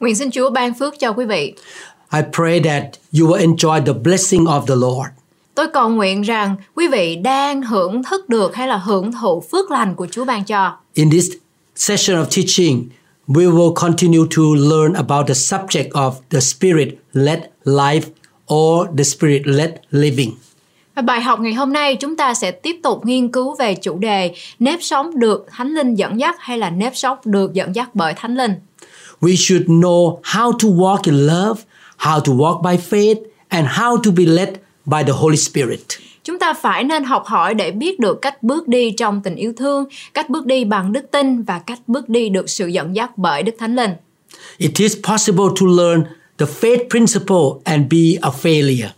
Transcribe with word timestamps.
Nguyện 0.00 0.14
xin 0.16 0.30
Chúa 0.30 0.50
ban 0.50 0.74
phước 0.74 0.98
cho 0.98 1.12
quý 1.12 1.24
vị. 1.24 1.54
I 2.12 2.20
pray 2.32 2.60
that 2.60 2.84
you 3.20 3.28
will 3.28 3.54
enjoy 3.54 3.84
the 3.86 3.92
blessing 3.92 4.44
of 4.44 4.66
the 4.66 4.74
Lord. 4.74 5.10
Tôi 5.54 5.66
cầu 5.72 5.88
nguyện 5.88 6.22
rằng 6.22 6.56
quý 6.74 6.88
vị 6.88 7.16
đang 7.16 7.62
hưởng 7.62 8.02
thức 8.02 8.28
được 8.28 8.54
hay 8.54 8.68
là 8.68 8.76
hưởng 8.76 9.12
thụ 9.12 9.42
phước 9.52 9.70
lành 9.70 9.94
của 9.94 10.06
Chúa 10.10 10.24
ban 10.24 10.44
cho. 10.44 10.76
In 10.94 11.10
this 11.10 11.30
session 11.76 12.16
of 12.16 12.24
teaching, 12.24 12.88
we 13.28 13.52
will 13.52 13.74
continue 13.74 14.24
to 14.36 14.42
learn 14.56 14.92
about 14.92 15.26
the 15.26 15.34
subject 15.34 15.90
of 15.90 16.12
the 16.30 16.40
spirit 16.40 16.88
led 17.12 17.38
life 17.64 18.02
or 18.54 18.86
the 18.98 19.04
spirit 19.04 19.42
led 19.44 19.70
living. 19.90 20.30
Và 20.94 21.02
bài 21.02 21.20
học 21.20 21.40
ngày 21.40 21.54
hôm 21.54 21.72
nay 21.72 21.96
chúng 21.96 22.16
ta 22.16 22.34
sẽ 22.34 22.50
tiếp 22.50 22.76
tục 22.82 23.06
nghiên 23.06 23.32
cứu 23.32 23.56
về 23.58 23.74
chủ 23.74 23.98
đề 23.98 24.34
nếp 24.58 24.78
sống 24.82 25.18
được 25.18 25.46
Thánh 25.50 25.74
Linh 25.74 25.94
dẫn 25.94 26.20
dắt 26.20 26.36
hay 26.38 26.58
là 26.58 26.70
nếp 26.70 26.96
sống 26.96 27.18
được 27.24 27.52
dẫn 27.52 27.74
dắt 27.74 27.90
bởi 27.94 28.14
Thánh 28.16 28.36
Linh. 28.36 28.54
We 29.20 29.36
should 29.36 29.64
know 29.66 30.20
how 30.22 30.52
to 30.52 30.68
walk 30.68 31.02
in 31.02 31.26
love, 31.26 31.60
how 31.98 32.20
to 32.20 32.32
walk 32.32 32.62
by 32.62 32.76
faith, 32.90 33.18
and 33.48 33.66
how 33.68 33.96
to 34.02 34.10
be 34.10 34.24
led 34.26 34.48
by 34.84 35.04
the 35.06 35.12
Holy 35.12 35.36
Spirit. 35.36 35.80
Chúng 36.24 36.38
ta 36.38 36.52
phải 36.52 36.84
nên 36.84 37.04
học 37.04 37.26
hỏi 37.26 37.54
để 37.54 37.70
biết 37.70 38.00
được 38.00 38.22
cách 38.22 38.42
bước 38.42 38.68
đi 38.68 38.90
trong 38.90 39.20
tình 39.24 39.34
yêu 39.34 39.52
thương, 39.56 39.84
cách 40.14 40.30
bước 40.30 40.46
đi 40.46 40.64
bằng 40.64 40.92
đức 40.92 41.10
tin 41.10 41.42
và 41.42 41.58
cách 41.58 41.78
bước 41.86 42.08
đi 42.08 42.28
được 42.28 42.50
sự 42.50 42.66
dẫn 42.66 42.96
dắt 42.96 43.18
bởi 43.18 43.42
Đức 43.42 43.52
Thánh 43.58 43.76
Linh. 43.76 43.90
It 44.58 44.72
is 44.76 44.96
possible 45.08 45.44
to 45.60 45.66
learn 45.66 46.04
the 46.38 46.46
faith 46.46 46.88
principle 46.90 47.60
and 47.64 47.92
be 47.92 48.20
a 48.20 48.30
failure. 48.42 48.88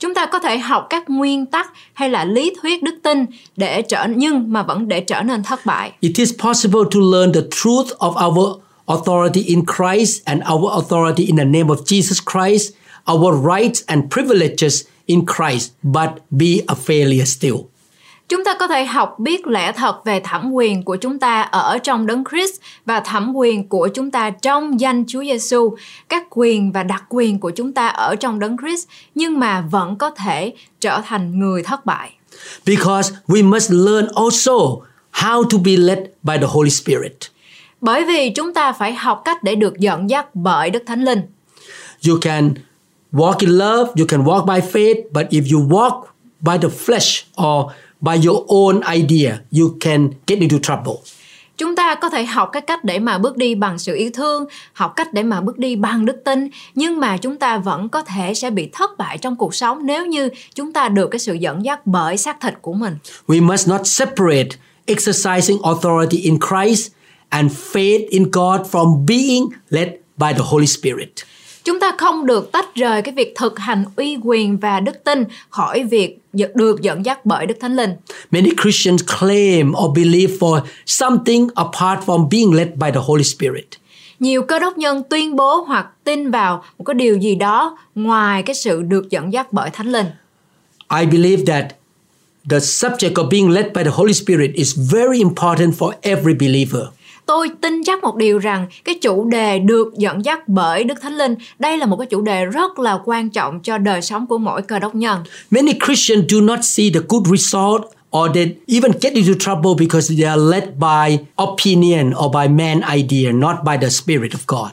Chúng 0.00 0.14
ta 0.14 0.26
có 0.26 0.38
thể 0.38 0.58
học 0.58 0.86
các 0.90 1.10
nguyên 1.10 1.46
tắc 1.46 1.72
hay 1.92 2.10
là 2.10 2.24
lý 2.24 2.52
thuyết 2.62 2.82
đức 2.82 2.94
tin 3.02 3.26
để 3.56 3.82
trở 3.82 4.06
nhưng 4.16 4.52
mà 4.52 4.62
vẫn 4.62 4.88
để 4.88 5.00
trở 5.00 5.22
nên 5.22 5.42
thất 5.42 5.66
bại. 5.66 5.92
It 6.00 6.12
is 6.16 6.32
possible 6.38 6.80
to 6.94 7.00
learn 7.12 7.32
the 7.32 7.40
truth 7.50 7.88
of 7.98 8.28
our 8.28 8.56
authority 8.86 9.40
in 9.40 9.62
Christ 9.66 10.24
and 10.24 10.42
our 10.52 10.70
authority 10.72 11.24
in 11.24 11.36
the 11.36 11.44
name 11.44 11.66
of 11.66 11.84
Jesus 11.84 12.20
Christ, 12.20 12.72
our 13.06 13.34
rights 13.34 13.82
and 13.86 14.10
privileges 14.10 14.84
in 15.06 15.26
Christ, 15.26 15.72
but 15.82 16.10
be 16.30 16.62
a 16.66 16.74
failure 16.74 17.24
still. 17.24 17.56
Chúng 18.28 18.44
ta 18.44 18.54
có 18.58 18.66
thể 18.66 18.84
học 18.84 19.18
biết 19.18 19.46
lẽ 19.46 19.72
thật 19.72 20.04
về 20.04 20.20
thẩm 20.20 20.52
quyền 20.52 20.82
của 20.82 20.96
chúng 20.96 21.18
ta 21.18 21.42
ở 21.42 21.78
trong 21.78 22.06
đấng 22.06 22.24
Christ 22.30 22.60
và 22.86 23.00
thẩm 23.00 23.32
quyền 23.34 23.68
của 23.68 23.88
chúng 23.94 24.10
ta 24.10 24.30
trong 24.30 24.80
danh 24.80 25.04
Chúa 25.08 25.22
Giêsu, 25.24 25.76
các 26.08 26.26
quyền 26.30 26.72
và 26.72 26.82
đặc 26.82 27.04
quyền 27.08 27.40
của 27.40 27.50
chúng 27.50 27.72
ta 27.72 27.88
ở 27.88 28.16
trong 28.16 28.38
đấng 28.38 28.56
Christ 28.58 28.88
nhưng 29.14 29.40
mà 29.40 29.60
vẫn 29.70 29.96
có 29.96 30.10
thể 30.10 30.54
trở 30.80 31.00
thành 31.06 31.38
người 31.38 31.62
thất 31.62 31.86
bại. 31.86 32.10
Because 32.66 33.14
we 33.28 33.48
must 33.50 33.70
learn 33.70 34.06
also 34.14 34.52
how 35.12 35.44
to 35.44 35.58
be 35.64 35.76
led 35.76 35.98
by 36.22 36.34
the 36.40 36.46
Holy 36.46 36.70
Spirit. 36.70 37.35
Bởi 37.80 38.04
vì 38.04 38.30
chúng 38.30 38.54
ta 38.54 38.72
phải 38.72 38.94
học 38.94 39.22
cách 39.24 39.42
để 39.42 39.54
được 39.54 39.78
dẫn 39.78 40.10
dắt 40.10 40.34
bởi 40.34 40.70
Đức 40.70 40.82
Thánh 40.86 41.04
Linh. 41.04 41.20
You 42.08 42.18
can 42.20 42.54
walk 43.12 43.34
in 43.38 43.50
love, 43.50 43.92
you 43.98 44.06
can 44.08 44.24
walk 44.24 44.46
by 44.46 44.60
faith, 44.72 45.02
but 45.12 45.26
if 45.30 45.42
you 45.52 45.68
walk 45.68 46.02
by 46.40 46.58
the 46.62 46.68
flesh 46.68 47.22
or 47.42 47.72
by 48.00 48.26
your 48.26 48.46
own 48.46 48.80
idea, 48.94 49.38
you 49.60 49.76
can 49.80 50.08
get 50.26 50.38
into 50.38 50.56
trouble. 50.62 50.94
Chúng 51.58 51.76
ta 51.76 51.94
có 51.94 52.08
thể 52.08 52.24
học 52.24 52.48
cái 52.52 52.62
cách 52.62 52.84
để 52.84 52.98
mà 52.98 53.18
bước 53.18 53.36
đi 53.36 53.54
bằng 53.54 53.78
sự 53.78 53.94
yêu 53.96 54.10
thương, 54.14 54.44
học 54.72 54.92
cách 54.96 55.12
để 55.12 55.22
mà 55.22 55.40
bước 55.40 55.58
đi 55.58 55.76
bằng 55.76 56.04
đức 56.04 56.16
tin, 56.24 56.48
nhưng 56.74 57.00
mà 57.00 57.16
chúng 57.16 57.36
ta 57.36 57.58
vẫn 57.58 57.88
có 57.88 58.02
thể 58.02 58.34
sẽ 58.34 58.50
bị 58.50 58.68
thất 58.72 58.98
bại 58.98 59.18
trong 59.18 59.36
cuộc 59.36 59.54
sống 59.54 59.86
nếu 59.86 60.06
như 60.06 60.28
chúng 60.54 60.72
ta 60.72 60.88
được 60.88 61.06
cái 61.06 61.18
sự 61.18 61.34
dẫn 61.34 61.64
dắt 61.64 61.86
bởi 61.86 62.16
xác 62.16 62.40
thịt 62.40 62.54
của 62.60 62.72
mình. 62.72 62.96
We 63.26 63.46
must 63.46 63.68
not 63.68 63.80
separate 63.84 64.48
exercising 64.86 65.62
authority 65.62 66.18
in 66.18 66.38
Christ 66.48 66.90
and 67.28 67.50
faith 67.72 68.08
in 68.08 68.30
God 68.30 68.60
from 68.70 69.06
being 69.06 69.46
led 69.70 69.88
by 70.16 70.32
the 70.32 70.44
Holy 70.44 70.66
Spirit. 70.66 71.10
Chúng 71.64 71.80
ta 71.80 71.92
không 71.98 72.26
được 72.26 72.52
tách 72.52 72.74
rời 72.74 73.02
cái 73.02 73.14
việc 73.14 73.34
thực 73.36 73.58
hành 73.58 73.84
uy 73.96 74.18
quyền 74.22 74.56
và 74.56 74.80
đức 74.80 75.04
tin 75.04 75.24
khỏi 75.50 75.84
việc 75.84 76.18
được 76.54 76.80
dẫn 76.80 77.04
dắt 77.04 77.26
bởi 77.26 77.46
Đức 77.46 77.54
Thánh 77.60 77.76
Linh. 77.76 77.90
Many 78.30 78.50
Christians 78.62 79.02
claim 79.18 79.74
or 79.84 79.96
believe 79.96 80.34
for 80.38 80.60
something 80.86 81.48
apart 81.54 82.00
from 82.06 82.28
being 82.28 82.54
led 82.54 82.68
by 82.68 82.90
the 82.94 83.00
Holy 83.04 83.24
Spirit. 83.24 83.66
Nhiều 84.20 84.42
cơ 84.42 84.58
đốc 84.58 84.78
nhân 84.78 85.02
tuyên 85.10 85.36
bố 85.36 85.64
hoặc 85.68 85.86
tin 86.04 86.30
vào 86.30 86.64
một 86.78 86.84
cái 86.84 86.94
điều 86.94 87.16
gì 87.16 87.34
đó 87.34 87.78
ngoài 87.94 88.42
cái 88.42 88.54
sự 88.54 88.82
được 88.82 89.10
dẫn 89.10 89.32
dắt 89.32 89.52
bởi 89.52 89.70
Thánh 89.70 89.92
Linh. 89.92 90.06
I 91.00 91.06
believe 91.06 91.44
that 91.46 91.64
the 92.50 92.58
subject 92.58 93.14
of 93.14 93.28
being 93.30 93.50
led 93.50 93.66
by 93.74 93.84
the 93.84 93.90
Holy 93.90 94.12
Spirit 94.12 94.50
is 94.54 94.78
very 94.92 95.18
important 95.18 95.74
for 95.78 95.92
every 96.02 96.34
believer. 96.34 96.82
Tôi 97.26 97.50
tin 97.60 97.82
chắc 97.84 98.02
một 98.02 98.16
điều 98.16 98.38
rằng 98.38 98.66
cái 98.84 98.98
chủ 99.02 99.24
đề 99.24 99.58
được 99.58 99.94
dẫn 99.98 100.24
dắt 100.24 100.48
bởi 100.48 100.84
Đức 100.84 100.94
Thánh 101.02 101.16
Linh, 101.16 101.34
đây 101.58 101.78
là 101.78 101.86
một 101.86 101.96
cái 101.96 102.06
chủ 102.06 102.20
đề 102.20 102.44
rất 102.44 102.78
là 102.78 102.98
quan 103.04 103.30
trọng 103.30 103.60
cho 103.60 103.78
đời 103.78 104.02
sống 104.02 104.26
của 104.26 104.38
mỗi 104.38 104.62
cơ 104.62 104.78
đốc 104.78 104.94
nhân. 104.94 105.20
Many 105.50 105.72
Christians 105.86 106.24
do 106.28 106.40
not 106.40 106.58
see 106.62 106.90
the 106.94 107.00
good 107.08 107.26
result 107.30 107.82
or 108.16 108.30
they 108.34 108.54
even 108.68 108.92
get 109.00 109.12
into 109.12 109.32
trouble 109.40 109.70
because 109.78 110.14
they 110.16 110.28
are 110.28 110.42
led 110.42 110.64
by 110.64 111.18
opinion 111.42 112.10
or 112.24 112.34
by 112.34 112.48
man 112.48 112.80
idea, 112.96 113.32
not 113.32 113.56
by 113.64 113.76
the 113.80 113.88
Spirit 113.88 114.32
of 114.32 114.38
God. 114.46 114.70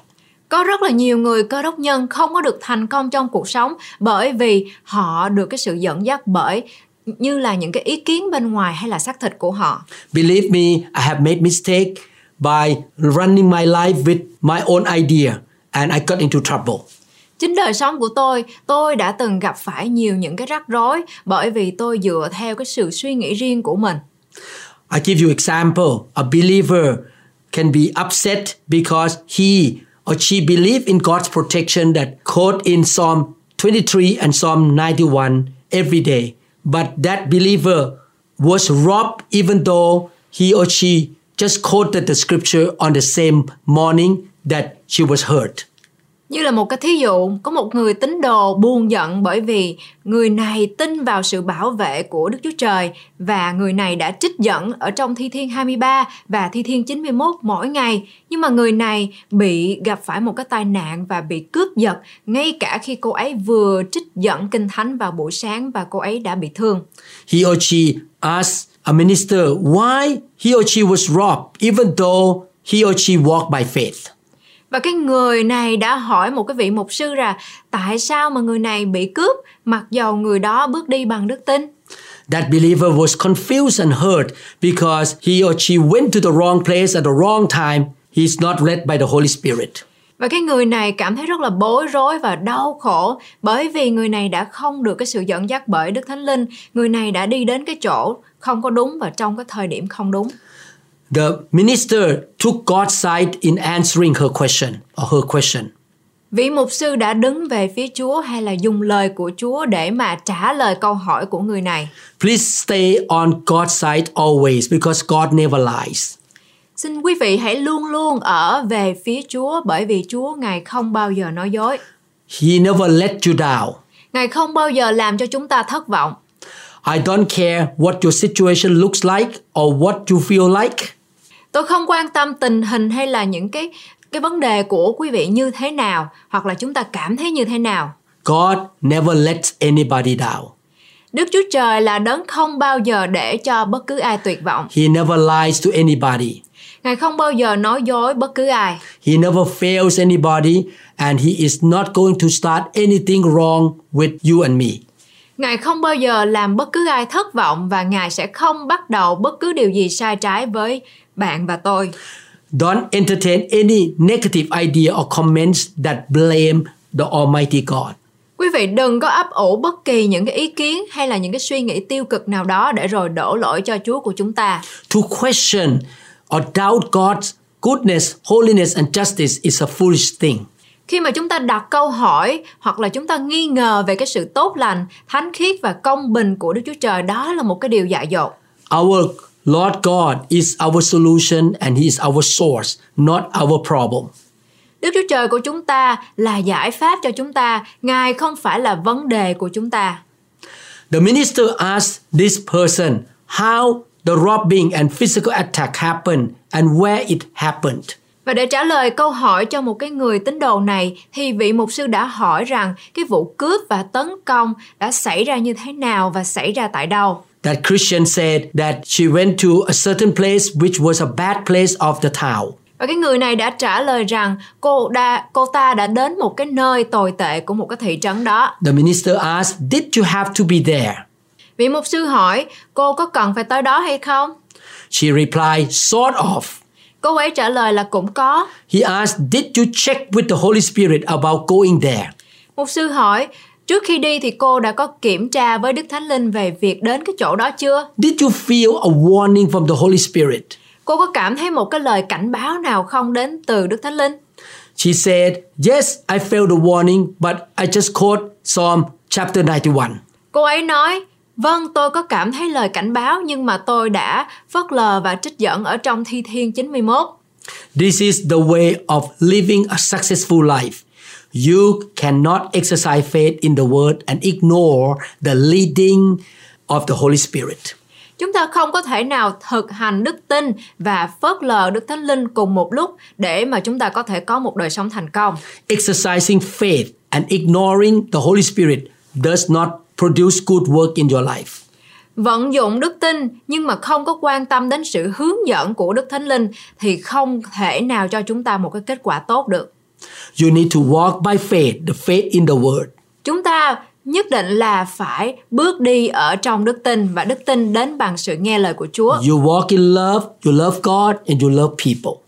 Có 0.50 0.64
rất 0.64 0.82
là 0.82 0.90
nhiều 0.90 1.18
người 1.18 1.44
cơ 1.44 1.62
đốc 1.62 1.80
nhân 1.80 2.08
không 2.08 2.34
có 2.34 2.42
được 2.42 2.58
thành 2.62 2.88
công 2.88 3.10
trong 3.10 3.30
cuộc 3.30 3.50
sống 3.50 3.74
bởi 4.00 4.32
vì 4.32 4.66
họ 4.84 5.30
được 5.30 5.46
cái 5.46 5.58
sự 5.58 5.74
dẫn 5.74 6.06
dắt 6.06 6.28
bởi 6.28 6.64
như 7.06 7.40
là 7.40 7.56
những 7.56 7.72
cái 7.72 7.84
ý 7.84 8.00
kiến 8.00 8.32
bên 8.32 8.52
ngoài 8.52 8.74
hay 8.74 8.90
là 8.90 9.00
xác 9.00 9.20
thịt 9.20 9.36
của 9.38 9.52
họ. 9.52 9.86
Believe 10.14 10.48
me, 10.50 10.60
I 10.60 10.82
have 10.94 11.20
made 11.20 11.36
mistake 11.36 11.94
by 12.40 12.76
running 12.98 13.50
my 13.50 13.66
life 13.66 14.04
with 14.04 14.20
my 14.42 14.62
own 14.66 14.84
idea 14.86 15.34
and 15.72 15.92
I 15.92 16.00
got 16.08 16.20
into 16.20 16.40
trouble. 16.40 16.86
Chính 17.40 17.56
đời 17.56 17.74
sống 17.74 18.00
của 18.00 18.10
tôi, 18.16 18.44
tôi 18.68 18.96
đã 18.96 19.12
từng 19.12 19.40
gặp 19.40 19.58
phải 19.58 19.90
nhiều 19.90 20.16
những 20.16 20.36
cái 20.36 20.48
rắc 20.48 20.68
rối 20.68 21.02
bởi 21.26 21.50
vì 21.50 21.72
tôi 21.72 22.00
dựa 22.04 22.30
theo 22.32 22.56
cái 22.56 22.66
sự 22.66 22.92
suy 22.92 23.16
nghĩ 23.16 23.34
riêng 23.34 23.64
của 23.64 23.76
mình. 23.76 23.98
I 24.92 25.00
give 25.04 25.22
you 25.22 25.30
example. 25.30 26.10
A 26.14 26.24
believer 26.24 26.96
can 27.52 27.72
be 27.72 27.92
upset 28.06 28.44
because 28.68 29.18
he 29.38 29.80
or 30.12 30.18
she 30.20 30.40
believe 30.48 30.86
in 30.86 30.98
God's 30.98 31.30
protection 31.32 31.94
that 31.94 32.08
quote 32.24 32.64
in 32.64 32.84
Psalm 32.84 33.24
23 33.58 34.18
and 34.22 34.36
Psalm 34.36 34.76
91 34.76 35.46
every 35.72 36.02
day. 36.06 36.34
But 36.64 36.86
that 37.04 37.30
believer 37.30 37.92
was 38.40 38.70
robbed 38.70 39.24
even 39.32 39.64
though 39.64 40.10
he 40.32 40.54
or 40.54 40.66
she 40.70 41.16
just 41.38 41.72
quoted 41.72 42.08
the 42.08 42.14
scripture 42.14 42.66
on 42.78 42.94
the 42.94 43.02
same 43.02 43.42
morning 43.66 44.18
that 44.50 44.66
she 44.88 45.06
was 45.06 45.26
hurt. 45.26 45.74
Như 46.34 46.44
là 46.44 46.52
một 46.52 46.66
cái 46.66 46.78
thí 46.82 46.96
dụ, 46.96 47.32
có 47.44 47.52
một 47.52 47.76
người 47.76 47.94
tín 47.94 48.22
đồ 48.22 48.54
buồn 48.56 48.92
giận 48.92 49.24
bởi 49.24 49.42
vì 49.42 49.78
người 50.04 50.30
này 50.30 50.68
tin 50.78 51.04
vào 51.04 51.24
sự 51.24 51.42
bảo 51.42 51.70
vệ 51.72 52.04
của 52.04 52.30
Đức 52.30 52.38
Chúa 52.44 52.52
Trời 52.58 52.92
và 53.20 53.52
người 53.52 53.74
này 53.74 53.96
đã 53.96 54.12
trích 54.20 54.40
dẫn 54.40 54.74
ở 54.80 54.92
trong 54.92 55.16
Thi 55.16 55.30
Thiên 55.30 55.50
23 55.50 56.06
và 56.28 56.50
Thi 56.54 56.64
Thiên 56.64 56.84
91 56.84 57.36
mỗi 57.42 57.68
ngày. 57.68 58.08
Nhưng 58.30 58.42
mà 58.42 58.50
người 58.50 58.72
này 58.72 59.14
bị 59.32 59.80
gặp 59.86 60.00
phải 60.06 60.22
một 60.22 60.34
cái 60.36 60.46
tai 60.50 60.66
nạn 60.66 61.06
và 61.06 61.22
bị 61.22 61.40
cướp 61.40 61.68
giật 61.76 61.98
ngay 62.26 62.58
cả 62.60 62.80
khi 62.84 62.96
cô 62.96 63.12
ấy 63.12 63.34
vừa 63.34 63.84
trích 63.92 64.08
dẫn 64.16 64.50
Kinh 64.50 64.68
Thánh 64.72 64.98
vào 64.98 65.12
buổi 65.12 65.32
sáng 65.32 65.72
và 65.72 65.86
cô 65.90 66.00
ấy 66.00 66.20
đã 66.20 66.36
bị 66.36 66.50
thương. 66.56 66.82
He 67.28 67.40
or 67.46 67.58
she 67.62 67.80
asked 68.20 68.73
a 68.84 68.94
minister 68.94 69.40
why 69.62 70.18
he 70.40 70.56
or 70.56 70.68
she 70.68 70.82
was 70.82 71.16
robbed 71.16 71.58
even 71.60 71.96
though 71.96 72.44
he 72.66 72.86
or 72.86 72.94
she 72.98 73.18
walked 73.18 73.52
by 73.52 73.64
faith. 73.64 74.10
Và 74.70 74.80
cái 74.80 74.94
người 74.94 75.44
này 75.44 75.78
đã 75.78 75.96
hỏi 75.96 76.32
một 76.32 76.44
cái 76.44 76.56
vị 76.56 76.72
mục 76.72 76.94
sư 76.94 77.14
là 77.14 77.38
tại 77.72 78.00
sao 78.00 78.30
mà 78.30 78.42
người 78.42 78.60
này 78.60 78.86
bị 78.86 79.12
cướp 79.16 79.36
mặc 79.66 79.86
dầu 79.92 80.16
người 80.16 80.40
đó 80.40 80.68
bước 80.68 80.90
đi 80.90 81.06
bằng 81.06 81.28
đức 81.28 81.46
tin. 81.46 81.62
That 82.32 82.44
believer 82.52 82.92
was 82.92 83.18
confused 83.18 83.84
and 83.84 83.94
hurt 83.94 84.28
because 84.62 85.16
he 85.28 85.44
or 85.46 85.56
she 85.60 85.76
went 85.76 86.10
to 86.12 86.20
the 86.24 86.38
wrong 86.38 86.64
place 86.64 86.96
at 86.96 87.04
the 87.04 87.12
wrong 87.12 87.48
time. 87.48 87.86
He's 88.16 88.42
not 88.42 88.62
led 88.62 88.80
by 88.86 88.98
the 88.98 89.06
Holy 89.06 89.28
Spirit. 89.28 89.72
Và 90.18 90.28
cái 90.28 90.42
người 90.42 90.66
này 90.66 90.92
cảm 90.92 91.16
thấy 91.16 91.26
rất 91.26 91.40
là 91.40 91.50
bối 91.50 91.88
rối 91.88 92.20
và 92.20 92.36
đau 92.36 92.78
khổ 92.82 93.20
bởi 93.42 93.70
vì 93.70 93.90
người 93.90 94.10
này 94.10 94.30
đã 94.30 94.44
không 94.44 94.84
được 94.84 94.96
cái 94.96 95.06
sự 95.06 95.22
dẫn 95.22 95.50
dắt 95.50 95.68
bởi 95.68 95.92
Đức 95.92 96.02
Thánh 96.08 96.26
Linh. 96.26 96.46
Người 96.74 96.90
này 96.90 97.12
đã 97.12 97.26
đi 97.26 97.46
đến 97.46 97.66
cái 97.66 97.76
chỗ 97.82 98.16
không 98.44 98.62
có 98.62 98.70
đúng 98.70 98.98
và 99.00 99.10
trong 99.10 99.38
cái 99.38 99.46
thời 99.48 99.68
điểm 99.68 99.88
không 99.88 100.12
đúng. 100.12 100.28
The 101.16 101.28
minister 101.52 102.04
took 102.44 102.56
God's 102.66 102.90
side 102.90 103.32
in 103.40 103.56
answering 103.56 104.14
her 104.14 104.32
question 104.40 104.74
or 105.02 105.14
her 105.14 105.24
question. 105.28 105.66
Vị 106.32 106.50
mục 106.50 106.72
sư 106.72 106.96
đã 106.96 107.14
đứng 107.14 107.48
về 107.48 107.74
phía 107.76 107.88
Chúa 107.94 108.20
hay 108.20 108.42
là 108.42 108.52
dùng 108.52 108.82
lời 108.82 109.10
của 109.10 109.32
Chúa 109.38 109.66
để 109.66 109.92
mà 109.92 110.16
trả 110.26 110.54
lời 110.54 110.76
câu 110.82 110.94
hỏi 110.94 111.26
của 111.26 111.40
người 111.40 111.62
này? 111.62 111.90
Please 112.20 112.44
stay 112.44 112.98
on 113.08 113.32
God's 113.46 113.68
side 113.68 114.12
always 114.16 114.68
because 114.72 115.06
God 115.08 115.34
never 115.34 115.62
lies. 115.62 116.16
Xin 116.76 117.02
quý 117.02 117.16
vị 117.22 117.38
hãy 117.38 117.56
luôn 117.56 117.86
luôn 117.86 118.20
ở 118.20 118.66
về 118.70 118.96
phía 119.06 119.22
Chúa 119.30 119.62
bởi 119.66 119.86
vì 119.86 120.06
Chúa 120.10 120.36
Ngài 120.36 120.62
không 120.62 120.94
bao 120.94 121.12
giờ 121.12 121.32
nói 121.32 121.50
dối. 121.52 121.78
He 122.42 122.60
never 122.60 122.92
let 122.92 123.12
you 123.12 123.34
down. 123.34 123.74
Ngài 124.14 124.28
không 124.28 124.54
bao 124.54 124.70
giờ 124.70 124.92
làm 124.92 125.18
cho 125.18 125.26
chúng 125.26 125.48
ta 125.48 125.64
thất 125.64 125.88
vọng. 125.88 126.14
I 126.86 127.00
don't 127.06 127.26
care 127.26 127.68
what 127.78 127.94
your 128.04 128.14
situation 128.14 128.74
looks 128.74 129.06
like 129.06 129.32
or 129.60 129.76
what 129.76 129.94
you 130.12 130.20
feel 130.20 130.62
like. 130.62 130.86
Tôi 131.52 131.64
không 131.64 131.86
quan 131.88 132.06
tâm 132.14 132.34
tình 132.34 132.62
hình 132.62 132.90
hay 132.90 133.08
là 133.08 133.24
những 133.24 133.50
cái 133.50 133.70
cái 134.12 134.22
vấn 134.22 134.40
đề 134.40 134.64
của 134.64 134.92
quý 134.98 135.10
vị 135.10 135.28
như 135.28 135.52
thế 135.52 135.72
nào 135.72 136.10
hoặc 136.30 136.46
là 136.46 136.54
chúng 136.54 136.74
ta 136.74 136.84
cảm 136.84 137.18
thấy 137.18 137.32
như 137.32 137.46
thế 137.46 137.60
nào. 137.60 137.94
God 138.26 138.58
never 138.82 139.18
lets 139.18 139.54
anybody 139.60 140.16
down. 140.16 140.50
Đức 141.14 141.28
Chúa 141.32 141.42
Trời 141.52 141.82
là 141.82 142.00
đấng 142.00 142.24
không 142.28 142.60
bao 142.60 142.80
giờ 142.80 143.08
để 143.08 143.38
cho 143.38 143.66
bất 143.66 143.88
cứ 143.88 143.98
ai 143.98 144.18
tuyệt 144.18 144.44
vọng. 144.44 144.68
He 144.76 144.88
never 144.88 145.20
lies 145.20 145.66
to 145.66 145.72
anybody. 145.74 146.42
Ngài 146.84 146.96
không 146.96 147.18
bao 147.18 147.32
giờ 147.32 147.56
nói 147.56 147.82
dối 147.84 148.14
bất 148.14 148.36
cứ 148.36 148.48
ai. 148.48 148.78
He 149.06 149.18
never 149.18 149.48
fails 149.60 150.02
anybody 150.04 150.64
and 150.96 151.20
he 151.22 151.32
is 151.38 151.64
not 151.64 151.88
going 151.94 152.16
to 152.20 152.28
start 152.28 152.64
anything 152.74 153.22
wrong 153.22 153.74
with 153.94 154.18
you 154.32 154.42
and 154.42 154.58
me. 154.58 154.70
Ngài 155.44 155.58
không 155.58 155.82
bao 155.82 155.96
giờ 155.96 156.26
làm 156.26 156.56
bất 156.56 156.70
cứ 156.74 156.88
ai 156.88 157.06
thất 157.06 157.34
vọng 157.34 157.70
và 157.70 157.84
Ngài 157.84 158.10
sẽ 158.10 158.28
không 158.28 158.68
bắt 158.68 158.90
đầu 158.90 159.16
bất 159.16 159.40
cứ 159.40 159.54
điều 159.54 159.70
gì 159.70 159.90
sai 159.90 160.16
trái 160.16 160.46
với 160.46 160.82
bạn 161.16 161.48
và 161.48 161.58
tôi. 161.58 161.90
Don't 162.52 162.84
entertain 162.92 163.48
any 163.52 163.94
negative 163.98 164.62
idea 164.62 164.94
or 164.94 165.08
comments 165.18 165.68
that 165.84 165.98
blame 166.10 166.60
the 167.00 167.06
Almighty 167.12 167.64
God. 167.68 167.88
Quý 168.38 168.48
vị 168.54 168.68
đừng 168.68 169.00
có 169.00 169.08
ấp 169.08 169.30
ủ 169.30 169.56
bất 169.56 169.86
kỳ 169.86 170.08
những 170.08 170.26
cái 170.26 170.36
ý 170.36 170.48
kiến 170.48 170.84
hay 170.92 171.08
là 171.08 171.18
những 171.18 171.32
cái 171.32 171.40
suy 171.40 171.62
nghĩ 171.62 171.80
tiêu 171.80 172.06
cực 172.06 172.30
nào 172.30 172.44
đó 172.44 172.72
để 172.72 172.88
rồi 172.88 173.10
đổ 173.10 173.36
lỗi 173.36 173.62
cho 173.62 173.78
Chúa 173.86 174.00
của 174.00 174.14
chúng 174.18 174.34
ta. 174.34 174.62
To 174.96 175.00
question 175.20 175.80
or 176.36 176.44
doubt 176.56 176.84
God's 176.92 177.34
goodness, 177.62 178.16
holiness, 178.24 178.76
and 178.76 178.88
justice 178.98 179.40
is 179.42 179.64
a 179.64 179.68
foolish 179.78 180.20
thing. 180.20 180.38
Khi 180.94 181.00
mà 181.00 181.12
chúng 181.12 181.30
ta 181.30 181.40
đặt 181.40 181.66
câu 181.70 181.90
hỏi 181.90 182.44
hoặc 182.60 182.80
là 182.80 182.90
chúng 182.90 183.08
ta 183.08 183.18
nghi 183.18 183.46
ngờ 183.46 183.84
về 183.88 183.96
cái 183.96 184.08
sự 184.08 184.26
tốt 184.26 184.58
lành, 184.58 184.86
thánh 185.08 185.34
khiết 185.34 185.56
và 185.62 185.74
công 185.74 186.14
bình 186.14 186.36
của 186.36 186.54
Đức 186.54 186.62
Chúa 186.66 186.74
Trời, 186.82 187.02
đó 187.02 187.34
là 187.34 187.44
một 187.44 187.56
cái 187.62 187.70
điều 187.70 187.86
dại 187.86 188.08
dột. 188.08 188.32
Our 188.78 189.06
Lord 189.46 189.76
God 189.84 190.18
is 190.30 190.56
our 190.68 190.90
solution 190.92 191.54
and 191.60 191.78
He 191.78 191.84
is 191.84 192.02
our 192.08 192.26
source, 192.26 192.84
not 192.98 193.24
our 193.44 193.68
problem. 193.68 194.04
Đức 194.82 194.90
Chúa 194.94 195.08
Trời 195.10 195.28
của 195.28 195.40
chúng 195.40 195.62
ta 195.62 196.04
là 196.18 196.38
giải 196.38 196.72
pháp 196.72 197.00
cho 197.04 197.12
chúng 197.12 197.34
ta, 197.34 197.66
Ngài 197.82 198.14
không 198.14 198.36
phải 198.36 198.60
là 198.60 198.76
vấn 198.76 199.10
đề 199.10 199.34
của 199.34 199.50
chúng 199.54 199.70
ta. 199.70 200.02
The 200.92 201.00
minister 201.00 201.46
asked 201.58 202.04
this 202.20 202.40
person 202.54 202.98
how 203.28 203.82
the 204.06 204.14
robbing 204.26 204.72
and 204.72 204.92
physical 204.92 205.34
attack 205.34 205.78
happened 205.78 206.30
and 206.50 206.68
where 206.68 207.06
it 207.08 207.20
happened. 207.34 207.84
Và 208.26 208.34
để 208.34 208.46
trả 208.46 208.64
lời 208.64 208.90
câu 208.90 209.12
hỏi 209.12 209.46
cho 209.46 209.62
một 209.62 209.74
cái 209.74 209.90
người 209.90 210.20
tín 210.20 210.40
đồ 210.40 210.60
này 210.60 211.04
thì 211.14 211.34
vị 211.34 211.54
mục 211.54 211.72
sư 211.72 211.88
đã 211.88 212.06
hỏi 212.06 212.44
rằng 212.44 212.74
cái 212.94 213.06
vụ 213.06 213.36
cướp 213.38 213.62
và 213.70 213.84
tấn 213.84 214.08
công 214.26 214.54
đã 214.80 214.92
xảy 214.92 215.24
ra 215.24 215.38
như 215.38 215.54
thế 215.54 215.74
nào 215.74 216.10
và 216.10 216.24
xảy 216.24 216.52
ra 216.52 216.68
tại 216.68 216.88
đâu. 216.88 217.24
That 217.44 217.58
Christian 217.68 218.06
said 218.06 218.42
that 218.58 218.76
she 218.86 219.06
went 219.06 219.36
to 219.44 219.50
a 219.68 219.74
certain 219.86 220.16
place 220.16 220.46
which 220.56 220.84
was 220.84 221.06
a 221.06 221.12
bad 221.18 221.38
place 221.46 221.74
of 221.80 221.94
the 222.02 222.10
town. 222.10 222.52
Và 222.78 222.86
cái 222.88 222.96
người 222.96 223.18
này 223.18 223.36
đã 223.36 223.50
trả 223.50 223.82
lời 223.82 224.04
rằng 224.04 224.36
cô 224.62 224.90
đã 224.90 225.26
cô 225.34 225.46
ta 225.46 225.74
đã 225.74 225.88
đến 225.88 226.20
một 226.20 226.38
cái 226.38 226.48
nơi 226.48 226.84
tồi 226.84 227.14
tệ 227.18 227.40
của 227.40 227.54
một 227.54 227.66
cái 227.70 227.78
thị 227.82 228.00
trấn 228.02 228.24
đó. 228.24 228.56
The 228.66 228.72
minister 228.72 229.18
asked, 229.18 229.58
Did 229.72 229.84
you 229.98 230.04
have 230.06 230.30
to 230.40 230.46
be 230.50 230.58
there? 230.66 230.96
Vị 231.58 231.70
mục 231.70 231.88
sư 231.88 232.06
hỏi 232.06 232.46
cô 232.74 232.94
có 232.94 233.06
cần 233.06 233.34
phải 233.36 233.44
tới 233.44 233.62
đó 233.62 233.80
hay 233.80 233.98
không? 233.98 234.30
She 234.92 235.08
replied, 235.08 235.68
Sort 235.70 236.16
of. 236.16 236.63
Cô 237.04 237.16
ấy 237.16 237.32
trả 237.32 237.50
lời 237.50 237.74
là 237.74 237.84
cũng 237.84 238.14
có. 238.14 238.48
He 238.74 238.82
asked, 238.82 239.20
Did 239.32 239.46
you 239.58 239.66
check 239.74 240.12
with 240.12 240.30
the 240.30 240.36
Holy 240.36 240.62
Spirit 240.62 241.02
about 241.06 241.42
going 241.48 241.82
there? 241.82 242.10
Mục 242.56 242.70
sư 242.70 242.88
hỏi 242.88 243.28
trước 243.68 243.84
khi 243.86 243.98
đi 243.98 244.20
thì 244.20 244.32
cô 244.32 244.60
đã 244.60 244.72
có 244.72 244.88
kiểm 244.88 245.30
tra 245.30 245.58
với 245.58 245.74
Đức 245.74 245.86
Thánh 245.90 246.04
Linh 246.04 246.32
về 246.32 246.56
việc 246.62 246.84
đến 246.84 247.04
cái 247.06 247.16
chỗ 247.20 247.36
đó 247.36 247.52
chưa? 247.52 247.90
Did 247.98 248.22
you 248.22 248.30
feel 248.48 248.80
a 248.80 248.90
warning 248.90 249.48
from 249.48 249.68
the 249.68 249.76
Holy 249.78 249.98
Spirit? 249.98 250.44
Cô 250.86 250.98
có 250.98 251.12
cảm 251.14 251.38
thấy 251.38 251.52
một 251.52 251.66
cái 251.66 251.80
lời 251.80 252.04
cảnh 252.10 252.32
báo 252.32 252.58
nào 252.58 252.84
không 252.84 253.14
đến 253.14 253.42
từ 253.48 253.68
Đức 253.68 253.78
Thánh 253.84 253.94
Linh? 253.94 254.14
She 254.76 254.94
said, 254.94 255.34
Yes, 255.70 255.96
I 256.12 256.18
felt 256.18 256.50
the 256.50 256.56
warning, 256.56 257.08
but 257.20 257.36
I 257.62 257.66
just 257.66 257.94
quote 258.00 258.24
Psalm 258.44 258.84
chapter 259.10 259.46
91. 259.46 259.86
Cô 260.32 260.44
ấy 260.44 260.62
nói, 260.62 261.02
vâng 261.38 261.74
tôi 261.74 261.90
có 261.90 262.04
cảm 262.04 262.32
thấy 262.32 262.50
lời 262.50 262.70
cảnh 262.70 262.94
báo 262.94 263.22
nhưng 263.26 263.46
mà 263.46 263.58
tôi 263.58 263.90
đã 263.90 264.28
phớt 264.50 264.66
lờ 264.72 265.02
và 265.04 265.16
trích 265.16 265.38
dẫn 265.38 265.64
ở 265.64 265.78
trong 265.78 266.06
Thi 266.06 266.22
Thiên 266.22 266.52
91. 266.52 267.08
This 267.80 268.02
is 268.02 268.20
the 268.30 268.38
way 268.38 268.76
of 268.88 269.08
living 269.20 269.64
a 269.70 269.78
successful 269.78 270.46
life. 270.46 270.84
You 271.34 271.82
cannot 271.96 272.42
exercise 272.52 273.02
faith 273.12 273.38
in 273.42 273.56
the 273.56 273.64
word 273.64 273.96
and 274.06 274.22
ignore 274.22 275.02
the 275.26 275.36
leading 275.36 276.18
of 276.68 276.86
the 276.86 276.96
Holy 276.98 277.18
Spirit. 277.18 277.58
Chúng 278.18 278.34
ta 278.34 278.48
không 278.52 278.72
có 278.72 278.82
thể 278.82 279.04
nào 279.04 279.38
thực 279.50 279.72
hành 279.72 280.04
đức 280.04 280.16
tin 280.28 280.52
và 280.80 281.10
phớt 281.22 281.44
lờ 281.44 281.70
Đức 281.70 281.86
Thánh 281.88 282.04
Linh 282.04 282.28
cùng 282.28 282.56
một 282.56 282.74
lúc 282.74 282.96
để 283.18 283.46
mà 283.46 283.60
chúng 283.60 283.80
ta 283.80 283.90
có 283.90 284.04
thể 284.04 284.20
có 284.20 284.40
một 284.40 284.56
đời 284.56 284.70
sống 284.70 284.90
thành 284.90 285.10
công. 285.10 285.36
Exercising 285.68 286.40
faith 286.40 286.86
and 287.10 287.26
ignoring 287.28 288.12
the 288.12 288.20
Holy 288.20 288.42
Spirit 288.42 288.80
does 289.24 289.52
not 289.52 289.70
produce 289.98 290.38
good 290.46 290.64
work 290.64 290.92
in 290.96 291.08
your 291.08 291.26
life. 291.28 291.64
Vận 292.16 292.54
dụng 292.54 292.80
đức 292.80 292.98
tin 293.00 293.28
nhưng 293.48 293.68
mà 293.68 293.76
không 293.76 294.06
có 294.06 294.18
quan 294.22 294.46
tâm 294.46 294.70
đến 294.70 294.84
sự 294.84 295.12
hướng 295.16 295.48
dẫn 295.48 295.74
của 295.74 295.94
Đức 295.94 296.08
Thánh 296.10 296.26
Linh 296.26 296.48
thì 296.80 296.98
không 296.98 297.42
thể 297.58 297.82
nào 297.82 298.08
cho 298.08 298.22
chúng 298.22 298.44
ta 298.44 298.58
một 298.58 298.70
cái 298.70 298.82
kết 298.86 299.00
quả 299.04 299.20
tốt 299.20 299.48
được. 299.48 299.74
You 300.44 300.50
need 300.50 300.68
to 300.76 300.80
walk 300.80 301.22
by 301.22 301.34
faith, 301.50 301.74
the 301.88 301.94
faith 302.06 302.28
in 302.32 302.46
the 302.46 302.54
word. 302.54 302.86
Chúng 303.24 303.44
ta 303.44 303.84
nhất 304.06 304.26
định 304.32 304.46
là 304.46 304.86
phải 304.86 305.36
bước 305.52 305.80
đi 305.80 306.08
ở 306.08 306.36
trong 306.36 306.66
đức 306.66 306.84
tin 306.84 307.08
và 307.14 307.26
đức 307.26 307.46
tin 307.46 307.74
đến 307.74 307.98
bằng 307.98 308.18
sự 308.18 308.36
nghe 308.38 308.60
lời 308.60 308.74
của 308.74 308.88
Chúa. 308.94 309.12
You 309.12 309.42
walk 309.42 309.66
in 309.68 309.94
love, 309.94 310.26
you 310.46 310.54
love 310.54 310.80
God, 310.84 311.16
and 311.28 311.44
you 311.44 311.50
love 311.50 311.76
people. 311.86 312.24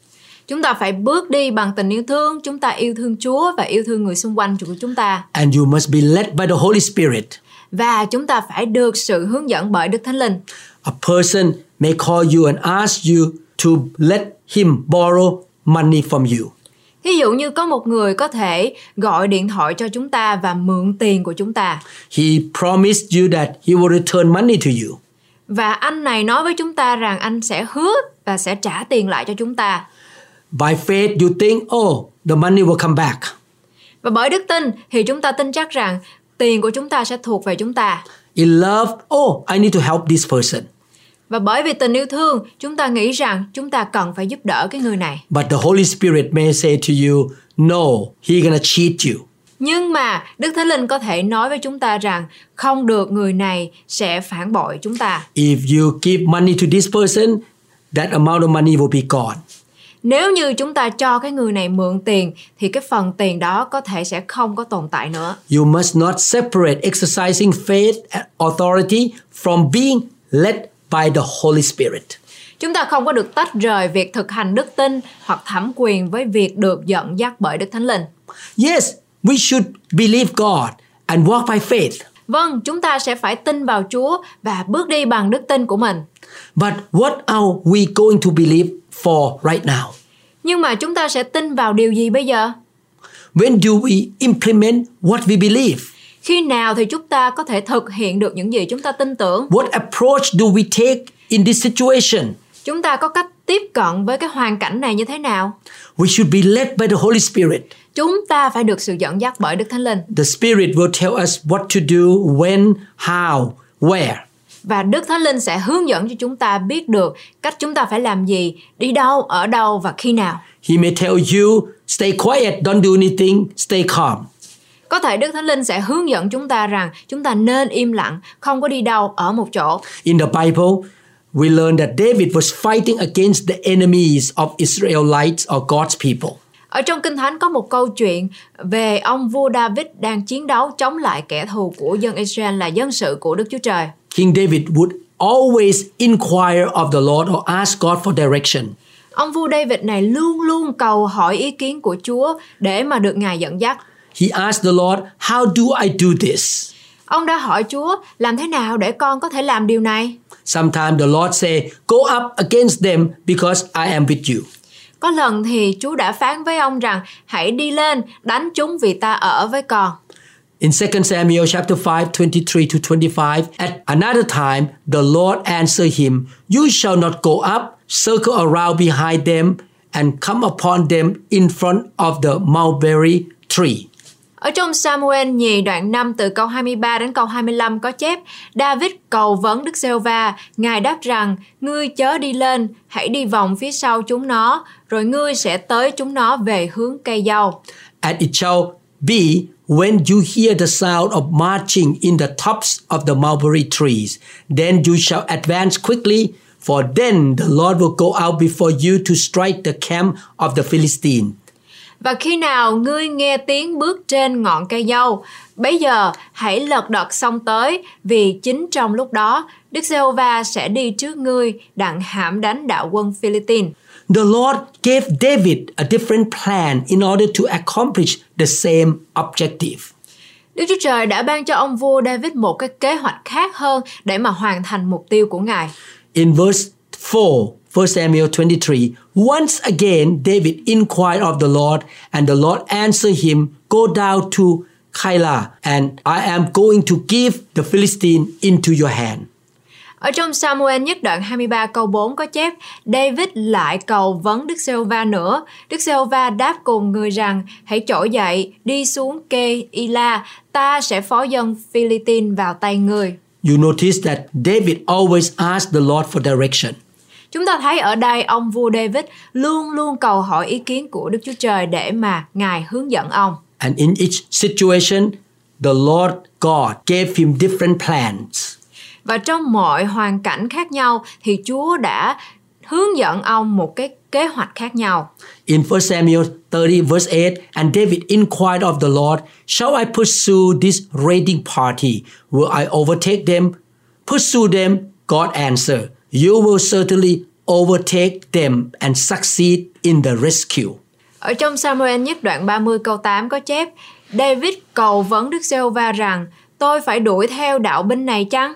Chúng 0.47 0.62
ta 0.62 0.73
phải 0.73 0.91
bước 0.91 1.29
đi 1.29 1.51
bằng 1.51 1.71
tình 1.75 1.89
yêu 1.89 2.03
thương, 2.07 2.41
chúng 2.41 2.59
ta 2.59 2.69
yêu 2.69 2.94
thương 2.97 3.15
Chúa 3.19 3.51
và 3.57 3.63
yêu 3.63 3.83
thương 3.85 4.03
người 4.03 4.15
xung 4.15 4.39
quanh 4.39 4.57
của 4.67 4.75
chúng 4.81 4.95
ta. 4.95 5.25
And 5.31 5.57
you 5.57 5.65
must 5.65 5.89
be 5.91 6.01
led 6.01 6.25
by 6.34 6.45
the 6.48 6.55
Holy 6.55 6.79
Spirit. 6.79 7.27
Và 7.77 8.05
chúng 8.05 8.27
ta 8.27 8.41
phải 8.50 8.65
được 8.65 8.98
sự 8.98 9.25
hướng 9.25 9.50
dẫn 9.50 9.72
bởi 9.72 9.88
Đức 9.88 10.01
Thánh 10.03 10.15
Linh. 10.15 10.39
A 10.84 10.91
person 11.08 11.51
may 11.79 11.94
call 12.08 12.36
you 12.36 12.46
and 12.46 12.60
ask 12.62 13.01
you 13.05 13.32
to 13.63 13.70
let 13.98 14.22
him 14.48 14.84
borrow 14.88 15.41
money 15.65 16.01
from 16.10 16.39
you. 16.39 16.51
Ví 17.03 17.17
dụ 17.17 17.32
như 17.32 17.50
có 17.50 17.65
một 17.65 17.88
người 17.88 18.13
có 18.13 18.27
thể 18.27 18.75
gọi 18.98 19.27
điện 19.27 19.48
thoại 19.48 19.74
cho 19.74 19.88
chúng 19.88 20.10
ta 20.10 20.36
và 20.36 20.53
mượn 20.53 20.98
tiền 21.00 21.24
của 21.24 21.34
chúng 21.34 21.53
ta. 21.53 21.82
He 22.17 22.24
promised 22.60 23.17
you 23.17 23.27
that 23.32 23.50
he 23.67 23.74
will 23.74 24.00
return 24.00 24.34
money 24.34 24.58
to 24.58 24.72
you. 24.84 24.98
Và 25.48 25.74
anh 25.74 26.03
này 26.03 26.24
nói 26.24 26.44
với 26.44 26.53
chúng 26.58 26.74
ta 26.74 26.96
rằng 26.96 27.20
anh 27.20 27.41
sẽ 27.41 27.65
hứa 27.72 27.94
và 28.25 28.38
sẽ 28.38 28.55
trả 28.55 28.84
tiền 28.89 29.10
lại 29.10 29.25
cho 29.25 29.34
chúng 29.38 29.55
ta. 29.55 29.86
By 30.51 30.74
faith, 30.88 31.17
you 31.22 31.29
think, 31.39 31.75
oh, 31.75 32.10
the 32.29 32.36
money 32.36 32.63
will 32.63 32.77
come 32.77 32.94
back. 32.98 33.20
Và 34.01 34.12
bởi 34.12 34.29
đức 34.29 34.44
tin 34.48 34.72
thì 34.91 35.03
chúng 35.03 35.22
ta 35.22 35.32
tin 35.32 35.51
chắc 35.51 35.70
rằng 35.70 36.00
tiền 36.38 36.62
của 36.62 36.70
chúng 36.70 36.89
ta 36.89 37.06
sẽ 37.06 37.18
thuộc 37.24 37.46
về 37.46 37.56
chúng 37.56 37.74
ta. 37.74 38.04
In 38.34 38.60
love, 38.60 38.92
oh, 39.15 39.46
I 39.54 39.60
need 39.60 39.75
to 39.75 39.80
help 39.80 40.01
this 40.10 40.27
person. 40.30 40.62
Và 41.30 41.39
bởi 41.39 41.63
vì 41.63 41.74
tình 41.74 41.94
yêu 41.94 42.06
thương, 42.06 42.46
chúng 42.60 42.75
ta 42.75 42.88
nghĩ 42.88 43.12
rằng 43.12 43.44
chúng 43.54 43.70
ta 43.70 43.84
cần 43.84 44.13
phải 44.15 44.27
giúp 44.27 44.39
đỡ 44.44 44.68
cái 44.72 44.82
người 44.82 44.98
này. 44.98 45.25
But 45.30 45.46
the 45.50 45.58
Holy 45.62 45.86
Spirit 45.86 46.25
may 46.32 46.54
say 46.54 46.80
to 46.88 46.94
you, 47.08 47.30
no, 47.58 47.86
he 48.27 48.39
gonna 48.39 48.60
cheat 48.62 48.92
you. 49.06 49.25
Nhưng 49.60 49.94
mà 49.94 50.24
Đức 50.38 50.54
Thánh 50.56 50.68
Linh 50.68 50.88
có 50.88 51.00
thể 51.00 51.24
nói 51.24 51.50
với 51.50 51.60
chúng 51.60 51.80
ta 51.80 51.98
rằng 51.98 52.25
không 52.56 52.86
được 52.86 53.12
người 53.12 53.34
này 53.34 53.72
sẽ 53.88 54.22
phản 54.22 54.51
bội 54.51 54.80
chúng 54.82 54.98
ta. 54.98 55.27
If 55.36 55.80
you 55.80 56.00
give 56.01 56.24
money 56.24 56.56
to 56.62 56.68
this 56.72 56.88
person, 56.94 57.39
that 57.96 58.12
amount 58.12 58.44
of 58.44 58.48
money 58.50 58.75
will 58.75 58.92
be 58.92 59.01
gone. 59.10 59.36
Nếu 60.07 60.31
như 60.31 60.53
chúng 60.53 60.74
ta 60.74 60.89
cho 60.89 61.19
cái 61.19 61.31
người 61.31 61.51
này 61.51 61.69
mượn 61.69 62.00
tiền 62.00 62.31
thì 62.59 62.67
cái 62.67 62.83
phần 62.89 63.13
tiền 63.17 63.39
đó 63.39 63.65
có 63.65 63.81
thể 63.81 64.03
sẽ 64.03 64.21
không 64.27 64.55
có 64.55 64.63
tồn 64.63 64.88
tại 64.91 65.09
nữa. 65.09 65.35
You 65.57 65.65
must 65.65 65.95
not 65.95 66.15
separate 66.17 66.79
exercising 66.81 67.51
faith 67.51 67.93
and 68.09 68.25
authority 68.38 69.13
from 69.43 69.71
being 69.74 70.00
led 70.31 70.55
by 70.91 71.09
the 71.15 71.21
Holy 71.41 71.62
Spirit. 71.62 72.03
Chúng 72.59 72.74
ta 72.74 72.88
không 72.89 73.05
có 73.05 73.12
được 73.12 73.35
tách 73.35 73.53
rời 73.53 73.88
việc 73.88 74.13
thực 74.13 74.31
hành 74.31 74.55
đức 74.55 74.75
tin 74.75 75.00
hoặc 75.25 75.41
thẩm 75.45 75.71
quyền 75.75 76.12
với 76.12 76.25
việc 76.25 76.57
được 76.57 76.85
dẫn 76.85 77.19
dắt 77.19 77.33
bởi 77.39 77.57
Đức 77.57 77.69
Thánh 77.71 77.88
Linh. 77.88 78.01
Yes, 78.65 78.93
we 79.24 79.38
should 79.38 79.65
believe 79.97 80.31
God 80.35 80.69
and 81.05 81.27
walk 81.27 81.45
by 81.47 81.77
faith. 81.77 82.14
Vâng, 82.27 82.62
chúng 82.65 82.82
ta 82.82 83.00
sẽ 83.00 83.15
phải 83.15 83.36
tin 83.36 83.65
vào 83.65 83.84
Chúa 83.89 84.17
và 84.44 84.63
bước 84.67 84.88
đi 84.88 85.05
bằng 85.05 85.29
đức 85.29 85.41
tin 85.48 85.65
của 85.65 85.77
mình. 85.77 85.98
But 86.55 86.74
what 86.91 87.17
are 87.25 87.46
we 87.63 87.86
going 87.96 88.22
to 88.22 88.32
believe 88.32 88.70
for 89.03 89.38
right 89.51 89.65
now? 89.65 89.91
Nhưng 90.44 90.62
mà 90.62 90.75
chúng 90.75 90.96
ta 90.96 91.10
sẽ 91.10 91.24
tin 91.24 91.55
vào 91.55 91.74
điều 91.74 91.91
gì 91.91 92.10
bây 92.10 92.25
giờ? 92.25 92.51
When 93.36 93.60
do 93.60 93.72
we 93.72 94.10
implement 94.20 94.86
what 95.01 95.20
we 95.20 95.39
believe? 95.39 95.82
Khi 96.22 96.41
nào 96.41 96.75
thì 96.75 96.86
chúng 96.86 97.08
ta 97.08 97.29
có 97.29 97.44
thể 97.44 97.62
thực 97.62 97.91
hiện 97.91 98.20
được 98.20 98.36
những 98.36 98.53
gì 98.53 98.65
chúng 98.65 98.82
ta 98.82 98.91
tin 98.91 99.15
tưởng? 99.15 99.48
What 99.50 99.70
approach 99.72 100.24
do 100.34 100.46
we 100.46 100.63
take 100.72 101.05
in 101.27 101.46
this 101.46 101.63
situation? 101.63 102.34
Chúng 102.63 102.82
ta 102.82 102.96
có 102.96 103.10
cách 103.10 103.27
tiếp 103.46 103.62
cận 103.74 104.05
với 104.05 104.17
cái 104.17 104.29
hoàn 104.29 104.58
cảnh 104.58 104.82
này 104.82 104.96
như 104.96 105.05
thế 105.05 105.17
nào? 105.17 105.60
We 105.98 106.05
should 106.05 106.34
be 106.34 106.39
led 106.44 106.67
by 106.77 106.88
the 106.88 106.96
Holy 106.96 107.20
Spirit. 107.20 107.62
Chúng 107.96 108.22
ta 108.30 108.50
phải 108.50 108.64
được 108.64 108.82
sự 108.82 108.96
dẫn 109.00 109.22
dắt 109.22 109.34
bởi 109.40 109.56
Đức 109.56 109.66
Thánh 109.70 109.82
Linh 109.82 110.00
The 110.18 110.24
Spirit 110.24 110.70
will 110.70 110.92
tell 111.02 111.24
us 111.24 111.40
what 111.44 111.58
to 111.58 111.80
do, 111.90 112.34
when, 112.38 112.74
how, 112.98 113.52
where. 113.82 114.16
và 114.64 114.84
Đức 114.84 115.08
Thánh 115.08 115.22
Linh 115.22 115.40
sẽ 115.40 115.60
hướng 115.60 115.90
dẫn 115.90 116.10
cho 116.10 116.16
chúng 116.20 116.36
ta 116.36 116.58
biết 116.58 116.90
được 116.90 117.16
cách 117.42 117.56
chúng 117.60 117.74
ta 117.74 117.86
phải 117.86 118.00
làm 118.00 118.25
gì, 118.25 118.56
đi 118.78 118.92
đâu, 118.92 119.22
ở 119.22 119.48
đâu 119.48 119.80
và 119.80 119.94
khi 119.98 120.14
nào. 120.14 120.42
He 120.70 120.78
may 120.78 120.96
tell 121.02 121.14
you, 121.14 121.68
stay 121.88 122.12
quiet, 122.12 122.64
don't 122.64 122.82
do 122.82 122.90
anything, 122.92 123.48
stay 123.58 123.84
calm. 123.84 124.18
Có 124.90 125.00
thể 125.00 125.18
Đức 125.18 125.32
Thánh 125.32 125.46
Linh 125.46 125.64
sẽ 125.64 125.80
hướng 125.80 126.10
dẫn 126.10 126.30
chúng 126.30 126.48
ta 126.48 126.68
rằng 126.68 126.90
chúng 127.08 127.24
ta 127.24 127.36
nên 127.36 127.70
im 127.70 127.92
lặng, 127.92 128.20
không 128.40 128.62
có 128.62 128.68
đi 128.68 128.82
đâu 128.82 129.14
ở 129.16 129.32
một 129.32 129.48
chỗ. 129.54 129.82
In 130.04 130.20
the 130.20 130.25
Bible, 130.25 130.90
we 131.34 131.56
learn 131.56 131.78
that 131.78 131.90
David 131.98 132.28
was 132.28 132.54
fighting 132.62 132.98
against 132.98 133.48
the 133.48 133.56
enemies 133.64 134.32
of 134.34 134.50
Israelites 134.58 135.48
or 135.56 135.64
God's 135.68 135.96
people. 136.04 136.38
Ở 136.75 136.82
trong 136.82 137.01
Kinh 137.01 137.17
Thánh 137.17 137.39
có 137.39 137.50
một 137.50 137.70
câu 137.70 137.88
chuyện 137.88 138.27
về 138.58 139.00
ông 139.00 139.29
vua 139.29 139.50
David 139.53 139.86
đang 140.00 140.22
chiến 140.22 140.48
đấu 140.48 140.72
chống 140.77 140.98
lại 140.98 141.24
kẻ 141.27 141.46
thù 141.46 141.74
của 141.77 141.96
dân 141.96 142.15
Israel 142.15 142.58
là 142.58 142.67
dân 142.67 142.91
sự 142.91 143.17
của 143.20 143.36
Đức 143.36 143.44
Chúa 143.51 143.58
Trời. 143.58 143.88
King 144.15 144.34
David 144.36 144.62
would 144.62 144.89
always 145.17 145.84
inquire 145.98 146.65
of 146.65 146.91
the 146.91 147.00
Lord 147.00 147.32
or 147.32 147.44
ask 147.46 147.79
God 147.79 147.98
for 148.03 148.15
direction. 148.15 148.65
Ông 149.12 149.32
vua 149.32 149.48
David 149.51 149.79
này 149.84 150.01
luôn 150.01 150.41
luôn 150.41 150.74
cầu 150.74 151.08
hỏi 151.08 151.38
ý 151.38 151.51
kiến 151.51 151.82
của 151.82 151.96
Chúa 152.03 152.39
để 152.60 152.84
mà 152.84 153.00
được 153.00 153.17
Ngài 153.17 153.39
dẫn 153.39 153.62
dắt. 153.62 153.77
He 154.22 154.27
asked 154.27 154.63
the 154.63 154.72
Lord, 154.72 155.01
How 155.20 155.53
do 155.55 155.82
I 155.82 155.91
do 156.00 156.08
this? 156.22 156.72
Ông 157.05 157.25
đã 157.25 157.38
hỏi 157.38 157.63
Chúa 157.63 157.96
làm 158.20 158.38
thế 158.38 158.48
nào 158.48 158.77
để 158.77 158.91
con 158.91 159.20
có 159.20 159.29
thể 159.29 159.41
làm 159.41 159.67
điều 159.67 159.82
này? 159.82 160.15
Sometimes 160.46 161.00
the 161.00 161.08
Lord 161.08 161.36
say, 161.38 161.72
Go 161.88 161.98
up 161.98 162.24
against 162.36 162.84
them 162.84 163.10
because 163.25 163.65
I 163.74 163.91
am 163.91 164.05
with 164.05 164.36
you. 164.36 164.44
Có 165.05 165.12
lần 165.12 165.43
thì 165.43 165.77
Chúa 165.79 165.95
đã 165.95 166.12
phán 166.12 166.43
với 166.43 166.57
ông 166.57 166.79
rằng 166.79 167.01
hãy 167.25 167.51
đi 167.51 167.71
lên 167.71 168.01
đánh 168.24 168.50
chúng 168.55 168.77
vì 168.81 168.93
ta 168.93 169.13
ở 169.13 169.47
với 169.47 169.62
con. 169.62 169.91
In 170.59 170.71
2 170.79 171.03
Samuel 171.03 171.45
chapter 171.47 171.85
5, 171.85 172.05
23 172.19 172.62
to 172.74 172.79
25, 172.89 173.43
at 173.57 173.71
another 173.85 174.25
time 174.27 174.67
the 174.91 175.01
Lord 175.01 175.39
answered 175.43 176.00
him, 176.00 176.25
You 176.50 176.67
shall 176.69 176.97
not 176.97 177.13
go 177.21 177.31
up, 177.31 177.62
circle 177.88 178.33
around 178.33 178.77
behind 178.79 179.25
them, 179.25 179.55
and 179.91 180.13
come 180.21 180.47
upon 180.47 180.88
them 180.88 181.13
in 181.29 181.50
front 181.50 181.85
of 181.95 182.21
the 182.21 182.39
mulberry 182.39 183.25
tree. 183.47 183.88
Ở 184.46 184.52
trong 184.52 184.74
Samuel 184.74 185.28
nhì 185.28 185.62
đoạn 185.62 185.92
5 185.92 186.14
từ 186.18 186.30
câu 186.30 186.48
23 186.48 187.00
đến 187.00 187.14
câu 187.14 187.25
25 187.25 187.80
có 187.80 187.92
chép 187.92 188.20
David 188.56 188.92
cầu 189.10 189.36
vấn 189.36 189.64
Đức 189.64 189.78
giê 189.78 189.98
va 189.98 190.36
Ngài 190.58 190.82
đáp 190.82 190.98
rằng 191.02 191.36
Ngươi 191.62 191.88
chớ 191.88 192.18
đi 192.18 192.34
lên, 192.34 192.68
hãy 192.88 193.10
đi 193.10 193.25
vòng 193.25 193.56
phía 193.56 193.72
sau 193.72 194.02
chúng 194.02 194.28
nó 194.28 194.66
Rồi 194.90 195.06
ngươi 195.06 195.36
sẽ 195.36 195.58
tới 195.58 195.92
chúng 195.92 196.14
nó 196.14 196.38
về 196.38 196.70
hướng 196.74 196.98
cây 197.04 197.24
dâu 197.25 197.62
And 198.00 198.20
it 198.20 198.30
shall 198.34 198.60
be 199.00 199.18
when 199.68 199.92
you 199.92 200.24
hear 200.36 200.60
the 200.60 200.68
sound 200.68 201.12
of 201.12 201.32
marching 201.32 201.96
in 202.02 202.18
the 202.18 202.28
tops 202.46 202.80
of 202.88 203.00
the 203.06 203.14
mulberry 203.14 203.70
trees, 203.72 204.18
then 204.58 204.84
you 204.88 204.96
shall 204.98 205.24
advance 205.28 205.78
quickly, 205.84 206.28
for 206.66 206.84
then 206.96 207.36
the 207.36 207.48
Lord 207.48 207.78
will 207.78 207.96
go 207.98 208.14
out 208.25 208.40
before 208.40 208.72
you 208.72 208.98
to 209.06 209.16
strike 209.16 209.64
the 209.64 209.74
camp 209.74 210.16
of 210.38 210.56
the 210.56 210.64
Philistine. 210.64 211.32
Và 212.00 212.14
khi 212.14 212.38
nào 212.38 212.75
ngươi 212.75 213.08
nghe 213.08 213.38
tiếng 213.38 213.80
bước 213.80 214.08
trên 214.08 214.44
ngọn 214.44 214.68
cây 214.68 214.86
dâu, 214.90 215.24
bấy 215.56 215.78
giờ 215.78 216.12
hãy 216.34 216.60
lật 216.60 216.90
đật 216.90 217.14
xông 217.14 217.40
tới, 217.40 217.84
vì 218.04 218.40
chính 218.44 218.68
trong 218.72 218.94
lúc 218.94 219.14
đó, 219.14 219.50
Đức 219.72 219.84
giê 219.84 220.00
va 220.18 220.44
sẽ 220.44 220.68
đi 220.68 220.92
trước 220.92 221.18
ngươi 221.18 221.54
đặng 221.75 222.02
hãm 222.02 222.42
đánh 222.42 222.68
đạo 222.68 222.90
quân 222.92 223.14
Philippines. 223.22 223.72
The 224.16 224.22
Lord 224.24 224.60
gave 224.84 225.08
David 225.22 225.58
a 225.75 225.84
different 225.84 226.25
plan 226.44 226.82
in 226.88 227.00
order 227.00 227.30
to 227.40 227.44
accomplish 227.50 228.18
the 228.38 228.46
same 228.46 228.92
objective. 229.14 229.78
Đức 230.56 230.66
Chúa 230.68 230.75
Trời 230.82 231.06
đã 231.06 231.22
ban 231.24 231.46
cho 231.46 231.56
ông 231.56 231.75
vua 231.75 232.02
David 232.06 232.34
một 232.34 232.54
cái 232.54 232.70
kế 232.80 232.96
hoạch 232.96 233.22
khác 233.25 233.58
hơn 233.58 233.82
để 234.06 234.18
mà 234.18 234.30
hoàn 234.30 234.64
thành 234.64 234.90
mục 234.90 235.06
tiêu 235.10 235.28
của 235.28 235.40
Ngài. 235.40 235.70
In 236.14 236.34
verse 236.34 236.70
4, 237.14 237.58
1 237.75 237.88
Samuel 237.88 238.29
23, 238.29 238.96
once 239.15 239.60
again 239.63 240.24
David 240.24 240.62
inquired 240.65 241.22
of 241.22 241.39
the 241.39 241.48
Lord, 241.48 241.84
and 242.13 242.25
the 242.27 242.36
Lord 242.36 242.62
answered 242.70 243.17
him, 243.17 243.50
Go 243.67 243.88
down 243.88 244.29
to 244.32 244.65
Keilah, 244.94 245.51
and 245.62 246.01
I 246.05 246.22
am 246.22 246.51
going 246.53 246.84
to 246.84 247.03
give 247.08 247.53
the 247.53 247.63
Philistine 247.63 248.27
into 248.41 248.72
your 248.72 248.91
hand. 248.91 249.22
Ở 250.00 250.12
trong 250.12 250.34
Samuel 250.34 250.82
nhất 250.82 251.03
đoạn 251.03 251.22
23 251.22 251.65
câu 251.65 251.88
4 251.88 252.15
có 252.15 252.25
chép 252.25 252.53
David 252.86 253.27
lại 253.34 253.77
cầu 253.77 254.13
vấn 254.24 254.48
Đức 254.48 254.58
giê 254.58 254.74
va 254.77 255.05
nữa. 255.05 255.46
Đức 255.70 255.82
giê 255.82 255.94
va 256.12 256.29
đáp 256.29 256.55
cùng 256.63 256.91
người 256.91 257.10
rằng 257.10 257.44
hãy 257.63 257.84
trỗi 257.88 258.10
dậy, 258.10 258.53
đi 258.65 258.86
xuống 258.86 259.20
kê 259.29 259.65
Ila, 259.72 260.25
ta 260.51 260.82
sẽ 260.82 261.01
phó 261.01 261.24
dân 261.24 261.55
Philippines 261.74 262.38
vào 262.38 262.53
tay 262.53 262.77
người. 262.77 263.15
You 263.50 263.58
notice 263.58 264.00
that 264.03 264.20
David 264.46 264.77
always 264.88 265.32
asked 265.38 265.74
the 265.74 265.79
Lord 265.79 266.08
for 266.10 266.22
direction. 266.24 266.85
Chúng 267.36 267.46
ta 267.46 267.60
thấy 267.62 267.80
ở 267.80 267.96
đây 267.96 268.24
ông 268.24 268.51
vua 268.51 268.72
David 268.74 269.06
luôn 269.34 269.72
luôn 269.72 269.98
cầu 269.98 270.22
hỏi 270.22 270.48
ý 270.48 270.60
kiến 270.60 270.88
của 270.92 271.10
Đức 271.10 271.20
Chúa 271.24 271.32
Trời 271.39 271.65
để 271.65 271.92
mà 271.92 272.25
Ngài 272.34 272.65
hướng 272.70 272.92
dẫn 272.92 273.10
ông. 273.10 273.36
And 273.58 273.77
in 273.77 273.94
each 274.00 274.13
situation, 274.32 275.12
the 275.63 275.74
Lord 275.74 276.13
God 276.42 276.72
gave 276.88 277.13
him 277.15 277.34
different 277.39 277.77
plans. 277.86 278.56
Và 279.04 279.18
trong 279.18 279.51
mọi 279.51 279.86
hoàn 279.86 280.20
cảnh 280.20 280.50
khác 280.50 280.72
nhau 280.72 281.04
thì 281.24 281.38
Chúa 281.46 281.77
đã 281.77 282.18
hướng 282.68 282.98
dẫn 282.98 283.22
ông 283.22 283.56
một 283.56 283.75
cái 283.75 283.89
kế 284.12 284.27
hoạch 284.27 284.50
khác 284.56 284.75
nhau. 284.75 285.10
In 285.46 285.63
1 285.70 285.80
Samuel 285.80 286.22
30, 286.51 286.82
verse 286.82 287.12
8, 287.12 287.46
and 287.54 287.75
David 287.75 288.00
inquired 288.08 288.63
of 288.63 288.80
the 288.80 288.89
Lord, 288.89 289.24
Shall 289.48 289.75
I 289.80 289.86
pursue 289.94 290.60
this 290.62 290.82
raiding 291.08 291.44
party? 291.56 292.04
Will 292.32 292.60
I 292.62 292.68
overtake 292.77 293.25
them? 293.27 293.51
Pursue 294.08 294.48
them, 294.51 294.77
God 295.08 295.30
answered, 295.34 295.95
You 296.24 296.41
will 296.41 296.60
certainly 296.72 297.24
overtake 297.51 298.19
them 298.31 298.69
and 298.79 298.98
succeed 298.98 299.60
in 299.81 300.01
the 300.03 300.15
rescue. 300.15 300.74
Ở 301.19 301.34
trong 301.34 301.57
Samuel 301.57 302.01
nhất 302.01 302.24
đoạn 302.24 302.45
30 302.45 302.79
câu 302.84 302.98
8 302.98 303.29
có 303.29 303.39
chép 303.39 303.69
David 304.13 304.53
cầu 304.74 305.01
vấn 305.01 305.29
Đức 305.29 305.41
giê 305.43 305.57
va 305.74 305.91
rằng 305.91 306.25
Tôi 306.57 306.81
phải 306.81 307.00
đuổi 307.00 307.27
theo 307.27 307.60
đạo 307.60 307.84
binh 307.84 308.05
này 308.05 308.25
chăng? 308.31 308.53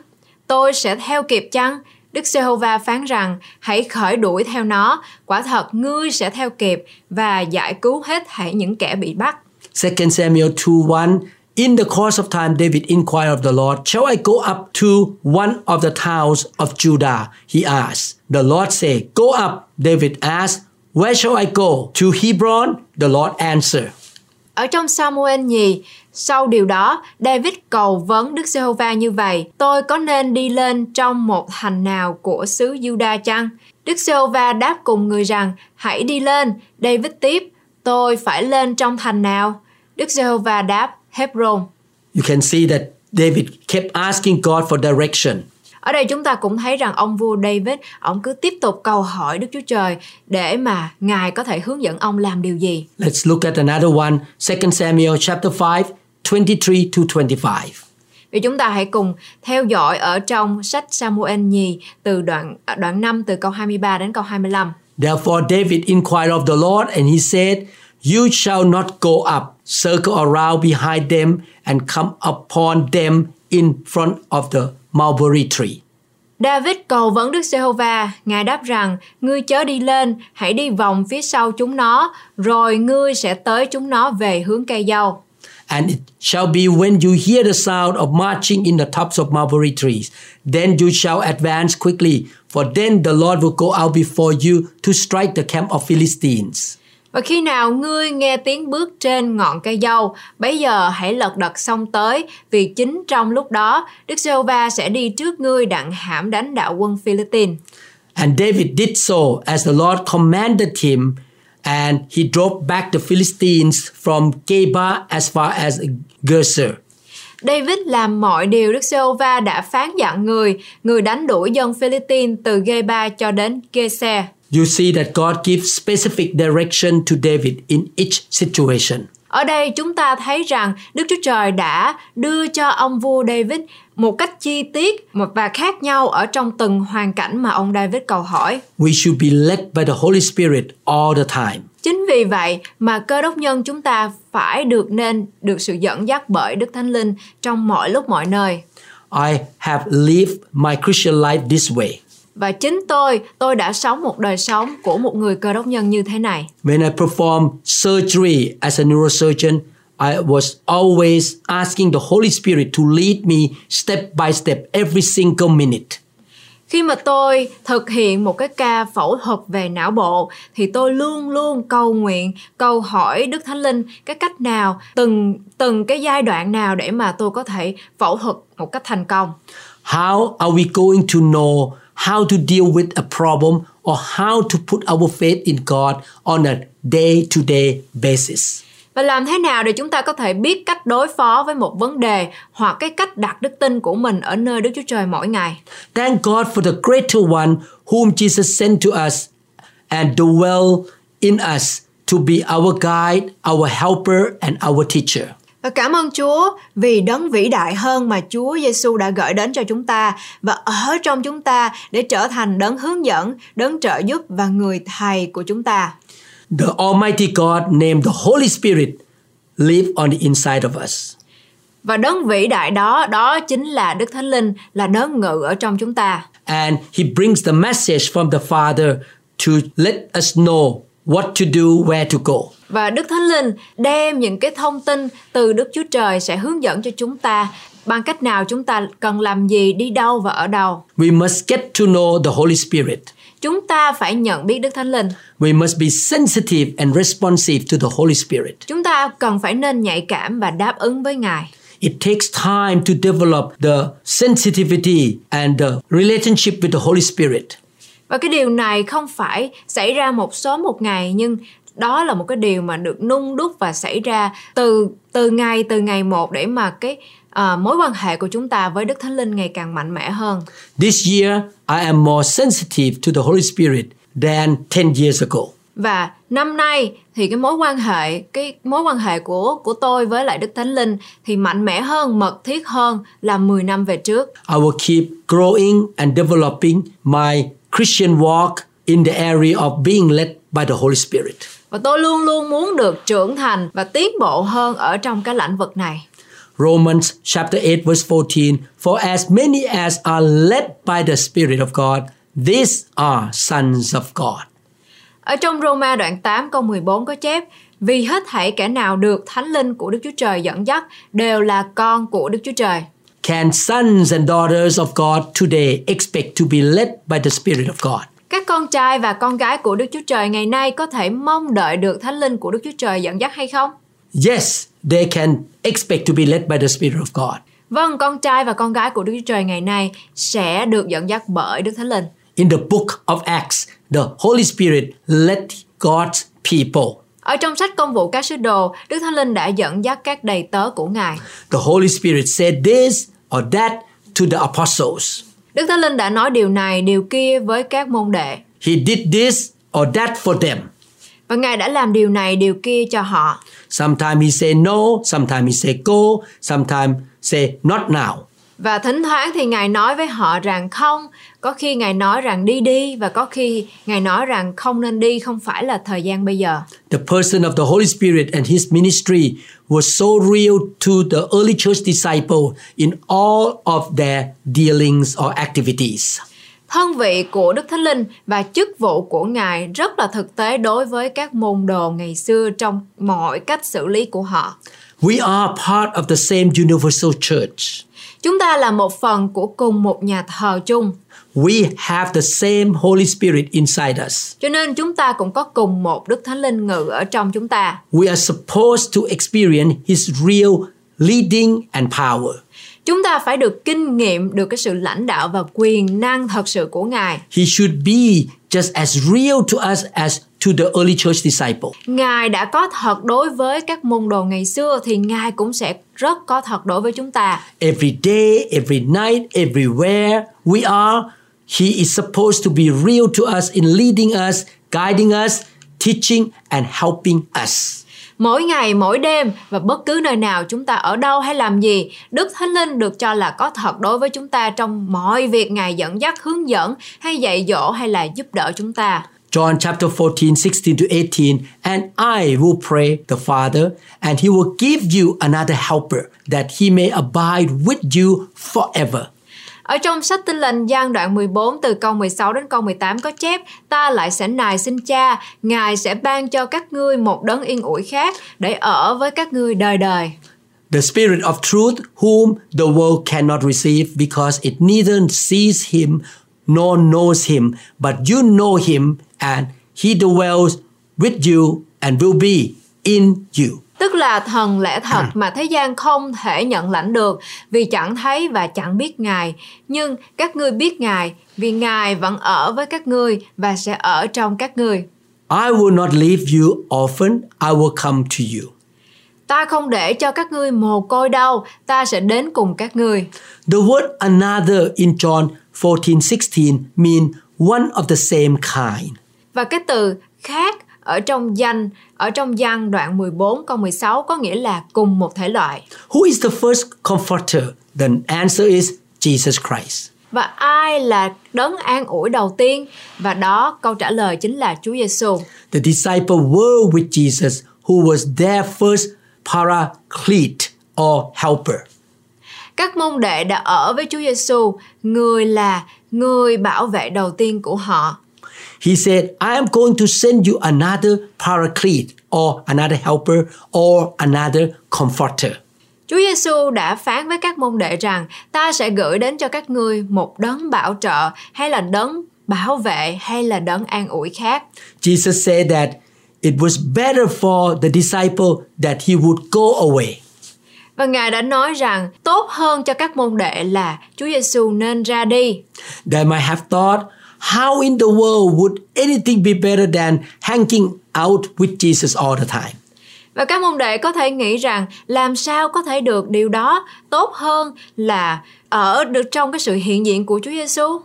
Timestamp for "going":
180.73-181.07, 529.51-529.75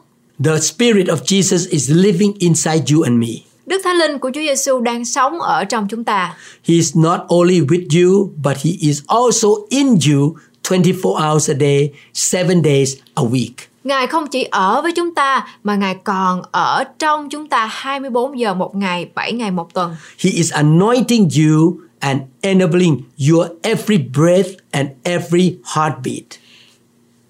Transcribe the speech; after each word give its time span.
The 0.44 0.60
Spirit 0.60 1.06
of 1.06 1.16
Jesus 1.16 1.70
is 1.70 1.90
living 1.90 2.32
inside 2.38 2.82
you 2.92 3.02
and 3.02 3.18
me. 3.20 3.28
Đức 3.66 3.80
Thánh 3.84 3.96
Linh 3.96 4.18
của 4.18 4.30
Chúa 4.34 4.40
Giêsu 4.40 4.80
đang 4.80 5.04
sống 5.04 5.40
ở 5.40 5.64
trong 5.64 5.86
chúng 5.90 6.04
ta. 6.04 6.36
He 6.64 6.74
is 6.74 6.96
not 6.96 7.20
only 7.28 7.60
with 7.60 8.04
you, 8.04 8.30
but 8.44 8.56
He 8.56 8.70
is 8.80 9.02
also 9.06 9.48
in 9.68 9.86
you 9.86 10.36
24 10.70 11.22
hours 11.22 11.50
a 11.50 11.54
day, 11.60 11.90
7 12.32 12.62
days 12.64 12.96
a 13.14 13.22
week. 13.22 13.73
Ngài 13.84 14.06
không 14.06 14.26
chỉ 14.26 14.44
ở 14.50 14.82
với 14.82 14.92
chúng 14.92 15.14
ta 15.14 15.46
mà 15.64 15.74
Ngài 15.74 15.94
còn 15.94 16.42
ở 16.52 16.84
trong 16.98 17.28
chúng 17.28 17.48
ta 17.48 17.66
24 17.66 18.38
giờ 18.38 18.54
một 18.54 18.76
ngày, 18.76 19.08
7 19.14 19.32
ngày 19.32 19.50
một 19.50 19.74
tuần. 19.74 19.96
He 20.18 20.30
is 20.30 20.52
anointing 20.52 21.28
you 21.38 21.76
and 21.98 22.20
enabling 22.40 23.00
your 23.30 23.46
every 23.62 23.98
breath 23.98 24.48
and 24.70 24.88
every 25.02 25.56
heartbeat. 25.74 26.24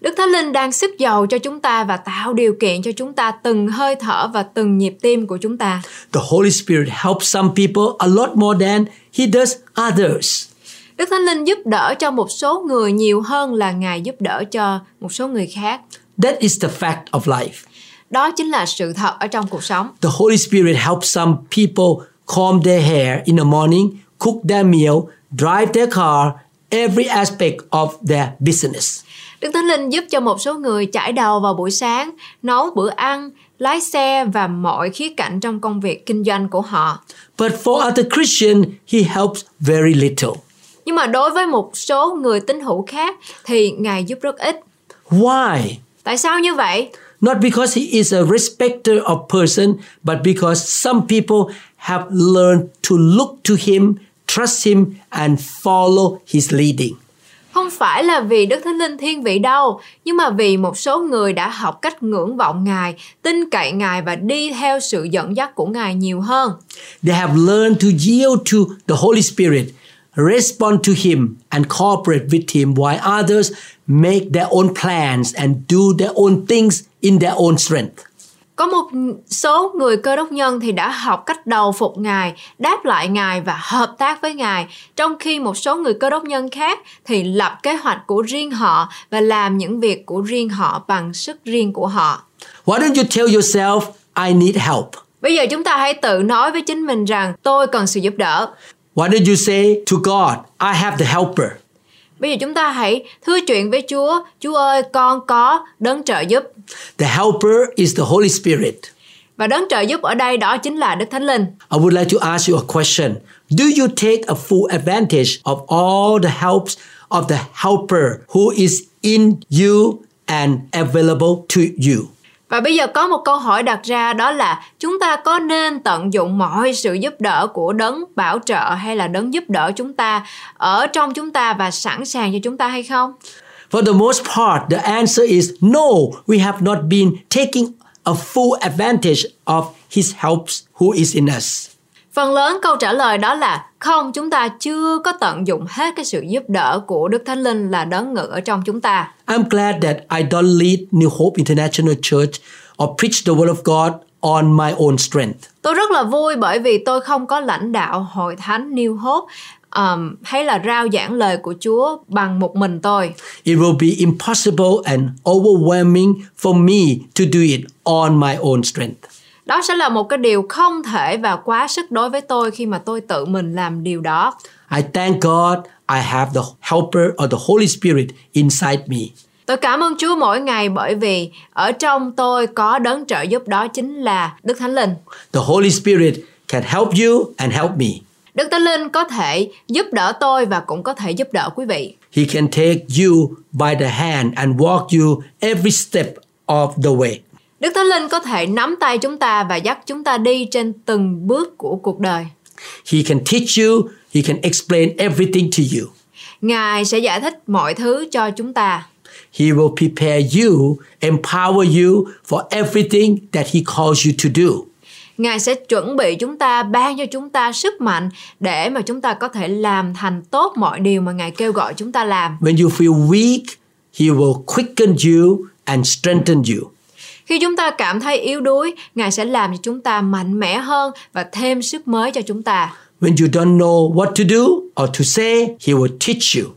Đức 0.01 0.15
Thánh 0.17 0.29
Linh 0.29 0.53
đang 0.53 0.73
sức 0.73 0.99
dầu 0.99 1.27
cho 1.27 1.39
chúng 1.39 1.61
ta 1.61 1.85
và 1.85 1.97
tạo 1.97 2.33
điều 2.33 2.55
kiện 2.61 2.83
cho 2.83 2.93
chúng 2.93 3.13
ta 3.13 3.31
từng 3.31 3.69
hơi 3.69 3.97
thở 3.97 4.31
và 4.35 4.43
từng 4.43 4.79
nhịp 4.79 4.97
tim 5.01 5.27
của 5.27 5.37
chúng 5.37 5.59
ta. 5.59 5.83
The 6.13 6.21
Holy 6.31 6.51
Spirit 6.51 6.89
helps 6.91 7.27
some 7.27 7.49
people 7.57 7.85
a 7.99 8.07
lot 8.07 8.31
more 8.35 8.67
than 8.67 8.85
He 9.19 9.27
does 9.33 9.55
others. 9.89 10.49
Đức 10.97 11.09
Thánh 11.11 11.23
Linh 11.23 11.45
giúp 11.45 11.59
đỡ 11.65 11.95
cho 11.99 12.11
một 12.11 12.31
số 12.31 12.65
người 12.69 12.93
nhiều 12.93 13.21
hơn 13.21 13.55
là 13.55 13.73
Ngài 13.73 14.01
giúp 14.01 14.15
đỡ 14.21 14.45
cho 14.51 14.81
một 15.01 15.13
số 15.13 15.29
người 15.29 15.47
khác. 15.47 15.81
That 16.23 16.39
is 16.39 16.63
the 16.63 16.69
fact 16.69 17.05
of 17.11 17.21
life. 17.39 17.67
Đó 18.11 18.31
chính 18.31 18.51
là 18.51 18.67
sự 18.67 18.93
thật 18.93 19.15
ở 19.19 19.27
trong 19.27 19.47
cuộc 19.47 19.65
sống. 19.65 19.89
The 20.01 20.09
Holy 20.13 20.37
Spirit 20.37 20.77
helps 20.77 21.15
some 21.15 21.33
people 21.57 22.07
comb 22.27 22.63
their 22.65 22.85
hair 22.85 23.19
in 23.25 23.37
the 23.37 23.45
morning, 23.45 23.99
cook 24.19 24.37
their 24.49 24.67
meal, 24.67 24.95
drive 25.31 25.67
their 25.73 25.95
car, 25.95 26.29
every 26.71 27.05
aspect 27.05 27.57
of 27.71 27.89
their 28.09 28.27
business. 28.41 29.05
Đức 29.41 29.51
Thánh 29.55 29.67
Linh 29.67 29.91
giúp 29.91 30.05
cho 30.11 30.21
một 30.21 30.41
số 30.41 30.55
người 30.55 30.87
chải 30.93 31.13
đầu 31.13 31.41
vào 31.41 31.55
buổi 31.55 31.71
sáng, 31.71 32.11
nấu 32.43 32.71
bữa 32.71 32.89
ăn, 32.89 33.31
lái 33.59 33.81
xe 33.81 34.25
và 34.25 34.47
mọi 34.47 34.91
khía 34.91 35.09
cạnh 35.17 35.41
trong 35.41 35.61
công 35.61 35.81
việc 35.81 36.07
kinh 36.07 36.25
doanh 36.25 36.49
của 36.49 36.61
họ. 36.61 36.99
But 37.39 37.53
for 37.65 37.89
other 37.89 38.07
Christian, 38.15 38.65
He 38.89 38.99
helps 39.03 39.45
very 39.61 39.95
little. 39.95 40.41
Nhưng 40.85 40.97
mà 40.97 41.07
đối 41.07 41.31
với 41.31 41.47
một 41.47 41.71
số 41.77 42.15
người 42.15 42.41
tín 42.41 42.61
hữu 42.61 42.85
khác 42.87 43.17
thì 43.45 43.71
Ngài 43.71 44.05
giúp 44.05 44.19
rất 44.23 44.39
ít. 44.39 44.61
Why? 45.11 45.61
Tại 46.05 46.19
sao 46.19 46.41
như 46.41 46.55
vậy? 46.55 46.89
Not 47.21 47.37
because 47.41 47.81
he 47.81 47.87
is 47.87 48.15
a 48.15 48.23
respecter 48.33 48.97
of 48.99 49.27
person, 49.29 49.75
but 50.03 50.17
because 50.25 50.69
some 50.69 51.01
people 51.09 51.55
have 51.77 52.05
learned 52.11 52.67
to 52.91 52.97
look 52.97 53.31
to 53.49 53.55
him, 53.59 53.95
trust 54.27 54.67
him, 54.67 54.87
and 55.11 55.41
follow 55.63 56.19
his 56.27 56.53
leading. 56.53 56.95
Không 57.53 57.71
phải 57.71 58.05
là 58.05 58.21
vì 58.21 58.47
Đức 58.47 58.61
Thánh 58.65 58.79
Linh 58.79 58.99
thiên 58.99 59.23
vị 59.23 59.39
đâu, 59.39 59.81
nhưng 60.05 60.17
mà 60.17 60.31
vì 60.31 60.57
một 60.57 60.79
số 60.79 61.01
người 61.01 61.33
đã 61.33 61.49
học 61.49 61.79
cách 61.83 62.03
ngưỡng 62.03 62.37
vọng 62.37 62.65
Ngài, 62.65 62.95
tin 63.23 63.51
cậy 63.51 63.73
Ngài 63.73 64.03
và 64.03 64.17
đi 64.17 64.53
theo 64.53 64.81
sự 64.81 65.05
dẫn 65.05 65.37
dắt 65.37 65.55
của 65.55 65.67
Ngài 65.67 65.95
nhiều 65.95 66.21
hơn. 66.21 66.53
They 67.03 67.15
have 67.17 67.35
learned 67.37 67.83
to 67.83 67.89
yield 68.07 68.41
to 68.53 68.59
the 68.89 68.95
Holy 68.99 69.23
Spirit, 69.23 69.65
respond 70.17 70.81
to 70.87 70.93
him, 70.97 71.37
and 71.49 71.67
cooperate 71.69 72.27
with 72.27 72.45
him, 72.53 72.75
while 72.75 73.23
others 73.23 73.53
make 73.87 74.33
their 74.35 74.49
own 74.51 74.75
plans 74.75 75.35
and 75.35 75.57
do 75.69 75.79
their 75.99 76.13
own 76.15 76.47
things 76.47 76.83
in 77.01 77.19
their 77.19 77.35
own 77.35 77.57
strength. 77.57 78.05
Có 78.57 78.67
một 78.67 78.91
số 79.29 79.73
người 79.79 79.97
cơ 79.97 80.17
đốc 80.17 80.33
nhân 80.33 80.61
thì 80.61 80.73
đã 80.73 80.91
học 80.91 81.23
cách 81.27 81.47
đầu 81.47 81.73
phục 81.73 81.99
Ngài, 81.99 82.35
đáp 82.59 82.85
lại 82.85 83.09
Ngài 83.09 83.41
và 83.41 83.59
hợp 83.63 83.95
tác 83.99 84.23
với 84.23 84.35
Ngài, 84.35 84.67
trong 84.97 85.19
khi 85.19 85.41
một 85.41 85.57
số 85.57 85.77
người 85.77 85.95
cơ 85.95 86.11
đốc 86.11 86.25
nhân 86.25 86.51
khác 86.51 86.79
thì 87.05 87.25
lập 87.25 87.59
kế 87.63 87.75
hoạch 87.75 87.99
của 88.07 88.23
riêng 88.23 88.51
họ 88.51 88.89
và 89.11 89.21
làm 89.21 89.59
những 89.59 89.81
việc 89.81 90.07
của 90.07 90.21
riêng 90.21 90.49
họ 90.49 90.85
bằng 90.89 91.15
sức 91.15 91.45
riêng 91.45 91.73
của 91.73 91.87
họ. 91.87 92.23
Why 92.65 92.79
don't 92.79 92.95
you 92.97 93.05
tell 93.17 93.37
yourself, 93.37 93.81
I 94.27 94.33
need 94.33 94.57
help? 94.57 94.87
Bây 95.21 95.35
giờ 95.35 95.47
chúng 95.51 95.65
ta 95.65 95.77
hãy 95.77 95.95
tự 95.95 96.23
nói 96.23 96.53
với 96.53 96.63
chính 96.63 96.87
mình 96.87 97.05
rằng 97.05 97.35
tôi 97.43 97.67
cần 97.67 97.87
sự 97.87 98.01
giúp 98.01 98.15
đỡ. 98.17 98.55
Why 98.95 99.09
don't 99.09 99.27
you 99.27 99.37
say 99.37 99.83
to 99.87 99.97
God, 99.97 100.39
I 100.61 100.75
have 100.75 100.99
the 100.99 101.05
helper? 101.05 101.49
Bây 102.19 102.31
giờ 102.31 102.37
chúng 102.41 102.55
ta 102.55 102.71
hãy 102.71 103.05
thưa 103.27 103.41
chuyện 103.41 103.71
với 103.71 103.83
Chúa, 103.91 104.21
Chúa 104.41 104.55
ơi, 104.55 104.83
con 104.93 105.21
có 105.27 105.65
đấng 105.81 106.03
trợ 106.05 106.21
giúp. 106.21 106.45
The 106.99 107.07
helper 107.07 107.57
is 107.75 107.97
the 107.97 108.03
Holy 108.07 108.29
Spirit. 108.29 108.75
Và 109.37 109.47
đấng 109.47 109.65
trợ 109.71 109.81
giúp 109.81 110.03
ở 110.03 110.15
đây 110.15 110.37
đó 110.37 110.59
chính 110.59 110.77
là 110.77 110.95
Đức 110.95 111.05
Thánh 111.11 111.23
Linh. 111.27 111.47
I 111.73 111.79
would 111.79 111.99
like 111.99 112.19
to 112.19 112.19
ask 112.31 112.49
you 112.49 112.59
a 112.59 112.65
question. 112.75 113.15
Do 113.51 113.65
you 113.79 113.89
take 113.97 114.23
a 114.27 114.35
full 114.35 114.67
advantage 114.71 115.41
of 115.43 115.67
all 115.67 116.23
the 116.23 116.31
helps 116.41 116.77
of 117.09 117.27
the 117.29 117.39
helper 117.53 118.07
who 118.29 118.51
is 118.57 118.83
in 119.01 119.35
you 119.61 119.99
and 120.27 120.59
available 120.73 121.45
to 121.55 121.61
you? 121.61 122.14
Và 122.55 122.61
bây 122.61 122.75
giờ 122.75 122.87
có 122.87 123.07
một 123.07 123.23
câu 123.25 123.39
hỏi 123.39 123.63
đặt 123.63 123.81
ra 123.85 124.13
đó 124.13 124.31
là 124.31 124.63
chúng 124.79 125.01
ta 125.01 125.17
có 125.17 125.39
nên 125.39 125.81
tận 125.81 126.13
dụng 126.13 126.39
mọi 126.39 126.75
sự 126.75 126.95
giúp 126.95 127.15
đỡ 127.19 127.47
của 127.55 127.73
đấng 127.73 128.05
bảo 128.17 128.39
trợ 128.47 128.71
hay 128.75 128.97
là 128.97 129.09
đấng 129.09 129.35
giúp 129.35 129.45
đỡ 129.49 129.73
chúng 129.77 129.93
ta 129.93 130.27
ở 130.55 130.87
trong 130.87 131.15
chúng 131.15 131.31
ta 131.31 131.53
và 131.53 131.71
sẵn 131.71 132.05
sàng 132.05 132.33
cho 132.33 132.39
chúng 132.43 132.57
ta 132.57 132.69
hay 132.69 132.83
không? 132.83 133.13
For 133.71 133.85
the 133.85 133.93
most 133.93 134.23
part, 134.25 134.63
the 134.71 134.77
answer 134.77 135.31
is 135.31 135.51
no, 135.61 135.89
we 136.27 136.45
have 136.45 136.59
not 136.61 136.79
been 136.89 137.17
taking 137.31 137.67
a 138.05 138.13
full 138.13 138.59
advantage 138.61 139.23
of 139.45 139.65
his 139.91 140.15
helps 140.17 140.63
who 140.79 140.91
is 140.91 141.15
in 141.15 141.27
us. 141.37 141.74
Phần 142.15 142.33
lớn 142.33 142.59
câu 142.63 142.77
trả 142.77 142.93
lời 142.93 143.19
đó 143.19 143.35
là 143.35 143.67
không, 143.79 144.13
chúng 144.13 144.31
ta 144.31 144.49
chưa 144.49 144.99
có 145.05 145.13
tận 145.13 145.47
dụng 145.47 145.67
hết 145.69 145.95
cái 145.97 146.05
sự 146.05 146.25
giúp 146.29 146.43
đỡ 146.49 146.81
của 146.87 147.09
Đức 147.09 147.23
Thánh 147.27 147.43
Linh 147.43 147.71
là 147.71 147.85
đấng 147.85 148.15
ngự 148.15 148.27
ở 148.27 148.41
trong 148.41 148.63
chúng 148.67 148.81
ta. 148.81 149.13
I'm 149.27 149.45
glad 149.51 149.75
that 149.83 149.97
I 149.97 150.23
don't 150.23 150.59
lead 150.59 150.79
New 150.93 151.09
Hope 151.09 151.35
International 151.37 151.95
Church 152.03 152.41
or 152.83 152.91
preach 152.99 153.27
the 153.27 153.33
Word 153.33 153.55
of 153.55 153.63
God 153.65 153.93
on 154.21 154.57
my 154.57 154.73
own 154.73 154.97
strength. 154.97 155.39
Tôi 155.63 155.75
rất 155.75 155.91
là 155.91 156.03
vui 156.03 156.37
bởi 156.37 156.59
vì 156.59 156.79
tôi 156.79 157.01
không 157.01 157.27
có 157.27 157.41
lãnh 157.41 157.73
đạo 157.73 158.09
hội 158.13 158.37
thánh 158.37 158.71
New 158.75 158.97
Hope 158.97 159.33
um, 159.77 160.15
hay 160.23 160.45
là 160.45 160.63
rao 160.67 160.87
giảng 160.93 161.13
lời 161.13 161.37
của 161.37 161.55
Chúa 161.61 161.97
bằng 162.09 162.41
một 162.41 162.57
mình 162.57 162.81
tôi. 162.81 163.15
It 163.43 163.59
will 163.59 163.79
be 163.81 163.89
impossible 163.99 164.75
and 164.85 165.03
overwhelming 165.31 166.15
for 166.41 166.55
me 166.55 167.05
to 167.19 167.25
do 167.33 167.41
it 167.41 167.61
on 167.85 168.21
my 168.21 168.37
own 168.37 168.63
strength. 168.63 169.14
Đó 169.47 169.61
sẽ 169.69 169.75
là 169.75 169.89
một 169.89 170.05
cái 170.05 170.19
điều 170.19 170.47
không 170.49 170.83
thể 170.83 171.17
và 171.17 171.37
quá 171.37 171.69
sức 171.69 171.91
đối 171.91 172.11
với 172.11 172.21
tôi 172.21 172.51
khi 172.51 172.67
mà 172.67 172.79
tôi 172.79 173.01
tự 173.01 173.25
mình 173.25 173.55
làm 173.55 173.85
điều 173.85 174.01
đó. 174.01 174.35
I 174.77 174.83
thank 174.95 175.23
God 175.23 175.59
I 175.93 176.01
have 176.01 176.31
the 176.35 176.41
helper 176.61 177.05
or 177.25 177.31
the 177.31 177.39
Holy 177.47 177.67
Spirit 177.67 178.07
inside 178.33 178.83
me. 178.87 178.99
Tôi 179.47 179.57
cảm 179.57 179.81
ơn 179.81 179.95
Chúa 179.99 180.17
mỗi 180.17 180.41
ngày 180.41 180.69
bởi 180.69 180.95
vì 180.95 181.31
ở 181.53 181.73
trong 181.73 182.13
tôi 182.13 182.47
có 182.47 182.79
đấng 182.79 183.07
trợ 183.07 183.23
giúp 183.23 183.49
đó 183.49 183.69
chính 183.69 183.95
là 184.01 184.35
Đức 184.43 184.59
Thánh 184.59 184.75
Linh. 184.75 184.91
The 185.33 185.41
Holy 185.45 185.71
Spirit 185.71 186.15
can 186.49 186.63
help 186.63 186.89
you 186.89 187.33
and 187.37 187.55
help 187.55 187.71
me. 187.77 187.87
Đức 188.35 188.49
Thánh 188.51 188.63
Linh 188.63 188.89
có 188.89 189.05
thể 189.05 189.51
giúp 189.69 189.87
đỡ 189.93 190.13
tôi 190.21 190.47
và 190.47 190.61
cũng 190.61 190.83
có 190.83 190.95
thể 190.95 191.11
giúp 191.11 191.29
đỡ 191.33 191.51
quý 191.55 191.65
vị. 191.67 191.95
He 192.13 192.25
can 192.25 192.49
take 192.49 192.81
you 192.99 193.31
by 193.53 193.75
the 193.81 193.89
hand 193.89 194.35
and 194.37 194.57
walk 194.61 195.01
you 195.01 195.23
every 195.41 195.71
step 195.71 196.07
of 196.47 196.73
the 196.83 196.91
way. 196.91 197.19
Đức 197.65 197.73
Thánh 197.75 197.87
Linh 197.87 198.09
có 198.09 198.19
thể 198.19 198.47
nắm 198.47 198.77
tay 198.81 198.99
chúng 198.99 199.19
ta 199.19 199.45
và 199.45 199.57
dắt 199.57 199.79
chúng 199.87 200.05
ta 200.05 200.19
đi 200.19 200.45
trên 200.51 200.73
từng 200.87 201.27
bước 201.27 201.59
của 201.59 201.77
cuộc 201.77 202.01
đời. 202.01 202.27
He 202.93 203.03
can 203.03 203.19
teach 203.33 203.59
you, 203.59 203.89
he 204.15 204.23
can 204.23 204.41
explain 204.43 204.97
everything 204.97 205.51
to 205.51 205.63
you. 205.77 205.89
Ngài 206.41 206.85
sẽ 206.85 206.99
giải 206.99 207.21
thích 207.21 207.35
mọi 207.47 207.75
thứ 207.75 208.07
cho 208.11 208.31
chúng 208.31 208.53
ta. 208.53 208.87
He 209.39 209.47
will 209.47 209.77
prepare 209.77 210.41
you, 210.41 210.77
empower 211.01 211.85
you 211.85 212.07
for 212.29 212.43
everything 212.51 213.17
that 213.33 213.47
he 213.53 213.61
calls 213.77 214.07
you 214.07 214.13
to 214.25 214.31
do. 214.35 214.51
Ngài 215.19 215.41
sẽ 215.41 215.55
chuẩn 215.55 215.97
bị 215.97 216.15
chúng 216.15 216.39
ta, 216.39 216.63
ban 216.63 216.99
cho 216.99 217.07
chúng 217.07 217.31
ta 217.31 217.53
sức 217.53 217.81
mạnh 217.81 218.11
để 218.41 218.71
mà 218.71 218.81
chúng 218.81 219.01
ta 219.01 219.15
có 219.15 219.29
thể 219.29 219.49
làm 219.49 219.95
thành 219.95 220.23
tốt 220.31 220.53
mọi 220.57 220.81
điều 220.81 221.01
mà 221.01 221.13
Ngài 221.13 221.31
kêu 221.31 221.53
gọi 221.53 221.75
chúng 221.75 221.93
ta 221.93 222.05
làm. 222.05 222.37
When 222.41 222.63
you 222.63 222.71
feel 222.71 223.09
weak, 223.09 223.45
he 223.99 224.07
will 224.07 224.43
quicken 224.43 224.97
you 225.07 225.39
and 225.65 225.89
strengthen 225.89 226.37
you. 226.37 226.74
Khi 227.27 227.39
chúng 227.39 227.57
ta 227.57 227.71
cảm 227.71 228.01
thấy 228.01 228.21
yếu 228.21 228.41
đuối, 228.41 228.75
Ngài 228.95 229.11
sẽ 229.11 229.25
làm 229.25 229.53
cho 229.53 229.59
chúng 229.63 229.81
ta 229.81 230.01
mạnh 230.01 230.41
mẽ 230.41 230.59
hơn 230.59 230.93
và 231.13 231.27
thêm 231.33 231.63
sức 231.63 231.89
mới 231.89 232.11
cho 232.11 232.21
chúng 232.23 232.43
ta. 232.43 232.75
When 233.01 233.15
you 233.21 233.29
don't 233.29 233.59
know 233.59 233.95
what 233.95 234.07
to 234.07 234.25
do 234.29 234.43
or 234.85 234.99
to 234.99 235.05
say, 235.05 235.47
he 235.67 235.73
will 235.73 235.99
teach 236.07 236.37
you. 236.37 236.53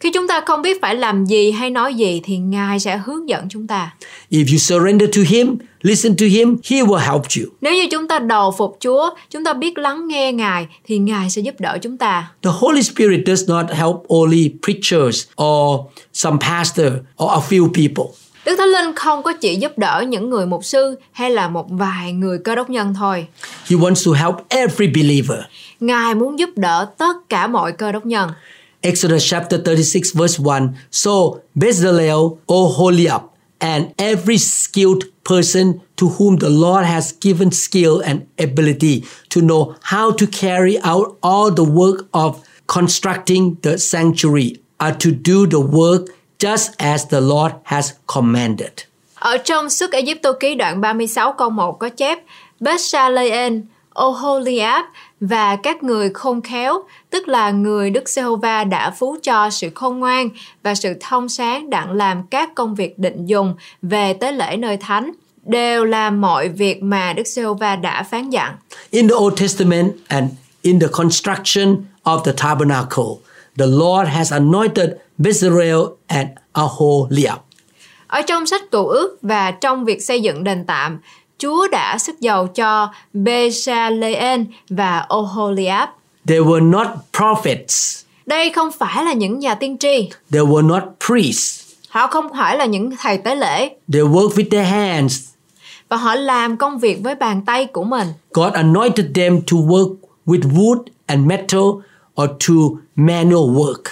Khi 0.00 0.10
chúng 0.14 0.28
ta 0.28 0.40
không 0.46 0.62
biết 0.62 0.80
phải 0.82 0.94
làm 0.94 1.24
gì 1.24 1.50
hay 1.50 1.70
nói 1.70 1.94
gì 1.94 2.20
thì 2.24 2.36
Ngài 2.38 2.80
sẽ 2.80 3.00
hướng 3.04 3.28
dẫn 3.28 3.48
chúng 3.48 3.66
ta. 3.66 3.94
If 4.30 4.44
you 4.52 4.58
surrender 4.58 5.10
to 5.16 5.22
him, 5.28 5.56
listen 5.82 6.16
to 6.16 6.26
him, 6.26 6.56
he 6.70 6.76
will 6.76 6.96
help 6.96 7.22
you. 7.38 7.52
Nếu 7.60 7.74
như 7.74 7.86
chúng 7.90 8.08
ta 8.08 8.18
đầu 8.18 8.54
phục 8.58 8.76
Chúa, 8.80 9.10
chúng 9.30 9.44
ta 9.44 9.52
biết 9.52 9.78
lắng 9.78 10.08
nghe 10.08 10.32
Ngài 10.32 10.66
thì 10.84 10.98
Ngài 10.98 11.30
sẽ 11.30 11.42
giúp 11.42 11.54
đỡ 11.58 11.78
chúng 11.82 11.96
ta. 11.96 12.30
The 12.42 12.50
Holy 12.54 12.82
Spirit 12.82 13.20
does 13.26 13.48
not 13.48 13.66
help 13.70 13.96
only 14.08 14.50
preachers 14.62 15.26
or 15.42 15.80
some 16.12 16.38
pastor 16.40 16.86
or 17.24 17.30
a 17.30 17.40
few 17.50 17.68
people. 17.68 18.04
Đức 18.48 18.56
Thánh 18.58 18.68
Linh 18.68 18.94
không 18.94 19.22
có 19.22 19.32
chỉ 19.32 19.56
giúp 19.56 19.78
đỡ 19.78 20.04
những 20.08 20.30
người 20.30 20.46
mục 20.46 20.64
sư 20.64 20.98
hay 21.12 21.30
là 21.30 21.48
một 21.48 21.66
vài 21.70 22.12
người 22.12 22.38
cơ 22.38 22.54
đốc 22.54 22.70
nhân 22.70 22.94
thôi. 22.94 23.26
He 23.66 23.76
wants 23.76 24.12
to 24.12 24.18
help 24.18 24.34
every 24.48 24.86
believer. 24.86 25.38
Ngài 25.80 26.14
muốn 26.14 26.38
giúp 26.38 26.50
đỡ 26.56 26.86
tất 26.98 27.16
cả 27.28 27.46
mọi 27.46 27.72
cơ 27.72 27.92
đốc 27.92 28.06
nhân. 28.06 28.30
Exodus 28.80 29.30
chapter 29.30 29.60
36 29.66 30.02
verse 30.14 30.42
1 30.44 30.62
So 30.90 31.10
Bezalel, 31.54 32.36
Oholiab, 32.46 33.20
and 33.58 33.84
every 33.96 34.38
skilled 34.38 35.02
person 35.30 35.72
to 36.00 36.06
whom 36.18 36.38
the 36.38 36.48
Lord 36.48 36.86
has 36.86 37.14
given 37.20 37.50
skill 37.50 38.00
and 38.04 38.20
ability 38.38 39.02
to 39.34 39.40
know 39.40 39.74
how 39.82 40.10
to 40.10 40.26
carry 40.40 40.76
out 40.90 41.06
all 41.20 41.50
the 41.56 41.72
work 41.74 42.06
of 42.10 42.36
constructing 42.66 43.56
the 43.62 43.76
sanctuary 43.78 44.52
are 44.78 44.96
to 44.98 45.10
do 45.10 45.46
the 45.46 45.60
work 45.60 46.17
just 46.38 46.70
as 46.76 47.06
the 47.10 47.20
Lord 47.20 47.54
has 47.64 47.90
commanded. 48.06 48.72
Ở 49.14 49.36
trong 49.36 49.70
sức 49.70 49.92
Egypto 49.92 50.32
ký 50.32 50.54
đoạn 50.54 50.80
36 50.80 51.32
câu 51.32 51.50
1 51.50 51.78
có 51.78 51.88
chép 51.88 52.18
Bethsalean, 52.60 53.62
Oholiab 53.94 54.84
và 55.20 55.56
các 55.56 55.82
người 55.82 56.10
khôn 56.14 56.42
khéo, 56.42 56.82
tức 57.10 57.28
là 57.28 57.50
người 57.50 57.90
Đức 57.90 58.08
Giê-hô-va 58.08 58.64
đã 58.64 58.90
phú 58.90 59.16
cho 59.22 59.50
sự 59.50 59.68
khôn 59.74 59.98
ngoan 59.98 60.28
và 60.62 60.74
sự 60.74 60.94
thông 61.00 61.28
sáng 61.28 61.70
đặng 61.70 61.92
làm 61.92 62.22
các 62.30 62.54
công 62.54 62.74
việc 62.74 62.98
định 62.98 63.26
dùng 63.26 63.54
về 63.82 64.12
tế 64.12 64.32
lễ 64.32 64.56
nơi 64.56 64.76
thánh 64.76 65.12
đều 65.44 65.84
làm 65.84 66.20
mọi 66.20 66.48
việc 66.48 66.82
mà 66.82 67.12
Đức 67.12 67.26
Giê-hô-va 67.26 67.76
đã 67.76 68.02
phán 68.02 68.30
dặn. 68.30 68.56
In 68.90 69.08
the 69.08 69.14
Old 69.14 69.40
Testament 69.40 69.92
and 70.08 70.30
in 70.62 70.80
the 70.80 70.88
construction 70.92 71.76
of 72.04 72.22
the 72.24 72.32
tabernacle, 72.32 73.18
the 73.58 73.66
Lord 73.66 74.08
has 74.08 74.32
anointed 74.32 74.90
Bezalel 75.18 75.88
and 76.06 76.28
Aholiab. 76.52 77.38
Ở 78.06 78.22
trong 78.22 78.46
sách 78.46 78.70
cựu 78.70 78.86
ước 78.86 79.18
và 79.22 79.50
trong 79.50 79.84
việc 79.84 80.02
xây 80.02 80.20
dựng 80.22 80.44
đền 80.44 80.64
tạm, 80.66 80.98
Chúa 81.38 81.68
đã 81.68 81.98
sức 81.98 82.20
dầu 82.20 82.46
cho 82.46 82.88
Bezaleel 83.14 84.44
và 84.70 85.06
Oholiab. 85.14 85.88
They 86.26 86.38
were 86.38 86.70
not 86.70 86.86
prophets. 87.18 88.04
Đây 88.26 88.50
không 88.50 88.70
phải 88.78 89.04
là 89.04 89.12
những 89.12 89.38
nhà 89.38 89.54
tiên 89.54 89.76
tri, 89.78 90.10
They 90.32 90.42
were 90.42 90.66
not 90.66 90.82
priests. 91.06 91.64
họ 91.88 92.06
không 92.06 92.26
phải 92.38 92.56
là 92.56 92.64
những 92.64 92.90
thầy 93.00 93.18
tế 93.18 93.34
lễ 93.34 93.68
They 93.92 94.02
worked 94.02 94.28
with 94.30 94.50
their 94.50 94.68
hands. 94.70 95.20
và 95.88 95.96
họ 95.96 96.14
làm 96.14 96.56
công 96.56 96.78
việc 96.78 96.98
với 97.02 97.14
bàn 97.14 97.42
tay 97.46 97.64
của 97.66 97.84
mình. 97.84 98.08
God 98.34 98.52
anointed 98.52 99.06
them 99.14 99.40
to 99.40 99.56
work 99.56 99.94
with 100.26 100.40
wood 100.40 100.78
and 101.06 101.26
metal 101.26 101.60
or 102.22 102.30
to 102.48 102.54
manual 102.96 103.50
work. 103.56 103.82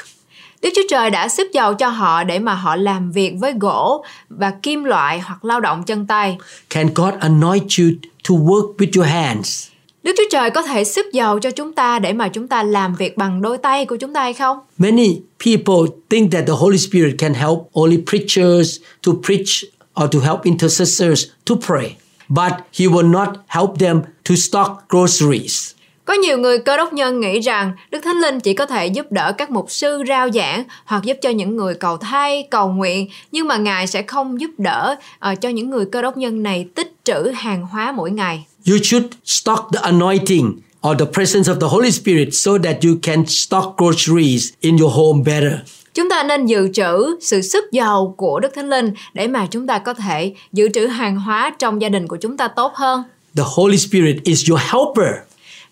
Đức 0.67 0.73
Chúa 0.75 0.89
Trời 0.89 1.11
đã 1.11 1.29
sức 1.29 1.53
dầu 1.53 1.75
cho 1.75 1.89
họ 1.89 2.25
để 2.25 2.39
mà 2.39 2.55
họ 2.55 2.77
làm 2.77 3.13
việc 3.13 3.33
với 3.39 3.53
gỗ 3.61 4.05
và 4.29 4.51
kim 4.63 4.85
loại 4.85 5.21
hoặc 5.21 5.45
lao 5.45 5.61
động 5.61 5.83
chân 5.83 6.07
tay. 6.07 6.39
Can 6.71 6.89
God 6.95 7.15
anoint 7.21 7.63
you 7.79 7.87
to 8.29 8.35
work 8.35 8.77
with 8.77 8.87
your 8.97 9.09
hands? 9.09 9.69
Đức 10.03 10.13
Chúa 10.17 10.25
Trời 10.31 10.51
có 10.51 10.63
thể 10.63 10.85
sức 10.85 11.07
dầu 11.13 11.39
cho 11.39 11.51
chúng 11.51 11.73
ta 11.73 11.99
để 11.99 12.13
mà 12.13 12.29
chúng 12.29 12.49
ta 12.49 12.63
làm 12.63 12.95
việc 12.95 13.17
bằng 13.17 13.43
đôi 13.43 13.59
tay 13.59 13.87
của 13.87 13.97
chúng 13.97 14.13
ta 14.13 14.23
hay 14.23 14.33
không? 14.35 14.59
Many 14.79 15.21
people 15.45 15.97
think 16.11 16.33
that 16.33 16.45
the 16.47 16.55
Holy 16.57 16.79
Spirit 16.79 17.15
can 17.19 17.35
help 17.35 17.59
only 17.73 17.99
preachers 18.11 18.77
to 19.07 19.13
preach 19.27 19.65
or 20.03 20.15
to 20.15 20.21
help 20.21 20.43
intercessors 20.45 21.25
to 21.51 21.55
pray, 21.67 21.97
but 22.29 22.53
He 22.79 22.87
will 22.87 23.11
not 23.11 23.29
help 23.47 23.79
them 23.79 24.01
to 24.29 24.35
stock 24.35 24.89
groceries. 24.89 25.76
Có 26.07 26.15
nhiều 26.15 26.39
người 26.39 26.59
cơ 26.59 26.77
đốc 26.77 26.93
nhân 26.93 27.21
nghĩ 27.21 27.41
rằng 27.41 27.73
Đức 27.91 27.99
Thánh 28.05 28.21
Linh 28.21 28.41
chỉ 28.41 28.55
có 28.55 28.67
thể 28.67 28.87
giúp 28.87 29.13
đỡ 29.13 29.33
các 29.39 29.51
mục 29.51 29.71
sư 29.71 30.03
rao 30.09 30.31
giảng 30.31 30.65
hoặc 30.85 31.05
giúp 31.05 31.17
cho 31.23 31.31
những 31.31 31.57
người 31.57 31.75
cầu 31.75 31.97
thay, 31.97 32.49
cầu 32.51 32.69
nguyện, 32.69 33.09
nhưng 33.33 33.49
mà 33.49 33.57
Ngài 33.57 33.87
sẽ 33.87 34.03
không 34.03 34.41
giúp 34.41 34.51
đỡ 34.59 34.97
uh, 35.33 35.41
cho 35.41 35.49
những 35.49 35.71
người 35.71 35.85
cơ 35.93 36.03
đốc 36.03 36.17
nhân 36.17 36.43
này 36.43 36.67
tích 36.75 36.93
trữ 37.05 37.33
hàng 37.35 37.67
hóa 37.67 37.93
mỗi 37.93 38.11
ngày. 38.11 38.47
You 38.69 38.77
should 38.83 39.07
stock 39.25 39.69
the 39.75 39.81
anointing 39.83 40.53
or 40.89 40.99
the 40.99 41.07
presence 41.13 41.53
of 41.53 41.61
the 41.61 41.67
Holy 41.67 41.91
Spirit 41.91 42.29
so 42.33 42.53
that 42.65 42.77
you 42.85 42.93
can 43.03 43.27
stock 43.27 43.77
groceries 43.77 44.49
in 44.61 44.77
your 44.77 44.93
home 44.93 45.23
better. 45.27 45.53
Chúng 45.95 46.11
ta 46.11 46.23
nên 46.23 46.47
dự 46.47 46.69
trữ 46.73 47.17
sự 47.21 47.43
sức 47.43 47.65
giàu 47.73 48.15
của 48.17 48.41
Đức 48.41 48.53
Thánh 48.55 48.71
Linh 48.71 48.91
để 49.15 49.27
mà 49.27 49.47
chúng 49.51 49.67
ta 49.67 49.79
có 49.79 49.95
thể 49.95 50.35
dự 50.53 50.69
trữ 50.75 50.87
hàng 50.87 51.17
hóa 51.17 51.55
trong 51.59 51.83
gia 51.83 51.89
đình 51.89 52.09
của 52.09 52.17
chúng 52.17 52.37
ta 52.37 52.49
tốt 52.49 52.73
hơn. 52.75 53.03
The 53.37 53.45
Holy 53.47 53.79
Spirit 53.79 54.17
is 54.25 54.51
your 54.51 54.61
helper. 54.63 55.15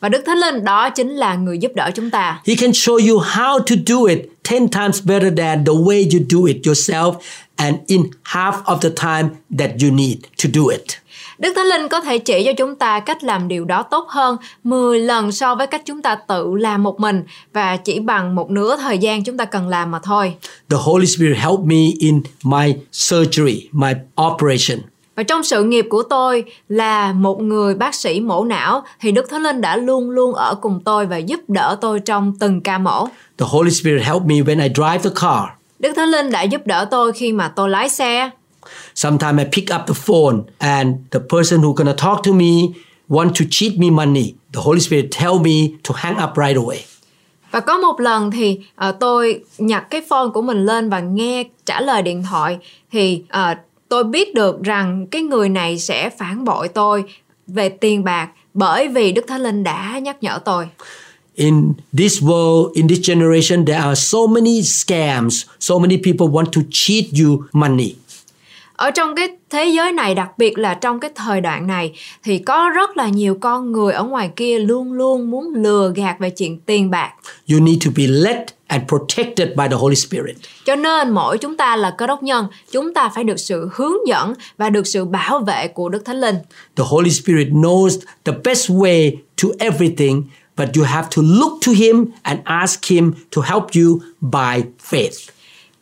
Và 0.04 0.08
Đức 0.08 0.22
Thánh 0.26 0.38
Linh 0.38 0.64
đó 0.64 0.90
chính 0.90 1.10
là 1.10 1.34
người 1.34 1.58
giúp 1.58 1.72
đỡ 1.74 1.90
chúng 1.94 2.10
ta. 2.10 2.40
He 2.46 2.54
can 2.54 2.70
show 2.70 3.10
you 3.10 3.20
how 3.20 3.58
to 3.58 3.74
do 3.86 3.96
it 4.08 4.18
10 4.50 4.68
times 4.68 5.02
better 5.04 5.38
than 5.38 5.64
the 5.64 5.72
way 5.72 6.04
you 6.12 6.20
do 6.30 6.46
it 6.46 6.56
yourself 6.66 7.14
and 7.56 7.76
in 7.86 8.02
half 8.24 8.52
of 8.64 8.78
the 8.78 8.88
time 8.88 9.28
that 9.58 9.70
you 9.82 9.90
need 9.90 10.16
to 10.44 10.50
do 10.54 10.62
it. 10.70 10.82
Đức 11.38 11.52
Thánh 11.56 11.66
Linh 11.66 11.88
có 11.88 12.00
thể 12.00 12.18
chỉ 12.18 12.42
cho 12.44 12.52
chúng 12.52 12.76
ta 12.76 13.00
cách 13.00 13.24
làm 13.24 13.48
điều 13.48 13.64
đó 13.64 13.82
tốt 13.82 14.06
hơn 14.08 14.36
10 14.64 15.00
lần 15.00 15.32
so 15.32 15.54
với 15.54 15.66
cách 15.66 15.82
chúng 15.84 16.02
ta 16.02 16.14
tự 16.14 16.54
làm 16.54 16.82
một 16.82 17.00
mình 17.00 17.22
và 17.52 17.76
chỉ 17.76 18.00
bằng 18.00 18.34
một 18.34 18.50
nửa 18.50 18.76
thời 18.76 18.98
gian 18.98 19.24
chúng 19.24 19.36
ta 19.36 19.44
cần 19.44 19.68
làm 19.68 19.90
mà 19.90 19.98
thôi. 20.02 20.34
The 20.70 20.76
Holy 20.80 21.06
Spirit 21.06 21.36
helped 21.36 21.66
me 21.66 21.86
in 21.98 22.22
my 22.42 22.74
surgery, 22.92 23.68
my 23.72 23.92
operation. 24.22 24.93
Và 25.16 25.22
trong 25.22 25.42
sự 25.42 25.64
nghiệp 25.64 25.86
của 25.90 26.02
tôi 26.02 26.44
là 26.68 27.12
một 27.12 27.40
người 27.40 27.74
bác 27.74 27.94
sĩ 27.94 28.20
mổ 28.20 28.44
não 28.44 28.82
thì 29.00 29.12
Đức 29.12 29.26
Thánh 29.30 29.42
Linh 29.42 29.60
đã 29.60 29.76
luôn 29.76 30.10
luôn 30.10 30.34
ở 30.34 30.54
cùng 30.54 30.80
tôi 30.84 31.06
và 31.06 31.16
giúp 31.16 31.40
đỡ 31.48 31.78
tôi 31.80 32.00
trong 32.00 32.32
từng 32.40 32.60
ca 32.60 32.78
mổ. 32.78 33.06
The 33.38 33.46
Holy 33.48 33.70
Spirit 33.70 34.02
helped 34.02 34.26
me 34.26 34.34
when 34.34 34.62
I 34.62 34.68
drive 34.74 34.98
the 34.98 35.10
car. 35.20 35.44
Đức 35.78 35.92
Thánh 35.96 36.08
Linh 36.08 36.30
đã 36.30 36.42
giúp 36.42 36.66
đỡ 36.66 36.88
tôi 36.90 37.12
khi 37.12 37.32
mà 37.32 37.48
tôi 37.48 37.68
lái 37.68 37.88
xe. 37.88 38.30
Sometimes 38.94 39.38
I 39.38 39.44
pick 39.44 39.74
up 39.74 39.80
the 39.86 39.94
phone 39.94 40.36
and 40.58 40.88
the 41.10 41.20
person 41.30 41.60
who 41.60 41.72
gonna 41.72 41.94
talk 42.02 42.24
to 42.24 42.32
me 42.32 42.52
want 43.08 43.28
to 43.28 43.44
cheat 43.50 43.72
me 43.78 43.90
money. 43.90 44.34
The 44.54 44.60
Holy 44.64 44.80
Spirit 44.80 45.06
tell 45.20 45.32
me 45.38 45.76
to 45.88 45.94
hang 45.96 46.16
up 46.24 46.30
right 46.36 46.56
away. 46.56 46.78
Và 47.50 47.60
có 47.60 47.78
một 47.78 48.00
lần 48.00 48.30
thì 48.30 48.58
uh, 48.88 48.94
tôi 49.00 49.40
nhặt 49.58 49.90
cái 49.90 50.02
phone 50.08 50.28
của 50.34 50.42
mình 50.42 50.64
lên 50.64 50.90
và 50.90 51.00
nghe 51.00 51.44
trả 51.66 51.80
lời 51.80 52.02
điện 52.02 52.22
thoại 52.30 52.58
thì 52.92 53.22
uh, 53.52 53.58
tôi 53.94 54.04
biết 54.04 54.34
được 54.34 54.62
rằng 54.62 55.06
cái 55.10 55.22
người 55.22 55.48
này 55.48 55.78
sẽ 55.78 56.10
phản 56.10 56.44
bội 56.44 56.68
tôi 56.68 57.04
về 57.46 57.68
tiền 57.68 58.04
bạc 58.04 58.28
bởi 58.54 58.88
vì 58.88 59.12
Đức 59.12 59.24
Thánh 59.28 59.40
Linh 59.40 59.64
đã 59.64 59.98
nhắc 60.02 60.22
nhở 60.22 60.38
tôi. 60.44 60.68
In 61.34 61.72
this 61.98 62.22
world, 62.22 62.70
in 62.74 62.88
this 62.88 63.08
generation, 63.08 63.64
there 63.66 63.80
are 63.80 63.94
so 63.94 64.18
many 64.28 64.62
scams. 64.62 65.44
So 65.60 65.78
many 65.78 65.96
people 65.96 66.26
want 66.26 66.44
to 66.44 66.60
cheat 66.70 67.04
you 67.22 67.42
money. 67.52 67.94
Ở 68.72 68.90
trong 68.90 69.14
cái 69.16 69.28
thế 69.50 69.64
giới 69.64 69.92
này 69.92 70.14
đặc 70.14 70.38
biệt 70.38 70.58
là 70.58 70.74
trong 70.74 71.00
cái 71.00 71.10
thời 71.14 71.40
đoạn 71.40 71.66
này 71.66 71.92
thì 72.22 72.38
có 72.38 72.70
rất 72.74 72.96
là 72.96 73.08
nhiều 73.08 73.36
con 73.40 73.72
người 73.72 73.92
ở 73.92 74.04
ngoài 74.04 74.30
kia 74.36 74.58
luôn 74.58 74.92
luôn 74.92 75.30
muốn 75.30 75.54
lừa 75.54 75.92
gạt 75.96 76.16
về 76.20 76.30
chuyện 76.30 76.58
tiền 76.60 76.90
bạc. 76.90 77.12
You 77.52 77.60
need 77.60 77.86
to 77.86 77.90
be 77.96 78.06
led 78.06 78.48
and 78.74 78.88
protected 78.88 79.56
by 79.56 79.68
the 79.68 79.76
Holy 79.76 79.96
Spirit. 79.96 80.36
Cho 80.64 80.76
nên 80.76 81.10
mỗi 81.10 81.38
chúng 81.38 81.56
ta 81.56 81.76
là 81.76 81.94
cơ 81.98 82.06
đốc 82.06 82.22
nhân, 82.22 82.46
chúng 82.70 82.94
ta 82.94 83.08
phải 83.14 83.24
được 83.24 83.36
sự 83.36 83.68
hướng 83.72 84.08
dẫn 84.08 84.34
và 84.58 84.70
được 84.70 84.86
sự 84.86 85.04
bảo 85.04 85.38
vệ 85.38 85.68
của 85.68 85.88
Đức 85.88 86.04
Thánh 86.04 86.20
Linh. 86.20 86.36
The 86.76 86.84
Holy 86.86 87.10
Spirit 87.10 87.48
knows 87.48 87.98
the 88.24 88.32
best 88.44 88.70
way 88.70 89.16
to 89.42 89.48
everything, 89.58 90.22
but 90.56 90.68
you 90.76 90.84
have 90.84 91.08
to 91.16 91.22
look 91.22 91.52
to 91.66 91.72
Him 91.72 92.04
and 92.22 92.40
ask 92.44 92.84
Him 92.84 93.12
to 93.36 93.42
help 93.42 93.64
you 93.74 94.00
by 94.20 94.62
faith. 94.90 95.33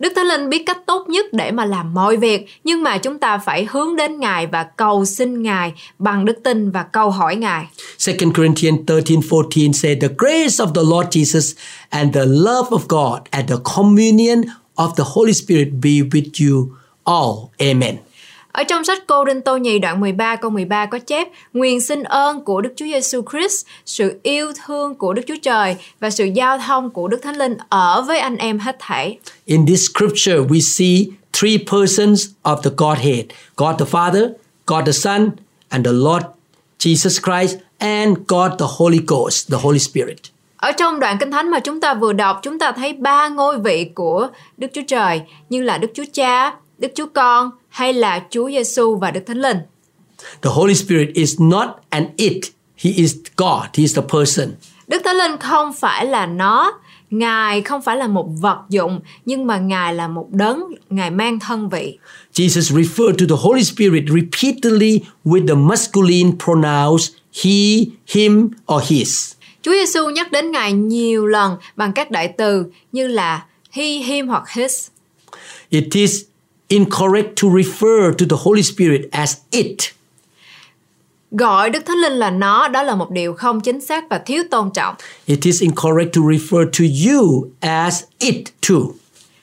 Đức 0.03 0.13
Thánh 0.17 0.27
Linh 0.27 0.49
biết 0.49 0.63
cách 0.67 0.79
tốt 0.87 1.05
nhất 1.09 1.27
để 1.33 1.51
mà 1.51 1.65
làm 1.65 1.95
mọi 1.95 2.17
việc, 2.17 2.47
nhưng 2.65 2.83
mà 2.83 2.99
chúng 2.99 3.19
ta 3.19 3.39
phải 3.39 3.67
hướng 3.71 3.97
đến 3.97 4.21
Ngài 4.21 4.47
và 4.47 4.63
cầu 4.63 5.05
xin 5.05 5.43
Ngài 5.43 5.73
bằng 5.99 6.25
đức 6.25 6.37
tin 6.45 6.71
và 6.71 6.83
câu 6.83 7.11
hỏi 7.11 7.37
Ngài. 7.37 7.67
2 8.07 8.17
Corinthians 8.37 8.81
13:14 8.87 9.73
say 9.73 9.97
the 10.01 10.09
grace 10.19 10.65
of 10.65 10.73
the 10.75 10.83
Lord 10.91 11.09
Jesus 11.09 11.55
and 11.89 12.15
the 12.15 12.25
love 12.25 12.69
of 12.71 12.81
God 12.89 13.21
and 13.31 13.51
the 13.51 13.57
communion 13.77 14.43
of 14.77 14.95
the 14.97 15.05
Holy 15.07 15.33
Spirit 15.33 15.69
be 15.83 15.91
with 15.91 16.47
you 16.47 16.69
all. 17.05 17.69
Amen. 17.71 17.97
Ở 18.53 18.65
trong 18.65 18.85
sách 18.85 19.03
Cô 19.07 19.25
Đinh 19.25 19.41
Tô 19.41 19.57
Nhì 19.57 19.79
đoạn 19.79 20.01
13 20.01 20.37
câu 20.37 20.51
13 20.51 20.87
có 20.87 20.99
chép 20.99 21.29
Nguyện 21.53 21.81
xin 21.81 22.03
ơn 22.03 22.45
của 22.45 22.61
Đức 22.61 22.73
Chúa 22.77 22.85
Giêsu 22.85 23.23
Christ, 23.31 23.67
sự 23.87 24.21
yêu 24.23 24.53
thương 24.65 24.95
của 24.95 25.13
Đức 25.13 25.23
Chúa 25.29 25.37
Trời 25.43 25.77
và 26.01 26.11
sự 26.11 26.25
giao 26.25 26.59
thông 26.59 26.91
của 26.91 27.09
Đức 27.09 27.23
Thánh 27.23 27.37
Linh 27.37 27.57
ở 27.69 28.03
với 28.03 28.19
anh 28.19 28.37
em 28.37 28.59
hết 28.59 28.77
thảy. 28.79 29.19
In 29.45 29.67
this 29.67 29.91
scripture, 29.91 30.37
we 30.37 30.61
see 30.61 31.17
three 31.33 31.59
persons 31.71 32.27
of 32.43 32.57
the 32.63 32.71
Godhead 32.77 33.25
God 33.57 33.77
the 33.79 33.87
Father, 33.91 34.29
God 34.67 34.85
the 34.87 34.93
Son, 34.93 35.31
and 35.69 35.87
the 35.87 35.93
Lord 35.93 36.25
Jesus 36.79 37.21
Christ, 37.23 37.57
and 37.79 38.19
God 38.29 38.53
the 38.59 38.67
Holy 38.79 39.01
Ghost, 39.07 39.51
the 39.51 39.59
Holy 39.63 39.79
Spirit. 39.79 40.19
Ở 40.57 40.73
trong 40.73 41.01
đoạn 41.01 41.17
Kinh 41.19 41.31
Thánh 41.31 41.51
mà 41.51 41.61
chúng 41.61 41.81
ta 41.81 41.95
vừa 41.95 42.13
đọc, 42.13 42.41
chúng 42.43 42.59
ta 42.59 42.73
thấy 42.73 42.93
ba 42.93 43.29
ngôi 43.29 43.59
vị 43.59 43.91
của 43.95 44.29
Đức 44.57 44.69
Chúa 44.73 44.83
Trời 44.89 45.21
như 45.49 45.63
là 45.63 45.79
Đức 45.79 45.91
Chúa 45.95 46.05
Cha, 46.13 46.55
Đức 46.79 46.89
Chúa 46.95 47.07
Con 47.15 47.51
hay 47.73 47.93
là 47.93 48.23
Chúa 48.31 48.51
Giêsu 48.51 48.97
và 48.97 49.11
Đức 49.11 49.21
Thánh 49.27 49.41
Linh. 49.41 49.59
The 50.43 50.51
Holy 50.51 50.75
Spirit 50.75 51.09
is 51.15 51.41
not 51.41 51.69
an 51.89 52.07
it, 52.17 52.37
He 52.77 52.91
is 52.91 53.17
God, 53.37 53.63
He 53.63 53.83
is 53.83 53.97
the 53.97 54.03
person. 54.03 54.49
Đức 54.87 55.03
Thánh 55.05 55.17
Linh 55.17 55.37
không 55.41 55.73
phải 55.73 56.07
là 56.07 56.27
nó, 56.27 56.81
Ngài 57.11 57.63
không 57.63 57.83
phải 57.83 57.97
là 57.97 58.07
một 58.07 58.29
vật 58.41 58.59
dụng, 58.69 59.01
nhưng 59.25 59.47
mà 59.47 59.59
Ngài 59.59 59.95
là 59.95 60.09
một 60.09 60.29
đấng, 60.31 60.63
Ngài 60.91 61.11
mang 61.11 61.41
thân 61.41 61.69
vị. 61.69 61.99
Jesus 62.35 62.77
referred 62.77 63.17
to 63.19 63.37
the 63.37 63.43
Holy 63.43 63.65
Spirit 63.65 64.05
repeatedly 64.09 65.01
with 65.25 65.49
the 65.49 65.55
masculine 65.55 66.31
pronouns 66.45 67.11
he, 67.45 67.51
him, 68.07 68.49
or 68.75 68.83
his. 68.87 69.33
Chúa 69.63 69.73
Giêsu 69.73 70.11
nhắc 70.11 70.33
đến 70.33 70.51
Ngài 70.51 70.73
nhiều 70.73 71.27
lần 71.27 71.57
bằng 71.77 71.93
các 71.93 72.11
đại 72.11 72.35
từ 72.39 72.65
như 72.93 73.07
là 73.07 73.45
he, 73.71 73.85
him 73.85 74.29
hoặc 74.29 74.51
his. 74.51 74.89
It 75.71 75.85
is 75.93 76.23
incorrect 76.73 77.37
to 77.43 77.49
refer 77.49 78.13
to 78.13 78.27
the 78.31 78.37
Holy 78.45 78.63
Spirit 78.63 79.11
as 79.11 79.37
it. 79.51 79.79
Gọi 81.31 81.71
Đức 81.71 81.87
Thánh 81.87 81.97
Linh 81.97 82.13
là 82.13 82.31
nó, 82.31 82.69
đó 82.69 82.83
là 82.83 82.95
một 82.95 83.11
điều 83.11 83.35
không 83.35 83.61
chính 83.61 83.81
xác 83.81 84.05
và 84.11 84.19
thiếu 84.19 84.43
tôn 84.51 84.71
trọng. 84.71 84.95
It 85.27 85.39
is 85.43 85.63
incorrect 85.63 86.13
to 86.15 86.21
refer 86.21 86.65
to 86.65 87.13
you 87.13 87.47
as 87.61 88.03
it 88.19 88.45
too. 88.69 88.79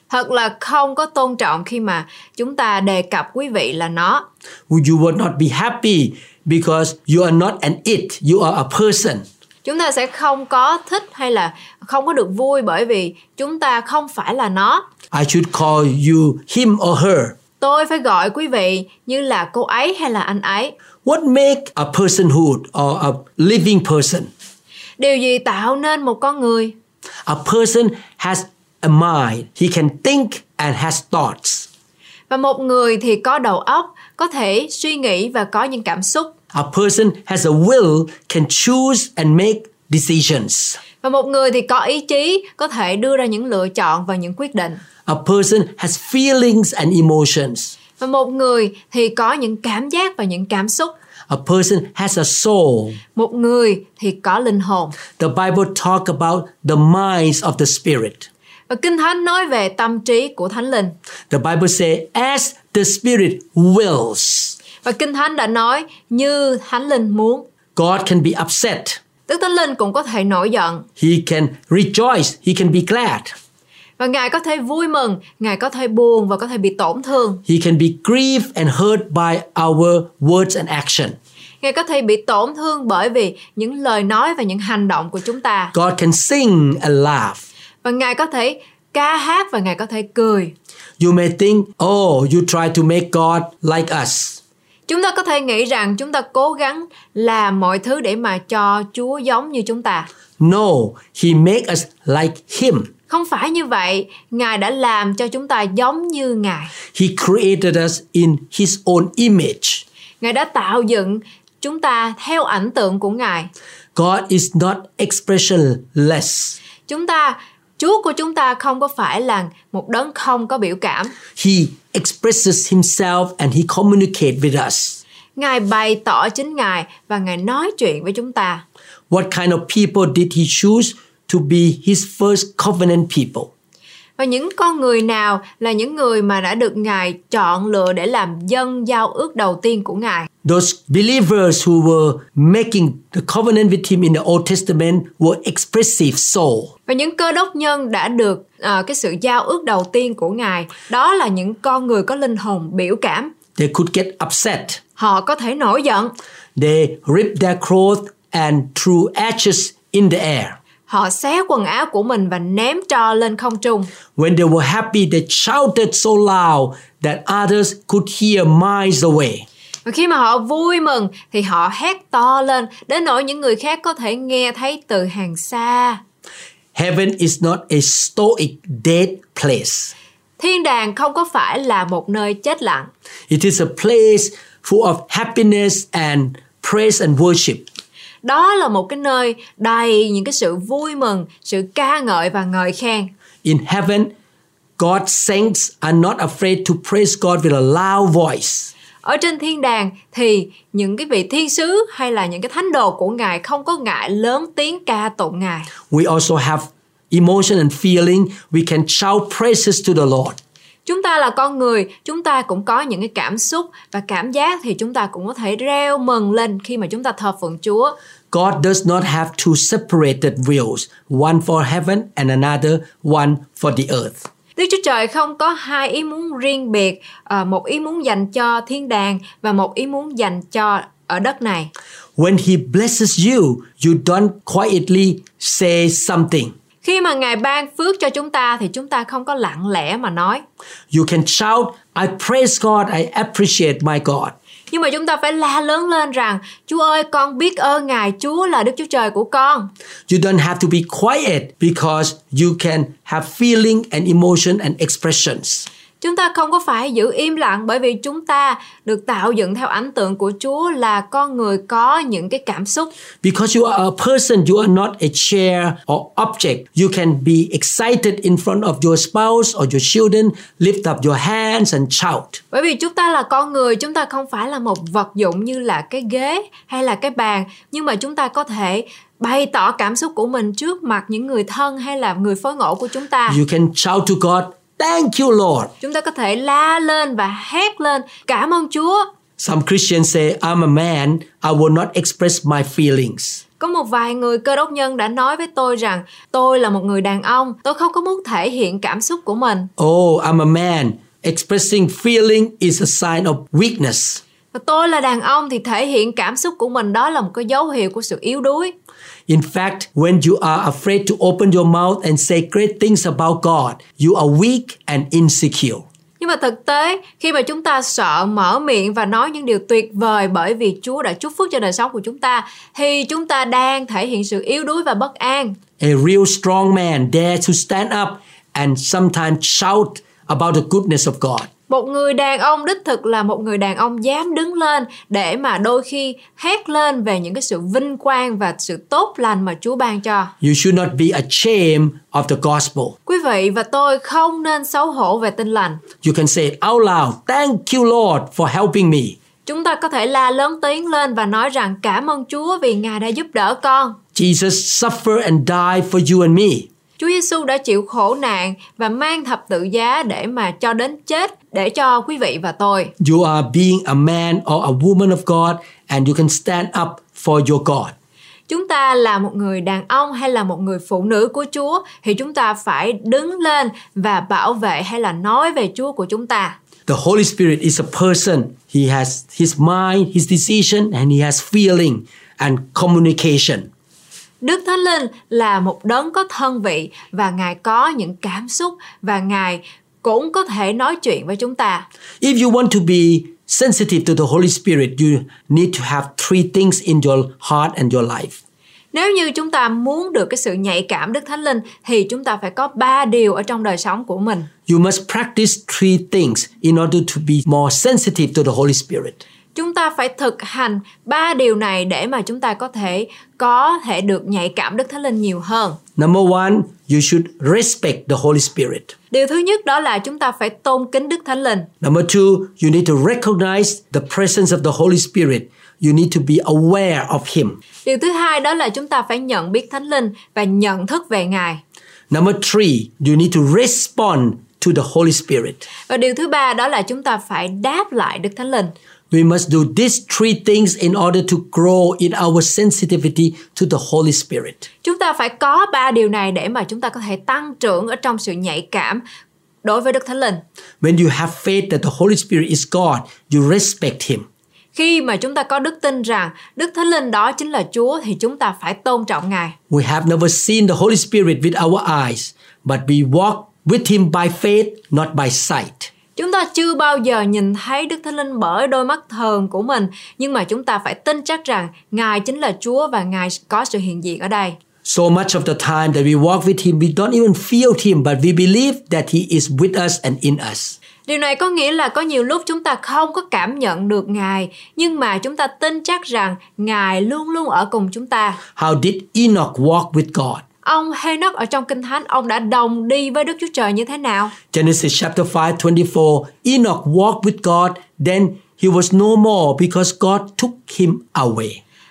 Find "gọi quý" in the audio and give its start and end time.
17.98-18.46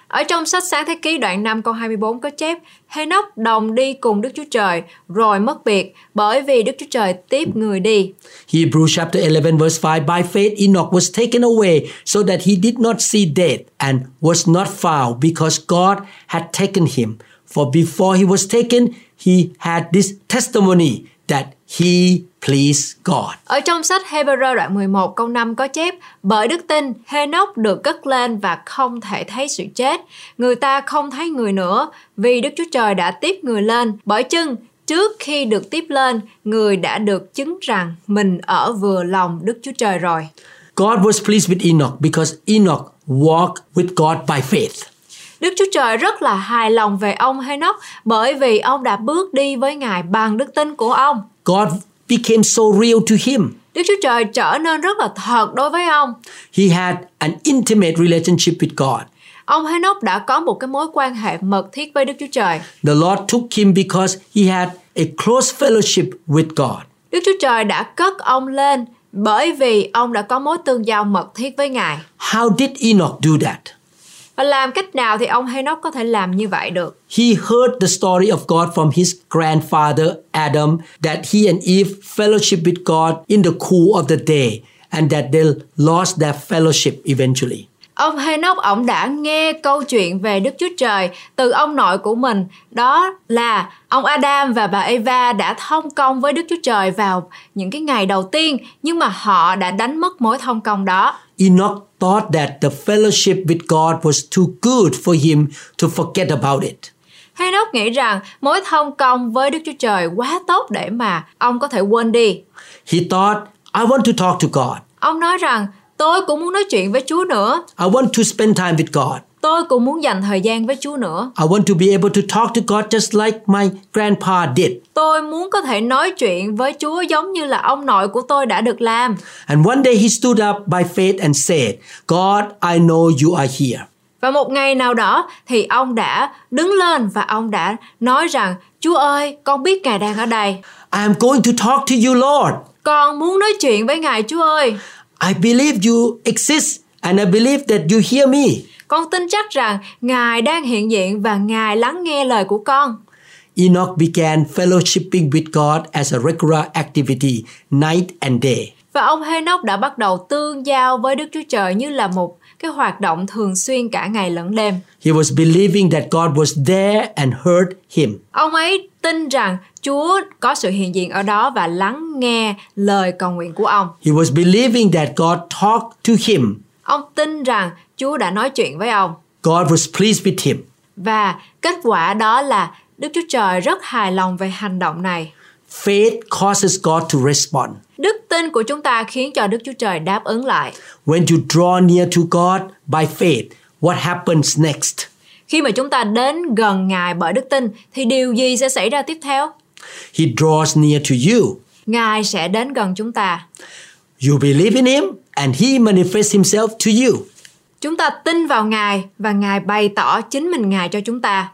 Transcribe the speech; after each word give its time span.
Ở 0.09 0.24
trong 0.24 0.45
sách 0.45 0.63
Sáng 0.72 0.86
Thế 0.88 0.95
Ký 1.01 1.17
đoạn 1.17 1.43
5 1.43 1.61
câu 1.61 1.74
24 1.74 2.20
có 2.20 2.30
chép 2.30 2.57
Henoch 2.88 3.38
đồng 3.38 3.76
đi 3.76 3.93
cùng 3.93 4.22
Đức 4.22 4.30
Chúa 4.36 4.43
Trời 4.51 4.82
rồi 5.09 5.39
mất 5.39 5.65
biệt 5.65 5.93
bởi 6.13 6.41
vì 6.41 6.63
Đức 6.63 6.72
Chúa 6.80 6.86
Trời 6.89 7.13
tiếp 7.13 7.55
người 7.55 7.80
đi. 7.80 8.11
Hebrews 8.51 8.88
chapter 8.95 9.24
11 9.24 9.51
verse 9.59 9.89
5 9.99 10.05
By 10.05 10.30
faith 10.34 10.67
Enoch 10.67 10.93
was 10.93 11.24
taken 11.24 11.41
away 11.41 11.88
so 12.05 12.20
that 12.24 12.39
he 12.41 12.53
did 12.63 12.80
not 12.80 12.95
see 12.99 13.26
death 13.36 13.61
and 13.78 13.99
was 14.22 14.53
not 14.53 14.67
found 14.82 15.15
because 15.22 15.61
God 15.67 15.97
had 16.28 16.43
taken 16.59 16.86
him. 16.95 17.17
For 17.54 17.72
before 17.72 18.18
he 18.18 18.24
was 18.24 18.52
taken, 18.52 18.88
he 19.26 19.34
had 19.58 19.84
this 19.93 20.12
testimony 20.28 21.02
that 21.28 21.45
he 21.80 22.22
pleased 22.47 22.97
God. 23.04 23.36
Ở 23.45 23.60
trong 23.60 23.84
sách 23.84 24.02
Hebrew 24.10 24.56
đoạn 24.56 24.74
11 24.74 25.16
câu 25.16 25.28
5 25.28 25.56
có 25.56 25.68
chép 25.68 25.95
Bởi 26.24 26.47
đức 26.47 26.68
tin, 26.68 26.93
Henoch 27.06 27.58
được 27.58 27.84
cất 27.84 28.08
lên 28.08 28.38
và 28.38 28.62
không 28.66 29.02
thể 29.02 29.24
thấy 29.24 29.47
sự 29.47 29.64
chết. 29.76 30.02
Người 30.38 30.56
ta 30.56 30.82
không 30.82 31.12
thấy 31.12 31.30
người 31.30 31.52
nữa 31.52 31.89
vì 32.18 32.41
Đức 32.41 32.50
Chúa 32.58 32.64
Trời 32.72 32.95
đã 32.95 33.12
tiếp 33.12 33.39
người 33.43 33.62
lên. 33.62 33.93
Bởi 34.06 34.24
chưng, 34.24 34.56
trước 34.88 35.12
khi 35.20 35.45
được 35.45 35.70
tiếp 35.70 35.86
lên, 35.89 36.22
người 36.43 36.78
đã 36.78 36.97
được 36.97 37.34
chứng 37.36 37.58
rằng 37.62 37.95
mình 38.08 38.38
ở 38.41 38.74
vừa 38.74 39.04
lòng 39.04 39.39
Đức 39.43 39.60
Chúa 39.64 39.72
Trời 39.78 39.97
rồi. 39.97 40.28
God 40.76 41.00
was 41.00 41.26
pleased 41.26 41.50
with 41.52 41.74
Enoch 41.74 42.02
because 42.02 42.36
Enoch 42.45 42.93
walked 43.08 43.62
with 43.76 43.88
God 43.95 44.18
by 44.28 44.41
faith. 44.52 44.99
Đức 45.40 45.54
Chúa 45.58 45.66
Trời 45.72 45.98
rất 45.98 46.22
là 46.22 46.36
hài 46.36 46.72
lòng 46.72 46.98
về 46.98 47.14
ông 47.14 47.40
Henoch 47.40 47.76
bởi 48.06 48.34
vì 48.34 48.60
ông 48.60 48.84
đã 48.84 48.96
bước 48.96 49.34
đi 49.34 49.56
với 49.56 49.76
Ngài 49.76 50.04
bằng 50.04 50.38
đức 50.38 50.56
tin 50.56 50.76
của 50.76 50.94
ông. 50.94 51.22
God 51.46 51.68
became 52.10 52.44
so 52.44 52.64
real 52.82 52.98
to 53.10 53.16
him. 53.24 53.54
Đức 53.74 53.82
Chúa 53.88 53.94
Trời 54.04 54.26
trở 54.26 54.58
nên 54.62 54.82
rất 54.82 54.98
là 54.98 55.10
thật 55.16 55.54
đối 55.54 55.70
với 55.70 55.86
ông. 55.86 56.14
He 56.54 56.68
had 56.68 56.96
an 57.18 57.32
intimate 57.44 57.94
relationship 57.98 58.54
with 58.60 58.70
God. 58.78 59.02
Ông 59.46 59.66
Henoch 59.66 60.04
đã 60.04 60.20
có 60.20 60.40
một 60.40 60.54
cái 60.54 60.68
mối 60.68 60.88
quan 60.94 61.16
hệ 61.16 61.38
mật 61.42 61.70
thiết 61.72 61.92
với 61.94 62.06
Đức 62.06 62.14
Chúa 62.20 62.28
Trời. 62.32 62.60
The 62.60 62.94
Lord 62.94 63.22
took 63.28 63.44
him 63.56 63.74
because 63.74 64.20
he 64.36 64.44
had 64.44 64.70
a 64.96 65.04
close 65.26 65.56
fellowship 65.60 66.10
with 66.28 66.50
God. 66.56 66.84
Đức 67.12 67.20
Chúa 67.26 67.38
Trời 67.40 67.64
đã 67.64 67.84
cất 67.84 68.20
ông 68.20 68.48
lên 68.48 68.86
bởi 69.12 69.52
vì 69.52 69.90
ông 69.94 70.14
đã 70.14 70.22
có 70.22 70.40
mối 70.40 70.58
tương 70.66 70.86
giao 70.88 71.04
mật 71.04 71.36
thiết 71.36 71.58
với 71.58 71.70
Ngài. 71.70 71.98
How 72.20 72.56
did 72.58 72.70
Enoch 72.80 73.20
do 73.22 73.32
that? 73.42 73.60
Và 74.40 74.46
làm 74.46 74.72
cách 74.72 74.96
nào 74.96 75.18
thì 75.18 75.26
ông 75.26 75.46
Henoch 75.46 75.82
có 75.82 75.92
thể 75.92 76.04
làm 76.04 76.32
như 76.32 76.48
vậy 76.48 76.70
được? 76.70 77.02
He 77.18 77.26
heard 77.26 77.74
the 77.82 77.88
story 77.88 78.28
of 78.28 78.38
God 78.48 78.70
from 78.76 78.90
his 78.94 79.16
grandfather 79.30 80.12
Adam 80.32 80.78
that 81.04 81.18
he 81.18 81.40
and 81.48 81.64
Eve 81.66 81.90
fellowship 82.16 82.64
with 82.64 82.76
God 82.86 83.16
in 83.28 83.44
the 83.44 83.50
cool 83.60 84.04
of 84.04 84.04
the 84.04 84.16
day 84.28 84.62
and 84.90 85.12
that 85.14 85.26
they 85.34 85.44
lost 85.76 86.20
their 86.20 86.36
fellowship 86.48 86.92
eventually. 87.06 87.66
Ông 87.94 88.18
Henoch 88.18 88.58
ông 88.58 88.86
đã 88.86 89.08
nghe 89.08 89.54
câu 89.54 89.84
chuyện 89.84 90.20
về 90.20 90.40
Đức 90.40 90.54
Chúa 90.60 90.70
Trời 90.78 91.10
từ 91.36 91.50
ông 91.50 91.76
nội 91.76 91.98
của 91.98 92.16
mình, 92.16 92.46
đó 92.72 93.14
là 93.28 93.70
ông 93.90 94.06
Adam 94.06 94.54
và 94.54 94.68
bà 94.68 94.80
Eva 94.80 95.34
đã 95.34 95.56
thông 95.68 95.90
công 95.90 96.22
với 96.22 96.34
Đức 96.34 96.44
Chúa 96.50 96.60
Trời 96.64 96.92
vào 96.92 97.30
những 97.56 97.72
cái 97.72 97.82
ngày 97.82 98.06
đầu 98.06 98.24
tiên, 98.24 98.58
nhưng 98.84 99.00
mà 99.00 99.08
họ 99.08 99.56
đã 99.56 99.72
đánh 99.72 100.00
mất 100.00 100.22
mối 100.22 100.38
thông 100.38 100.62
công 100.62 100.86
đó. 100.86 101.16
Enoch 101.38 101.89
thought 102.00 102.32
that 102.34 102.50
the 102.62 102.70
fellowship 102.70 103.45
with 103.45 103.68
God 103.68 104.04
was 104.04 104.30
too 104.36 104.45
good 104.62 104.93
for 105.04 105.16
him 105.28 105.47
to 105.78 105.88
forget 105.88 106.30
about 106.30 106.64
it. 106.64 106.78
Henoch 107.34 107.74
nghĩ 107.74 107.89
rằng 107.89 108.20
mối 108.41 108.62
thông 108.70 108.95
công 108.95 109.32
với 109.32 109.52
Đức 109.52 109.60
Chúa 109.66 109.72
Trời 109.80 110.08
quá 110.16 110.39
tốt 110.47 110.68
để 110.72 110.89
mà 110.89 111.28
ông 111.38 111.60
có 111.60 111.68
thể 111.68 111.80
quên 111.80 112.12
đi. 112.12 112.41
He 112.91 113.00
thought, 113.10 113.38
I 113.74 113.82
want 113.82 114.02
to 114.04 114.12
talk 114.18 114.39
to 114.41 114.47
God. 114.52 114.78
Ông 115.00 115.20
nói 115.20 115.38
rằng 115.38 115.68
tôi 115.97 116.22
cũng 116.28 116.39
muốn 116.39 116.54
nói 116.54 116.64
chuyện 116.70 116.91
với 116.91 117.04
Chúa 117.08 117.24
nữa. 117.30 117.64
I 117.80 117.86
want 117.86 118.08
to 118.18 118.24
spend 118.24 118.58
time 118.58 118.74
with 118.74 118.88
God. 118.93 119.22
Tôi 119.42 119.64
cũng 119.64 119.86
muốn 119.86 120.04
dành 120.04 120.22
thời 120.22 120.42
gian 120.42 120.66
với 120.66 120.78
Chúa 120.80 120.98
nữa. 120.98 121.32
I 121.40 121.46
want 121.46 121.64
to 121.64 121.74
be 121.80 121.86
able 121.92 122.10
to 122.16 122.22
talk 122.36 122.54
to 122.56 122.62
God 122.68 122.86
just 122.86 123.26
like 123.26 123.38
my 123.46 123.70
grandpa 123.94 124.54
did. 124.56 124.72
Tôi 124.94 125.22
muốn 125.22 125.50
có 125.50 125.62
thể 125.62 125.82
nói 125.82 126.12
chuyện 126.12 126.56
với 126.56 126.74
Chúa 126.80 127.02
giống 127.02 127.34
như 127.34 127.46
là 127.46 127.58
ông 127.58 127.86
nội 127.86 128.08
của 128.08 128.22
tôi 128.22 128.46
đã 128.46 128.62
được 128.62 128.82
làm. 128.82 129.16
And 129.46 129.68
one 129.68 129.82
day 129.86 129.96
he 129.96 130.08
stood 130.08 130.40
up 130.50 130.68
by 130.68 130.84
faith 130.96 131.22
and 131.22 131.46
said, 131.46 131.76
God, 132.08 132.44
I 132.74 132.80
know 132.80 133.12
you 133.24 133.34
are 133.34 133.54
here. 133.60 133.86
Và 134.22 134.32
một 134.32 134.52
ngày 134.52 134.76
nào 134.76 134.94
đó 134.94 135.30
thì 135.48 135.66
ông 135.66 135.96
đã 135.96 136.34
đứng 136.52 136.72
lên 136.72 137.10
và 137.14 137.22
ông 137.22 137.52
đã 137.52 137.76
nói 138.00 138.28
rằng 138.28 138.56
Chúa 138.80 138.96
ơi, 138.96 139.38
con 139.44 139.64
biết 139.64 139.82
Ngài 139.84 140.00
đang 140.00 140.18
ở 140.18 140.26
đây. 140.26 140.52
I 140.52 141.00
am 141.00 141.14
going 141.20 141.42
to 141.42 141.52
talk 141.58 141.80
to 141.90 141.96
you, 142.06 142.16
Lord. 142.16 142.56
Con 142.84 143.20
muốn 143.20 143.40
nói 143.40 143.54
chuyện 143.60 143.88
với 143.88 144.00
Ngài 144.00 144.24
Chúa 144.24 144.42
ơi. 144.44 144.78
I 145.28 145.34
believe 145.34 145.78
you 145.90 146.20
exist 146.24 146.80
and 147.02 147.20
I 147.20 147.26
believe 147.26 147.64
that 147.68 147.82
you 147.92 148.02
hear 148.12 148.30
me. 148.30 148.48
Con 148.90 149.10
tin 149.12 149.28
chắc 149.30 149.50
rằng 149.50 149.78
Ngài 150.02 150.42
đang 150.42 150.64
hiện 150.64 150.92
diện 150.92 151.22
và 151.22 151.38
Ngài 151.38 151.78
lắng 151.78 152.04
nghe 152.04 152.26
lời 152.26 152.44
của 152.44 152.58
con. 152.58 152.96
Enoch 153.56 153.98
began 153.98 154.44
fellowshipping 154.56 155.30
with 155.30 155.44
God 155.54 155.88
as 155.92 156.14
a 156.14 156.20
regular 156.20 156.66
activity, 156.74 157.44
night 157.72 158.08
and 158.20 158.44
day. 158.44 158.74
Và 158.94 159.02
ông 159.02 159.22
Henoch 159.22 159.64
đã 159.64 159.78
bắt 159.78 159.98
đầu 159.98 160.26
tương 160.30 160.66
giao 160.66 160.98
với 160.98 161.16
Đức 161.16 161.26
Chúa 161.32 161.42
Trời 161.50 161.76
như 161.76 161.90
là 161.90 162.08
một 162.08 162.38
cái 162.60 162.72
hoạt 162.72 163.02
động 163.02 163.28
thường 163.28 163.56
xuyên 163.56 163.90
cả 163.90 164.08
ngày 164.08 164.32
lẫn 164.32 164.56
đêm. 164.56 164.74
He 165.06 165.12
was 165.12 165.38
believing 165.38 165.92
that 165.92 166.04
God 166.12 166.32
was 166.32 166.66
there 166.66 167.12
and 167.16 167.34
heard 167.46 167.70
him. 167.90 168.18
Ông 168.32 168.56
ấy 168.56 168.90
tin 169.02 169.30
rằng 169.30 169.58
Chúa 169.82 170.22
có 170.40 170.56
sự 170.56 170.70
hiện 170.70 170.96
diện 170.96 171.10
ở 171.10 171.24
đó 171.24 171.52
và 171.56 171.68
lắng 171.68 172.20
nghe 172.20 172.56
lời 172.76 173.12
cầu 173.20 173.32
nguyện 173.32 173.54
của 173.54 173.66
ông. 173.66 173.88
He 174.06 174.12
was 174.12 174.36
believing 174.36 174.92
that 174.92 175.10
God 175.16 175.38
talked 175.62 175.98
to 176.08 176.14
him. 176.28 176.62
Ông 176.84 177.02
tin 177.16 177.44
rằng 177.44 177.70
Chúa 178.00 178.18
đã 178.18 178.32
nói 178.32 178.50
chuyện 178.50 178.78
với 178.78 178.89
ông 178.89 179.14
God 179.43 179.68
was 179.68 179.97
pleased 179.97 180.28
with 180.28 180.36
him. 180.43 180.64
và 180.95 181.36
kết 181.62 181.76
quả 181.84 182.14
đó 182.14 182.41
là 182.41 182.72
Đức 182.97 183.08
Chúa 183.14 183.22
Trời 183.30 183.60
rất 183.62 183.78
hài 183.84 184.12
lòng 184.12 184.38
về 184.38 184.50
hành 184.50 184.80
động 184.80 185.02
này. 185.02 185.32
Faith 185.84 186.20
causes 186.39 186.76
God 186.84 187.04
to 187.14 187.20
respond. 187.28 187.72
Đức 187.97 188.16
tin 188.30 188.50
của 188.52 188.64
chúng 188.64 188.82
ta 188.82 189.04
khiến 189.04 189.34
cho 189.34 189.47
Đức 189.47 189.58
Chúa 189.66 189.74
Trời 189.80 190.00
đáp 190.00 190.24
ứng 190.24 190.45
lại. 190.45 190.74
When 191.06 191.26
you 191.32 191.39
draw 191.50 191.86
near 191.86 192.08
to 192.16 192.22
God 192.32 192.62
by 192.88 193.06
faith, 193.20 193.43
what 193.82 193.95
happens 194.00 194.60
next? 194.60 194.95
Khi 195.47 195.62
mà 195.62 195.72
chúng 195.72 195.89
ta 195.89 196.04
đến 196.04 196.56
gần 196.56 196.88
Ngài 196.88 197.14
bởi 197.14 197.34
đức 197.34 197.45
tin 197.50 197.70
thì 197.93 198.06
điều 198.06 198.34
gì 198.34 198.58
sẽ 198.58 198.70
xảy 198.70 198.89
ra 198.89 199.02
tiếp 199.02 199.18
theo? 199.22 199.52
He 200.20 200.26
draws 200.26 200.82
near 200.82 201.02
to 201.10 201.16
you. 201.32 201.58
Ngài 201.86 202.24
sẽ 202.24 202.47
đến 202.47 202.74
gần 202.74 202.95
chúng 202.95 203.12
ta. 203.12 203.47
You 204.30 204.38
believe 204.38 204.76
in 204.76 204.86
him 204.86 205.04
and 205.32 205.62
he 205.62 205.68
manifests 205.68 206.41
himself 206.41 206.68
to 206.68 206.91
you. 207.06 207.26
Chúng 207.82 207.97
ta 207.97 208.09
tin 208.09 208.47
vào 208.47 208.65
Ngài 208.65 209.03
và 209.19 209.32
Ngài 209.32 209.59
bày 209.59 209.89
tỏ 209.89 210.21
chính 210.21 210.51
mình 210.51 210.69
Ngài 210.69 210.89
cho 210.89 210.99
chúng 211.05 211.21
ta. 211.21 211.51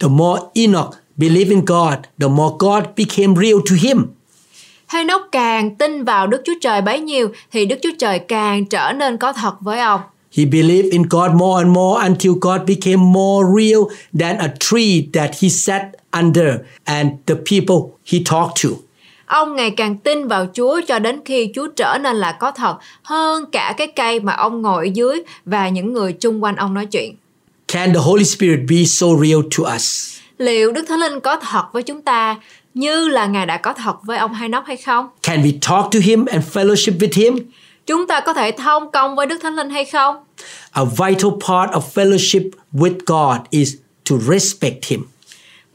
The 0.00 0.08
more 0.08 0.42
Enoch 0.54 0.94
believed 1.16 1.50
in 1.50 1.64
God, 1.64 1.94
the 2.20 2.28
more 2.28 2.54
God 2.58 2.84
became 2.96 3.34
real 3.36 3.58
to 3.70 3.76
him. 3.80 4.06
Henoch 4.88 5.22
càng 5.32 5.76
tin 5.76 6.04
vào 6.04 6.26
Đức 6.26 6.42
Chúa 6.44 6.52
Trời 6.60 6.82
bấy 6.82 7.00
nhiêu 7.00 7.28
thì 7.52 7.66
Đức 7.66 7.76
Chúa 7.82 7.92
Trời 7.98 8.18
càng 8.18 8.66
trở 8.66 8.92
nên 8.92 9.16
có 9.16 9.32
thật 9.32 9.54
với 9.60 9.80
ông. 9.80 10.00
He 10.36 10.44
believed 10.44 10.92
in 10.92 11.02
God 11.10 11.30
more 11.34 11.64
and 11.64 11.76
more 11.76 12.02
until 12.02 12.32
God 12.40 12.60
became 12.66 12.96
more 12.96 13.48
real 13.56 13.80
than 14.20 14.38
a 14.38 14.54
tree 14.60 15.02
that 15.12 15.30
he 15.42 15.48
sat 15.48 15.82
under 16.22 16.54
and 16.84 17.10
the 17.26 17.34
people 17.34 17.76
he 18.12 18.18
talked 18.30 18.62
to. 18.62 18.87
Ông 19.28 19.56
ngày 19.56 19.70
càng 19.70 19.96
tin 19.96 20.28
vào 20.28 20.46
Chúa 20.54 20.80
cho 20.88 20.98
đến 20.98 21.20
khi 21.24 21.50
Chúa 21.54 21.68
trở 21.76 21.98
nên 22.02 22.16
là 22.16 22.32
có 22.32 22.50
thật 22.50 22.76
hơn 23.02 23.44
cả 23.52 23.74
cái 23.76 23.86
cây 23.86 24.20
mà 24.20 24.32
ông 24.32 24.62
ngồi 24.62 24.86
ở 24.86 24.90
dưới 24.94 25.22
và 25.44 25.68
những 25.68 25.92
người 25.92 26.12
chung 26.12 26.44
quanh 26.44 26.56
ông 26.56 26.74
nói 26.74 26.86
chuyện. 26.86 27.16
Can 27.68 27.94
the 27.94 28.00
Holy 28.00 28.24
Spirit 28.24 28.60
be 28.70 28.84
so 28.84 29.06
real 29.22 29.40
to 29.58 29.74
us? 29.74 30.16
Liệu 30.38 30.72
Đức 30.72 30.84
Thánh 30.88 31.00
Linh 31.00 31.20
có 31.20 31.36
thật 31.36 31.64
với 31.72 31.82
chúng 31.82 32.02
ta 32.02 32.36
như 32.74 33.08
là 33.08 33.26
Ngài 33.26 33.46
đã 33.46 33.56
có 33.56 33.72
thật 33.72 33.94
với 34.02 34.18
ông 34.18 34.34
Henoch 34.34 34.66
hay 34.66 34.76
không? 34.76 35.08
Can 35.22 35.42
we 35.42 35.52
talk 35.52 35.92
to 35.92 35.98
him 36.02 36.24
and 36.24 36.44
fellowship 36.56 36.98
with 36.98 37.22
him? 37.22 37.38
Chúng 37.86 38.06
ta 38.06 38.20
có 38.20 38.32
thể 38.32 38.50
thông 38.50 38.90
công 38.90 39.16
với 39.16 39.26
Đức 39.26 39.38
Thánh 39.42 39.56
Linh 39.56 39.70
hay 39.70 39.84
không? 39.84 40.16
A 40.70 40.84
vital 40.84 41.30
part 41.48 41.70
of 41.70 41.80
fellowship 41.94 42.50
with 42.72 42.98
God 43.06 43.36
is 43.50 43.74
to 44.10 44.16
respect 44.28 44.84
him. 44.86 45.00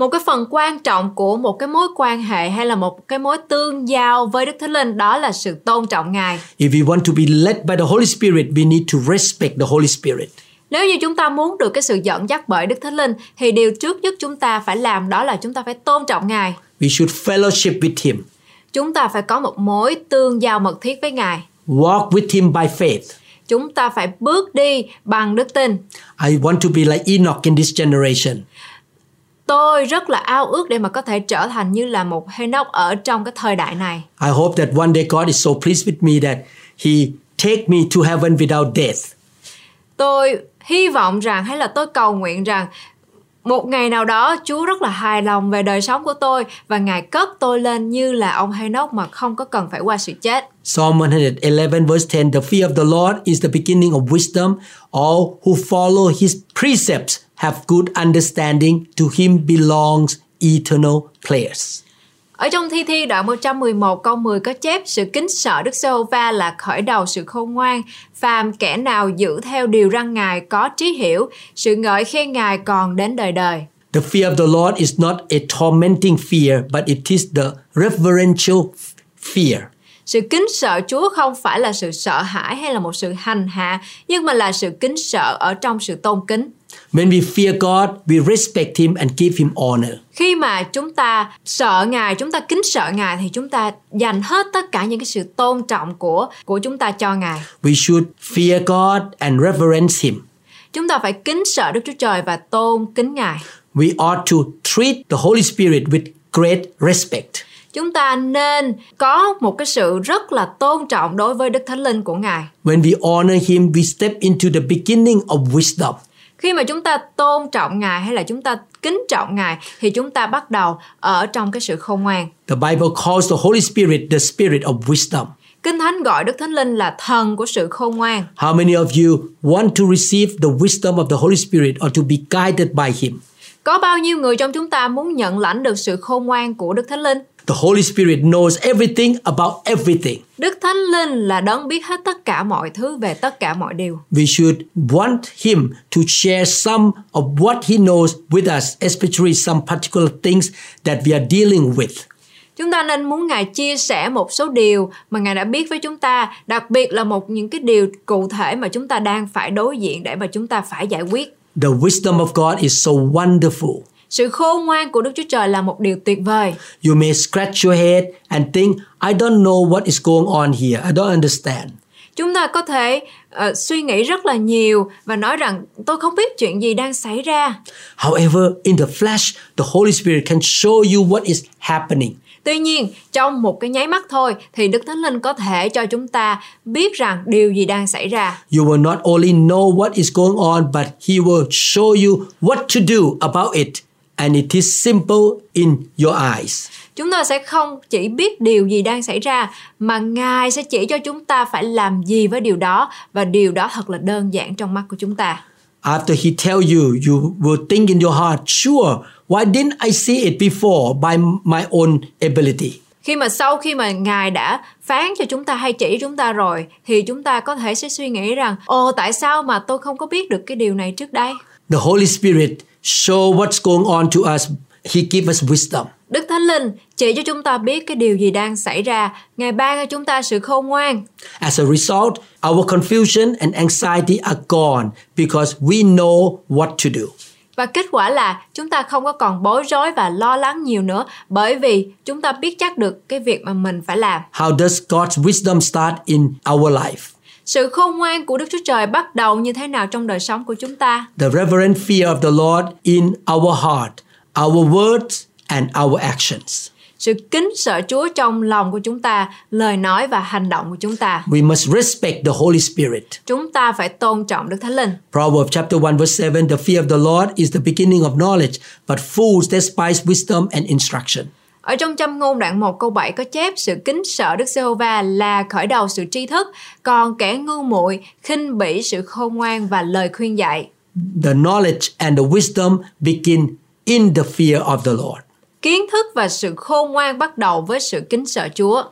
Một 0.04 0.10
cái 0.10 0.22
phần 0.26 0.46
quan 0.50 0.80
trọng 0.80 1.16
của 1.16 1.38
một 1.38 1.54
cái 1.60 1.68
mối 1.68 1.88
quan 1.96 2.24
hệ 2.24 2.50
hay 2.50 2.66
là 2.66 2.76
một 2.76 3.08
cái 3.08 3.20
mối 3.20 3.38
tương 3.50 3.90
giao 3.90 4.26
với 4.26 4.46
Đức 4.46 4.52
Thánh 4.60 4.72
Linh 4.72 4.98
đó 4.98 5.18
là 5.18 5.32
sự 5.32 5.56
tôn 5.66 5.88
trọng 5.88 6.12
Ngài. 6.12 6.40
If 6.60 6.70
we 6.70 6.86
want 6.86 7.00
to 7.00 7.14
be 7.18 7.24
led 7.28 7.56
by 7.66 7.76
the 7.78 7.84
Holy 7.84 8.06
Spirit, 8.06 8.46
we 8.46 8.68
need 8.68 8.82
to 8.94 9.00
respect 9.14 9.60
the 9.60 9.66
Holy 9.70 9.88
Spirit. 9.88 10.30
Nếu 10.70 10.86
như 10.86 10.98
chúng 11.02 11.16
ta 11.16 11.30
muốn 11.30 11.58
được 11.58 11.70
cái 11.70 11.82
sự 11.82 12.00
dẫn 12.04 12.30
dắt 12.30 12.50
bởi 12.50 12.66
Đức 12.66 12.76
Thánh 12.82 12.96
Linh 12.96 13.14
thì 13.38 13.52
điều 13.52 13.72
trước 13.82 14.02
nhất 14.02 14.14
chúng 14.20 14.36
ta 14.36 14.60
phải 14.60 14.78
làm 14.78 15.10
đó 15.10 15.24
là 15.24 15.36
chúng 15.36 15.54
ta 15.54 15.64
phải 15.66 15.74
tôn 15.74 16.04
trọng 16.08 16.28
Ngài. 16.28 16.54
We 16.80 16.88
should 16.90 17.14
fellowship 17.30 17.80
with 17.80 17.96
him, 18.02 18.24
Chúng 18.74 18.94
ta 18.94 19.08
phải 19.08 19.22
có 19.22 19.40
một 19.40 19.58
mối 19.58 19.96
tương 20.10 20.42
giao 20.42 20.60
mật 20.60 20.82
thiết 20.82 21.00
với 21.02 21.12
Ngài. 21.12 21.42
walk 21.68 22.10
with 22.10 22.28
him 22.32 22.54
by 22.54 22.66
faith. 22.78 23.02
Chúng 23.48 23.74
ta 23.74 23.90
phải 23.90 24.08
bước 24.20 24.56
đi 24.56 24.86
bằng 25.06 25.36
đức 25.36 25.54
tin. 25.54 25.78
I 26.28 26.38
want 26.38 26.60
to 26.60 26.70
be 26.76 26.82
like 26.82 27.04
Enoch 27.06 27.40
in 27.44 27.56
this 27.56 27.80
generation. 27.80 28.42
Tôi 29.46 29.86
rất 29.86 30.10
là 30.10 30.18
ao 30.18 30.46
ước 30.46 30.70
để 30.70 30.80
mà 30.80 30.90
có 30.90 31.02
thể 31.02 31.20
trở 31.20 31.48
thành 31.48 31.72
như 31.72 31.86
là 31.86 32.04
một 32.04 32.30
Henoch 32.30 32.68
ở 32.68 32.96
trong 32.96 33.24
cái 33.24 33.32
thời 33.36 33.56
đại 33.56 33.76
này. 33.76 34.04
I 34.22 34.30
hope 34.30 34.66
that 34.66 34.76
one 34.78 34.92
day 34.96 35.06
God 35.10 35.28
is 35.28 35.46
so 35.46 35.52
pleased 35.62 35.88
with 35.88 35.98
me 36.02 36.30
that 36.30 36.38
he 36.86 36.92
take 37.38 37.64
me 37.68 37.78
to 37.96 38.02
heaven 38.02 38.36
without 38.36 38.74
death. 38.76 39.00
Tôi 39.98 40.38
hy 40.64 40.90
vọng 40.90 41.20
rằng 41.20 41.46
hay 41.46 41.58
là 41.58 41.68
tôi 41.68 41.88
cầu 41.88 42.14
nguyện 42.14 42.44
rằng 42.44 42.68
một 43.44 43.68
ngày 43.68 43.90
nào 43.90 44.06
đó, 44.06 44.36
Chúa 44.46 44.66
rất 44.66 44.82
là 44.82 44.90
hài 44.90 45.22
lòng 45.22 45.50
về 45.50 45.64
đời 45.64 45.82
sống 45.82 46.04
của 46.04 46.14
tôi 46.14 46.46
và 46.68 46.78
Ngài 46.78 47.02
cất 47.02 47.30
tôi 47.40 47.60
lên 47.60 47.90
như 47.90 48.12
là 48.12 48.36
ông 48.36 48.52
Henoch 48.52 48.94
mà 48.94 49.08
không 49.08 49.36
có 49.36 49.46
cần 49.46 49.68
phải 49.72 49.80
qua 49.80 49.98
sự 49.98 50.14
chết. 50.22 50.50
Psalm 50.64 50.98
111 50.98 51.94
verse 51.94 52.24
10 52.24 52.32
The 52.32 52.40
fear 52.40 52.68
of 52.70 52.76
the 52.76 52.84
Lord 52.84 53.18
is 53.24 53.44
the 53.44 53.50
beginning 53.50 53.92
of 53.92 54.06
wisdom. 54.06 54.56
All 54.92 55.40
who 55.44 55.56
follow 55.70 56.14
his 56.20 56.36
precepts 56.62 57.20
have 57.36 57.58
good 57.68 57.86
understanding. 58.06 58.86
To 58.98 59.06
him 59.18 59.46
belongs 59.48 60.16
eternal 60.40 60.96
place. 61.28 61.83
Ở 62.44 62.50
trong 62.50 62.70
thi 62.70 62.84
thiên 62.84 63.08
đoạn 63.08 63.26
111 63.26 64.04
câu 64.04 64.16
10 64.16 64.40
có 64.40 64.54
chép 64.54 64.82
sự 64.86 65.06
kính 65.14 65.30
sợ 65.30 65.62
Đức 65.62 65.76
Giê-hô-va 65.76 66.32
là 66.32 66.56
khởi 66.58 66.82
đầu 66.82 67.06
sự 67.06 67.24
khôn 67.26 67.54
ngoan. 67.54 67.82
Phàm 68.16 68.54
kẻ 68.54 68.78
nào 68.78 69.10
giữ 69.10 69.40
theo 69.42 69.68
điều 69.68 69.90
răn 69.90 70.14
Ngài 70.14 70.40
có 70.40 70.70
trí 70.78 70.94
hiểu, 70.94 71.30
sự 71.56 71.76
ngợi 71.76 72.04
khen 72.04 72.32
Ngài 72.32 72.58
còn 72.58 72.96
đến 72.96 73.16
đời 73.16 73.32
đời. 73.32 73.66
The 73.94 74.02
fear 74.12 74.32
of 74.32 74.36
the 74.36 74.46
Lord 74.48 74.78
is 74.78 75.00
not 75.00 75.16
a 75.30 75.38
tormenting 75.60 76.16
fear, 76.16 76.62
but 76.74 76.86
it 76.86 76.98
is 77.10 77.26
the 77.36 77.44
reverential 77.76 78.58
fear. 79.34 79.60
Sự 80.06 80.22
kính 80.30 80.46
sợ 80.54 80.82
Chúa 80.88 81.10
không 81.10 81.34
phải 81.36 81.60
là 81.60 81.74
sự 81.74 81.92
sợ 81.92 82.22
hãi 82.22 82.56
hay 82.56 82.74
là 82.74 82.80
một 82.80 82.96
sự 82.96 83.14
hành 83.18 83.48
hạ, 83.48 83.82
nhưng 84.08 84.26
mà 84.26 84.34
là 84.34 84.52
sự 84.52 84.72
kính 84.80 84.98
sợ 84.98 85.38
ở 85.40 85.54
trong 85.54 85.80
sự 85.80 85.96
tôn 85.96 86.20
kính. 86.28 86.50
When 86.94 87.10
we 87.10 87.22
fear 87.22 87.54
God, 87.60 87.90
we 88.08 88.26
respect 88.26 88.78
him 88.78 88.96
and 88.96 89.12
give 89.18 89.36
him 89.38 89.50
honor. 89.56 89.94
Khi 90.12 90.36
mà 90.36 90.64
chúng 90.64 90.94
ta 90.94 91.32
sợ 91.46 91.86
Ngài, 91.90 92.16
chúng 92.16 92.32
ta 92.32 92.40
kính 92.40 92.62
sợ 92.64 92.92
Ngài 92.94 93.18
thì 93.22 93.30
chúng 93.30 93.50
ta 93.50 93.72
dành 93.92 94.22
hết 94.22 94.48
tất 94.54 94.72
cả 94.72 94.86
những 94.86 95.00
cái 95.00 95.06
sự 95.06 95.24
tôn 95.24 95.64
trọng 95.68 95.96
của 95.96 96.28
của 96.46 96.60
chúng 96.60 96.78
ta 96.78 96.92
cho 96.92 97.16
Ngài. 97.16 97.42
We 97.64 97.74
should 97.74 98.08
fear 98.34 98.60
God 98.66 99.14
and 99.20 99.42
reverence 99.42 99.94
him. 100.02 100.22
Chúng 100.74 100.88
ta 100.88 101.00
phải 101.00 101.14
kính 101.14 101.44
sợ 101.46 101.72
Đức 101.72 101.82
Chúa 101.86 101.94
Trời 102.00 102.22
và 102.22 102.38
tôn 102.38 102.86
kính 102.96 103.14
Ngài. 103.14 103.38
We 103.76 103.90
ought 103.98 104.26
to 104.32 104.38
treat 104.64 104.96
the 105.10 105.18
Holy 105.20 105.42
Spirit 105.42 105.84
with 105.84 106.06
great 106.34 106.60
respect. 106.80 107.36
Chúng 107.74 107.94
ta 107.94 108.16
nên 108.16 108.74
có 108.98 109.34
một 109.40 109.56
cái 109.58 109.66
sự 109.66 110.00
rất 110.00 110.34
là 110.34 110.46
tôn 110.60 110.88
trọng 110.88 111.18
đối 111.18 111.34
với 111.34 111.50
Đức 111.50 111.64
Thánh 111.66 111.84
Linh 111.84 112.02
của 112.02 112.16
Ngài. 112.16 112.44
When 112.64 112.82
we 112.82 113.14
honor 113.14 113.50
him, 113.50 113.72
we 113.72 113.84
step 113.84 114.12
into 114.20 114.50
the 114.54 114.60
beginning 114.60 115.20
of 115.20 115.46
wisdom. 115.46 115.94
Khi 116.44 116.54
mà 116.54 116.64
chúng 116.64 116.84
ta 116.84 116.98
tôn 117.16 117.52
trọng 117.52 117.80
Ngài 117.80 118.02
hay 118.02 118.14
là 118.14 118.24
chúng 118.24 118.42
ta 118.42 118.58
kính 118.82 119.02
trọng 119.10 119.36
Ngài 119.36 119.58
thì 119.80 119.90
chúng 119.90 120.12
ta 120.12 120.28
bắt 120.28 120.52
đầu 120.52 120.78
ở 121.00 121.26
trong 121.26 121.52
cái 121.52 121.62
sự 121.62 121.76
khôn 121.76 122.04
ngoan. 122.04 122.28
The 122.48 122.56
Bible 122.56 122.88
calls 123.06 123.30
the 123.30 123.36
Holy 123.40 123.62
Spirit 123.62 124.02
the 124.12 124.20
spirit 124.20 124.62
of 124.62 124.80
wisdom. 124.80 125.26
Kinh 125.64 125.80
Thánh 125.80 126.04
gọi 126.04 126.24
Đức 126.24 126.36
Thánh 126.40 126.52
Linh 126.52 126.76
là 126.76 126.96
thần 127.00 127.36
của 127.36 127.46
sự 127.46 127.68
khôn 127.70 127.98
ngoan. 127.98 128.24
How 128.36 128.56
many 128.56 128.74
of 128.74 128.86
you 128.86 129.20
want 129.44 129.70
to 129.70 129.96
receive 129.96 130.34
the 130.42 130.50
wisdom 130.50 130.96
of 130.96 131.08
the 131.10 131.16
Holy 131.20 131.36
Spirit 131.36 131.76
or 131.86 131.98
to 131.98 132.02
be 132.10 132.16
guided 132.30 132.68
by 132.72 133.08
him? 133.08 133.20
Có 133.64 133.80
bao 133.80 133.98
nhiêu 133.98 134.18
người 134.18 134.36
trong 134.36 134.52
chúng 134.52 134.70
ta 134.70 134.88
muốn 134.88 135.16
nhận 135.16 135.40
lãnh 135.40 135.64
được 135.64 135.76
sự 135.76 135.96
khôn 135.96 136.26
ngoan 136.26 136.56
của 136.56 136.74
Đức 136.74 136.86
Thánh 136.90 137.00
Linh? 137.00 137.18
The 137.48 137.56
Holy 137.58 137.82
Spirit 137.82 138.20
knows 138.20 138.58
everything 138.62 139.16
about 139.24 139.54
everything. 139.66 140.22
Đức 140.38 140.58
Thánh 140.62 140.78
Linh 140.78 141.10
là 141.10 141.42
đấng 141.42 141.68
biết 141.68 141.86
hết 141.86 142.00
tất 142.06 142.26
cả 142.26 142.44
mọi 142.44 142.70
thứ 142.70 142.98
về 142.98 143.14
tất 143.14 143.40
cả 143.40 143.54
mọi 143.54 143.74
điều. 143.74 144.00
We 144.12 144.26
should 144.26 144.56
want 144.76 145.18
him 145.42 145.70
to 145.96 146.02
share 146.08 146.46
some 146.46 146.92
of 147.12 147.36
what 147.36 147.62
he 147.68 147.78
knows 147.78 148.08
with 148.30 148.58
us, 148.58 148.66
especially 148.80 149.34
some 149.34 149.60
particular 149.68 150.10
things 150.24 150.50
that 150.84 150.98
we 151.04 151.14
are 151.14 151.26
dealing 151.30 151.72
with. 151.72 152.06
Chúng 152.56 152.72
ta 152.72 152.84
nên 152.84 153.04
muốn 153.04 153.28
Ngài 153.28 153.46
chia 153.46 153.78
sẻ 153.78 154.10
một 154.10 154.32
số 154.32 154.50
điều 154.50 154.92
mà 155.12 155.20
Ngài 155.20 155.36
đã 155.36 155.44
biết 155.44 155.70
với 155.70 155.80
chúng 155.80 155.98
ta, 155.98 156.32
đặc 156.48 156.70
biệt 156.70 156.94
là 156.94 157.04
một 157.04 157.30
những 157.30 157.50
cái 157.50 157.62
điều 157.62 157.88
cụ 158.06 158.28
thể 158.28 158.56
mà 158.56 158.68
chúng 158.68 158.88
ta 158.88 159.00
đang 159.00 159.28
phải 159.34 159.52
đối 159.52 159.78
diện 159.78 160.04
để 160.04 160.16
mà 160.16 160.28
chúng 160.28 160.48
ta 160.48 160.62
phải 160.62 160.88
giải 160.88 161.02
quyết. 161.02 161.38
The 161.62 161.70
wisdom 161.70 162.26
of 162.26 162.28
God 162.34 162.60
is 162.60 162.86
so 162.86 162.92
wonderful. 162.92 163.82
Sự 164.14 164.30
khôn 164.30 164.66
ngoan 164.66 164.92
của 164.92 165.02
Đức 165.02 165.12
Chúa 165.16 165.24
Trời 165.30 165.48
là 165.48 165.62
một 165.62 165.80
điều 165.80 165.98
tuyệt 166.06 166.20
vời. 166.26 166.54
You 166.88 166.96
may 166.96 167.14
scratch 167.14 167.66
your 167.66 167.78
head 167.78 168.04
and 168.28 168.46
think, 168.54 168.78
I 169.08 169.14
don't 169.14 169.44
know 169.44 169.70
what 169.70 169.82
is 169.84 170.02
going 170.04 170.26
on 170.26 170.52
here. 170.52 170.82
I 170.86 170.92
don't 170.92 171.10
understand. 171.10 171.72
Chúng 172.16 172.34
ta 172.34 172.48
có 172.48 172.62
thể 172.62 173.02
ờ, 173.30 173.54
suy 173.54 173.82
nghĩ 173.82 174.04
rất 174.04 174.26
là 174.26 174.36
nhiều 174.36 174.90
và 175.06 175.16
nói 175.16 175.38
rằng 175.38 175.64
tôi 175.86 175.98
không 176.00 176.16
biết 176.16 176.38
chuyện 176.38 176.62
gì 176.62 176.74
đang 176.74 176.94
xảy 176.94 177.22
ra. 177.22 177.60
However, 177.98 178.54
in 178.64 178.78
the 178.78 178.86
flesh, 178.86 179.38
the 179.58 179.66
Holy 179.68 179.92
Spirit 179.92 180.24
can 180.26 180.40
show 180.40 180.96
you 180.96 181.06
what 181.06 181.22
is 181.24 181.44
happening. 181.58 182.14
Tuy 182.44 182.60
nhiên, 182.60 182.88
trong 183.12 183.42
một 183.42 183.60
cái 183.60 183.70
nháy 183.70 183.88
mắt 183.88 184.06
thôi 184.10 184.36
thì 184.54 184.68
Đức 184.68 184.84
Thánh 184.88 184.98
Linh 184.98 185.20
có 185.20 185.34
thể 185.34 185.70
cho 185.70 185.86
chúng 185.86 186.08
ta 186.08 186.42
biết 186.66 186.94
rằng 186.94 187.24
điều 187.26 187.52
gì 187.52 187.66
đang 187.66 187.88
xảy 187.88 188.08
ra. 188.08 188.44
You 188.58 188.66
will 188.66 188.82
not 188.82 189.00
only 189.04 189.32
know 189.32 189.76
what 189.76 189.90
is 189.94 190.10
going 190.14 190.38
on, 190.38 190.64
but 190.74 190.86
He 191.08 191.16
will 191.16 191.48
show 191.50 192.08
you 192.08 192.26
what 192.42 192.58
to 192.58 192.82
do 192.88 193.28
about 193.32 193.54
it. 193.54 193.70
And 194.16 194.36
it 194.36 194.46
is 194.52 194.84
simple 194.84 195.26
in 195.54 195.76
your 196.04 196.16
eyes. 196.38 196.68
chúng 196.96 197.12
ta 197.12 197.24
sẽ 197.24 197.44
không 197.44 197.80
chỉ 197.90 198.08
biết 198.10 198.42
điều 198.42 198.68
gì 198.68 198.82
đang 198.82 199.04
xảy 199.04 199.20
ra 199.20 199.52
mà 199.80 200.00
Ngài 200.00 200.52
sẽ 200.52 200.64
chỉ 200.64 200.86
cho 200.86 200.98
chúng 200.98 201.26
ta 201.26 201.46
phải 201.46 201.64
làm 201.64 202.04
gì 202.04 202.28
với 202.28 202.40
điều 202.40 202.56
đó 202.56 202.92
và 203.14 203.26
điều 203.26 203.52
đó 203.52 203.70
thật 203.74 203.90
là 203.90 203.98
đơn 203.98 204.34
giản 204.34 204.56
trong 204.56 204.74
mắt 204.74 204.84
của 204.90 204.96
chúng 205.00 205.16
ta. 205.16 205.42
After 205.84 206.16
he 206.24 206.32
tell 206.46 206.76
you, 206.76 206.96
you 207.08 207.36
will 207.40 207.66
think 207.70 207.90
in 207.90 208.00
your 208.00 208.16
heart, 208.16 208.42
sure, 208.48 208.90
why 209.28 209.46
didn't 209.46 209.76
I 209.86 209.92
see 209.92 210.18
it 210.18 210.42
before 210.42 210.94
by 211.00 211.24
my 211.44 211.62
own 211.70 212.00
ability? 212.22 212.80
Khi 213.02 213.16
mà 213.16 213.30
sau 213.30 213.58
khi 213.58 213.76
mà 213.76 213.92
Ngài 213.92 214.32
đã 214.32 214.62
phán 214.84 215.14
cho 215.18 215.26
chúng 215.26 215.44
ta 215.44 215.56
hay 215.56 215.74
chỉ 215.74 215.98
chúng 216.02 216.16
ta 216.16 216.34
rồi 216.34 216.68
thì 216.86 217.02
chúng 217.02 217.24
ta 217.24 217.40
có 217.40 217.56
thể 217.56 217.76
sẽ 217.76 217.90
suy 217.90 218.10
nghĩ 218.10 218.36
rằng 218.36 218.56
ồ 218.66 218.92
tại 218.92 219.14
sao 219.14 219.44
mà 219.44 219.60
tôi 219.68 219.78
không 219.78 219.98
có 219.98 220.06
biết 220.06 220.30
được 220.30 220.44
cái 220.46 220.56
điều 220.56 220.74
này 220.74 220.92
trước 220.92 221.14
đây? 221.14 221.34
The 221.70 221.78
Holy 221.82 222.06
Spirit 222.06 222.58
show 222.84 223.36
what's 223.36 223.60
going 223.64 223.86
on 223.86 224.10
to 224.12 224.34
us. 224.36 224.48
He 224.86 225.02
give 225.12 225.30
us 225.30 225.44
wisdom. 225.44 225.86
Đức 226.10 226.26
Thánh 226.30 226.42
Linh 226.42 226.72
chỉ 226.98 227.14
cho 227.14 227.22
chúng 227.26 227.44
ta 227.44 227.58
biết 227.58 227.88
cái 227.88 227.96
điều 227.96 228.16
gì 228.16 228.32
đang 228.32 228.56
xảy 228.56 228.82
ra. 228.82 229.14
Ngài 229.38 229.52
ban 229.52 229.78
cho 229.78 229.86
chúng 229.86 230.06
ta 230.06 230.22
sự 230.22 230.40
khôn 230.40 230.68
ngoan. 230.68 231.04
As 231.40 231.60
a 231.60 231.66
result, 231.66 232.14
our 232.50 232.66
confusion 232.66 233.36
and 233.40 233.56
anxiety 233.56 234.18
are 234.18 234.40
gone 234.50 234.86
because 235.18 235.56
we 235.60 235.96
know 235.96 236.38
what 236.50 236.68
to 236.68 236.90
do. 236.94 237.08
Và 237.56 237.66
kết 237.66 237.86
quả 237.92 238.10
là 238.10 238.42
chúng 238.54 238.70
ta 238.70 238.82
không 238.82 239.04
có 239.04 239.12
còn 239.12 239.44
bối 239.44 239.64
rối 239.64 239.92
và 239.92 240.10
lo 240.10 240.38
lắng 240.38 240.64
nhiều 240.64 240.82
nữa 240.82 241.06
bởi 241.30 241.56
vì 241.56 241.88
chúng 242.06 242.22
ta 242.22 242.32
biết 242.32 242.56
chắc 242.60 242.78
được 242.78 243.10
cái 243.10 243.20
việc 243.20 243.42
mà 243.44 243.54
mình 243.54 243.82
phải 243.86 243.98
làm. 243.98 244.22
How 244.34 244.58
does 244.58 244.82
God's 244.90 245.24
wisdom 245.24 245.60
start 245.60 245.96
in 246.06 246.34
our 246.54 246.74
life? 246.74 247.13
Sự 247.46 247.70
khôn 247.70 247.98
ngoan 247.98 248.26
của 248.26 248.38
Đức 248.38 248.46
Chúa 248.52 248.58
Trời 248.66 248.88
bắt 248.88 249.16
đầu 249.16 249.40
như 249.40 249.54
thế 249.54 249.68
nào 249.68 249.88
trong 249.88 250.08
đời 250.08 250.20
sống 250.20 250.46
của 250.46 250.54
chúng 250.54 250.76
ta? 250.76 251.08
The 251.20 251.30
reverent 251.30 251.78
fear 251.78 252.06
of 252.06 252.20
the 252.22 252.32
Lord 252.32 252.68
in 252.84 253.14
our 253.34 253.60
heart, 253.64 253.94
our 254.42 254.68
words, 254.68 255.26
and 255.48 255.68
our 255.84 256.02
actions. 256.02 256.70
Sự 257.00 257.14
kính 257.32 257.50
sợ 257.56 257.82
Chúa 257.88 258.08
trong 258.16 258.42
lòng 258.42 258.72
của 258.72 258.80
chúng 258.80 259.00
ta, 259.00 259.30
lời 259.52 259.78
nói 259.78 260.08
và 260.08 260.20
hành 260.20 260.50
động 260.50 260.70
của 260.70 260.76
chúng 260.80 260.96
ta. 260.96 261.24
We 261.28 261.48
must 261.48 261.70
respect 261.70 262.26
the 262.26 262.32
Holy 262.36 262.60
Spirit. 262.60 263.04
Chúng 263.26 263.52
ta 263.52 263.72
phải 263.78 263.90
tôn 263.90 264.26
trọng 264.26 264.50
Đức 264.50 264.58
Thánh 264.62 264.76
Linh. 264.76 264.90
Proverbs 265.12 265.52
chapter 265.52 265.82
1 265.82 265.92
verse 266.00 266.30
7 266.30 266.42
The 266.50 266.56
fear 266.56 266.82
of 266.82 266.90
the 266.90 266.98
Lord 266.98 267.30
is 267.36 267.54
the 267.54 267.60
beginning 267.60 268.02
of 268.02 268.16
knowledge, 268.18 268.60
but 268.88 269.00
fools 269.00 269.60
despise 269.60 270.04
wisdom 270.06 270.48
and 270.52 270.66
instruction. 270.66 271.26
Ở 271.64 271.76
trong 271.76 271.96
châm 271.96 272.20
ngôn 272.20 272.40
đoạn 272.40 272.60
1 272.60 272.80
câu 272.80 272.90
7 272.90 273.12
có 273.12 273.24
chép 273.24 273.54
sự 273.58 273.76
kính 273.86 274.02
sợ 274.06 274.36
Đức 274.36 274.46
Giê-hô-va 274.46 275.02
là 275.02 275.44
khởi 275.50 275.68
đầu 275.68 275.88
sự 275.88 276.04
tri 276.12 276.26
thức, 276.26 276.48
còn 276.84 277.18
kẻ 277.18 277.38
ngu 277.38 277.64
muội 277.64 278.00
khinh 278.24 278.58
bỉ 278.58 278.82
sự 278.82 279.02
khôn 279.02 279.36
ngoan 279.36 279.68
và 279.68 279.82
lời 279.82 280.10
khuyên 280.14 280.38
dạy. 280.38 280.70
The 281.24 281.34
knowledge 281.34 281.90
and 281.98 282.20
the 282.20 282.26
wisdom 282.26 282.78
begin 283.00 283.56
in 283.86 284.14
the 284.14 284.22
fear 284.22 284.64
of 284.64 284.78
the 284.78 284.92
Lord. 284.92 285.20
Kiến 285.62 285.82
thức 285.92 286.06
và 286.16 286.30
sự 286.30 286.54
khôn 286.58 286.92
ngoan 286.92 287.18
bắt 287.20 287.38
đầu 287.38 287.62
với 287.62 287.80
sự 287.80 288.02
kính 288.10 288.26
sợ 288.26 288.50
Chúa. 288.56 288.84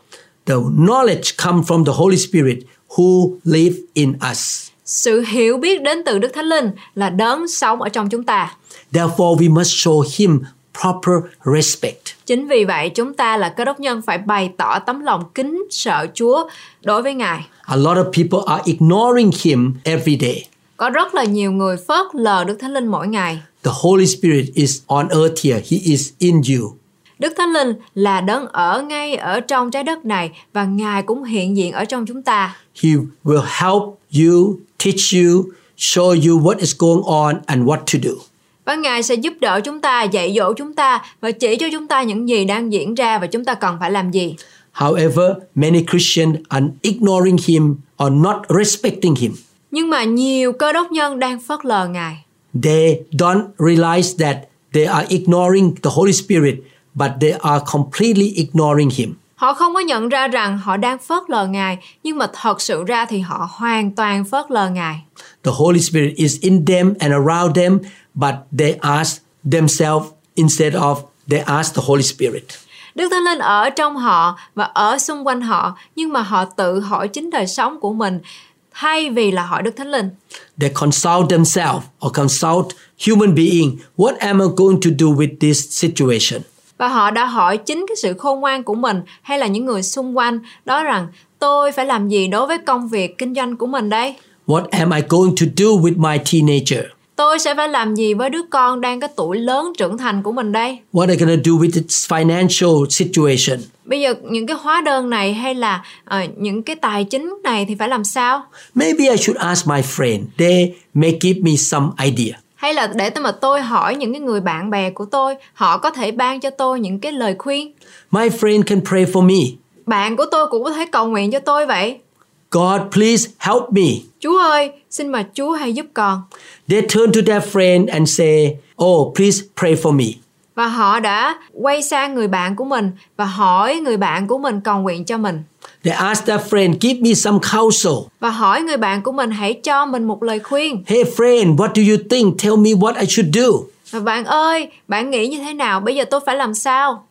The 0.46 0.56
knowledge 0.56 1.46
comes 1.46 1.68
from 1.68 1.86
the 1.86 1.94
Holy 1.96 2.18
Spirit 2.18 2.58
who 2.90 3.38
live 3.44 3.76
in 3.94 4.14
us. 4.32 4.68
Sự 4.86 5.24
hiểu 5.28 5.58
biết 5.58 5.82
đến 5.82 6.04
từ 6.06 6.20
Đức 6.20 6.32
Thánh 6.34 6.46
Linh 6.46 6.72
là 6.96 7.10
đấng 7.10 7.48
sống 7.48 7.82
ở 7.82 7.90
trong 7.90 8.10
chúng 8.10 8.24
ta. 8.24 8.56
Therefore, 8.94 9.38
we 9.38 9.54
must 9.54 9.88
show 9.88 10.04
him 10.18 10.40
proper 10.82 11.16
respect. 11.56 12.02
Chính 12.26 12.48
vì 12.48 12.66
vậy 12.66 12.90
chúng 12.90 13.14
ta 13.14 13.38
là 13.38 13.50
cơ 13.50 13.66
đốc 13.66 13.80
nhân 13.80 14.02
phải 14.02 14.18
bày 14.18 14.52
tỏ 14.58 14.80
tấm 14.80 15.00
lòng 15.00 15.24
kính 15.36 15.64
sợ 15.70 16.08
Chúa 16.14 16.50
đối 16.84 17.02
với 17.02 17.14
Ngài. 17.14 17.46
A 17.62 17.76
lot 17.76 17.98
of 17.98 18.04
people 18.04 18.40
are 18.56 18.64
ignoring 18.66 19.32
him 19.44 19.74
every 19.84 20.18
day. 20.22 20.48
Có 20.78 20.90
rất 20.90 21.16
là 21.16 21.24
nhiều 21.24 21.52
người 21.52 21.78
phớt 21.88 22.06
lờ 22.14 22.44
Đức 22.44 22.58
Thánh 22.60 22.74
Linh 22.74 22.88
mỗi 22.88 23.08
ngày. 23.08 23.42
The 23.64 23.72
Holy 23.74 24.06
Spirit 24.06 24.46
is 24.54 24.82
on 24.88 25.08
earth 25.10 25.46
here. 25.46 25.62
He 25.72 25.78
is 25.84 26.10
in 26.18 26.36
you. 26.36 26.74
Đức 27.20 27.34
Thánh 27.38 27.54
Linh 27.54 27.74
là 27.96 28.22
đấng 28.22 28.48
ở 28.48 28.82
ngay 28.82 29.16
ở 29.16 29.40
trong 29.40 29.72
trái 29.72 29.84
đất 29.84 30.06
này 30.06 30.32
và 30.54 30.66
Ngài 30.66 31.04
cũng 31.04 31.24
hiện 31.24 31.58
diện 31.58 31.72
ở 31.72 31.86
trong 31.86 32.06
chúng 32.06 32.22
ta. 32.22 32.56
He 32.84 32.90
will 33.24 33.46
help 33.46 33.84
you, 34.20 34.56
teach 34.84 35.14
you, 35.14 35.46
show 35.78 36.10
you 36.10 36.42
what 36.42 36.58
is 36.60 36.76
going 36.78 37.02
on 37.06 37.42
and 37.46 37.64
what 37.64 37.78
to 37.78 38.00
do. 38.04 38.12
Và 38.66 38.76
Ngài 38.76 39.03
sẽ 39.03 39.16
giúp 39.16 39.34
đỡ 39.39 39.62
chúng 39.64 39.82
ta, 39.82 40.03
dạy 40.03 40.34
dỗ 40.38 40.53
chúng 40.53 40.74
ta 40.74 41.01
và 41.22 41.32
chỉ 41.32 41.55
cho 41.55 41.68
chúng 41.72 41.88
ta 41.88 42.03
những 42.03 42.30
gì 42.30 42.45
đang 42.45 42.74
diễn 42.74 42.95
ra 42.95 43.20
và 43.20 43.28
chúng 43.28 43.45
ta 43.45 43.53
cần 43.53 43.78
phải 43.80 43.91
làm 43.91 44.12
gì. 44.12 44.36
However, 44.74 45.34
many 45.55 45.86
Christians 45.91 46.38
are 46.49 46.66
ignoring 46.82 47.38
him 47.45 47.76
or 48.03 48.12
not 48.12 48.36
respecting 48.49 49.16
him. 49.16 49.32
Nhưng 49.72 49.89
mà 49.89 50.03
nhiều 50.03 50.53
cơ 50.53 50.74
đốc 50.74 50.91
nhân 50.91 51.20
đang 51.20 51.39
phớt 51.39 51.66
lờ 51.66 51.88
Ngài. 51.88 52.24
They 52.64 52.99
don't 53.12 53.43
realize 53.57 54.26
that 54.26 54.38
they 54.74 54.86
are 54.86 55.05
ignoring 55.09 55.76
the 55.84 55.89
Holy 55.93 56.14
Spirit, 56.14 56.55
but 56.93 57.12
they 57.22 57.32
are 57.32 57.64
completely 57.72 58.34
ignoring 58.36 58.89
him. 58.89 59.14
Họ 59.36 59.53
không 59.53 59.74
có 59.74 59.80
nhận 59.80 60.09
ra 60.09 60.28
rằng 60.28 60.57
họ 60.57 60.78
đang 60.78 60.97
phớt 60.97 61.24
lờ 61.28 61.47
Ngài, 61.47 61.78
nhưng 62.03 62.18
mà 62.18 62.28
thật 62.41 62.62
sự 62.62 62.84
ra 62.84 63.05
thì 63.05 63.20
họ 63.20 63.49
hoàn 63.51 63.91
toàn 63.91 64.26
phớt 64.26 64.51
lờ 64.51 64.70
Ngài. 64.70 65.01
The 65.43 65.51
Holy 65.55 65.80
Spirit 65.80 66.16
is 66.16 66.39
in 66.41 66.66
them 66.66 66.93
and 66.99 67.14
around 67.14 67.55
them, 67.55 67.80
but 68.14 68.34
they 68.57 68.78
ask 68.82 69.22
themselves 69.51 70.07
instead 70.36 70.74
of 70.74 70.95
they 71.30 71.39
ask 71.39 71.76
the 71.76 71.82
Holy 71.86 72.03
Spirit. 72.03 72.43
Đức 72.95 73.09
Thánh 73.12 73.24
Linh 73.24 73.39
ở 73.39 73.70
trong 73.70 73.97
họ 73.97 74.39
và 74.55 74.64
ở 74.64 74.97
xung 74.97 75.28
quanh 75.28 75.41
họ, 75.41 75.78
nhưng 75.95 76.14
mà 76.14 76.22
họ 76.22 76.45
tự 76.45 76.80
hỏi 76.80 77.07
chính 77.07 77.30
đời 77.30 77.47
sống 77.47 77.80
của 77.80 77.93
mình 77.93 78.20
thay 78.74 79.09
vì 79.09 79.32
là 79.32 79.43
hỏi 79.43 79.62
Đức 79.62 79.72
Thánh 79.78 79.91
Linh. 79.91 80.09
They 80.59 80.70
consult 80.70 81.30
themselves 81.30 81.84
or 82.05 82.14
consult 82.14 82.68
human 83.07 83.36
being. 83.36 83.78
What 83.97 84.14
am 84.20 84.39
I 84.39 84.45
going 84.55 84.82
to 84.82 84.89
do 84.99 85.07
with 85.07 85.36
this 85.39 85.70
situation? 85.70 86.41
Và 86.78 86.88
họ 86.88 87.12
đã 87.12 87.26
hỏi 87.26 87.57
chính 87.57 87.86
cái 87.88 87.95
sự 87.95 88.14
khôn 88.14 88.39
ngoan 88.39 88.64
của 88.64 88.76
mình 88.76 89.01
hay 89.22 89.39
là 89.39 89.47
những 89.47 89.66
người 89.66 89.84
xung 89.84 90.18
quanh 90.18 90.39
đó 90.66 90.84
rằng 90.84 91.07
tôi 91.39 91.72
phải 91.72 91.86
làm 91.86 92.09
gì 92.09 92.28
đối 92.28 92.47
với 92.47 92.57
công 92.57 92.88
việc 92.88 93.18
kinh 93.18 93.36
doanh 93.36 93.57
của 93.57 93.68
mình 93.68 93.89
đây? 93.89 94.16
What 94.47 94.64
am 94.72 94.91
I 94.91 95.01
going 95.09 95.36
to 95.36 95.45
do 95.57 95.66
with 95.66 95.97
my 95.97 96.18
teenager? 96.32 96.86
Tôi 97.16 97.39
sẽ 97.39 97.55
phải 97.55 97.70
làm 97.70 97.95
gì 97.95 98.14
với 98.14 98.30
đứa 98.30 98.41
con 98.49 98.82
đang 98.82 98.99
cái 98.99 99.09
tuổi 99.16 99.38
lớn 99.38 99.74
trưởng 99.78 99.97
thành 99.97 100.24
của 100.24 100.32
mình 100.32 100.51
đây? 100.51 100.80
What 100.93 101.07
are 101.07 101.16
going 101.16 101.38
to 101.38 101.41
do 101.45 101.51
with 101.51 101.72
its 101.74 102.12
financial 102.12 102.86
situation? 102.89 103.59
Bây 103.86 104.01
giờ 104.01 104.14
những 104.24 104.47
cái 104.47 104.57
hóa 104.62 104.82
đơn 104.82 105.09
này 105.09 105.34
hay 105.34 105.55
là 105.55 105.84
ờ, 106.05 106.20
những 106.38 106.64
cái 106.64 106.76
tài 106.76 107.03
chính 107.03 107.36
này 107.43 107.66
thì 107.66 107.76
phải 107.76 107.89
làm 107.89 108.03
sao? 108.03 108.43
Maybe 108.76 109.09
I 109.09 109.18
should 109.18 109.41
ask 109.41 109.68
my 109.68 109.82
friend. 109.82 110.20
They 110.38 110.74
may 110.93 111.18
give 111.22 111.39
me 111.39 111.55
some 111.55 111.88
idea. 112.03 112.39
Hay 112.55 112.74
là 112.74 112.88
để 112.88 113.09
tôi 113.09 113.24
mà 113.24 113.32
tôi 113.32 113.62
hỏi 113.62 113.95
những 113.95 114.14
cái 114.14 114.22
người 114.22 114.41
bạn 114.41 114.70
bè 114.70 114.89
của 114.89 115.05
tôi, 115.05 115.36
họ 115.53 115.78
có 115.78 115.89
thể 115.89 116.12
ban 116.12 116.39
cho 116.39 116.49
tôi 116.49 116.80
những 116.80 116.99
cái 116.99 117.12
lời 117.12 117.36
khuyên. 117.39 117.72
My 118.12 118.30
friend 118.30 118.64
can 118.64 118.82
pray 118.89 119.05
for 119.05 119.22
me. 119.22 119.57
Bạn 119.86 120.18
của 120.18 120.26
tôi 120.32 120.47
cũng 120.47 120.64
có 120.64 120.72
thể 120.72 120.86
cầu 120.91 121.07
nguyện 121.07 121.32
cho 121.32 121.39
tôi 121.39 121.66
vậy. 121.66 121.99
God, 122.52 122.82
please 122.91 123.30
help 123.38 123.72
me. 123.72 123.88
Chúa 124.20 124.38
ơi, 124.38 124.72
xin 124.89 125.08
mà 125.08 125.26
Chúa 125.34 125.52
hãy 125.52 125.74
giúp 125.74 125.86
con. 125.93 126.22
They 126.70 126.82
turn 126.82 127.12
to 127.14 127.22
their 127.26 127.43
friend 127.56 127.88
and 127.91 128.18
say, 128.18 128.56
Oh, 128.84 129.16
please 129.16 129.43
pray 129.60 129.76
for 129.76 129.91
me. 129.91 130.06
Và 130.56 130.68
họ 130.68 130.99
đã 130.99 131.36
quay 131.54 131.84
sang 131.84 132.16
người 132.16 132.28
bạn 132.28 132.56
của 132.56 132.66
mình 132.66 132.91
và 133.18 133.26
hỏi 133.26 133.76
người 133.76 133.97
bạn 133.97 134.28
của 134.28 134.38
mình 134.38 134.62
cầu 134.62 134.80
nguyện 134.80 135.06
cho 135.06 135.18
mình. 135.18 135.43
They 135.84 135.93
ask 135.93 136.26
their 136.26 136.41
friend, 136.41 136.74
Give 136.82 136.99
me 136.99 137.14
some 137.14 137.39
counsel. 137.54 137.93
Và 138.20 138.30
hỏi 138.30 138.62
người 138.62 138.78
bạn 138.78 139.02
của 139.02 139.12
mình 139.12 139.32
hãy 139.32 139.54
cho 139.64 139.86
mình 139.86 140.04
một 140.04 140.24
lời 140.24 140.39
khuyên. 140.39 140.84
Hey, 140.88 141.04
friend, 141.04 141.56
what 141.56 141.70
do 141.76 141.91
you 141.91 141.97
think? 142.10 142.41
Tell 142.43 142.56
me 142.56 142.70
what 142.70 142.93
I 142.99 143.06
should 143.06 143.36
do. 143.36 143.47
Bạn 144.00 144.26
ơi, 144.26 144.68
bạn 144.88 145.10
nghĩ 145.10 145.28
như 145.28 145.38
thế 145.38 145.54
nào? 145.54 145.80
Bây 145.80 145.96
giờ 145.96 146.06
tôi 146.06 146.20
phải 146.26 146.36
làm 146.36 146.54
sao? 146.54 147.08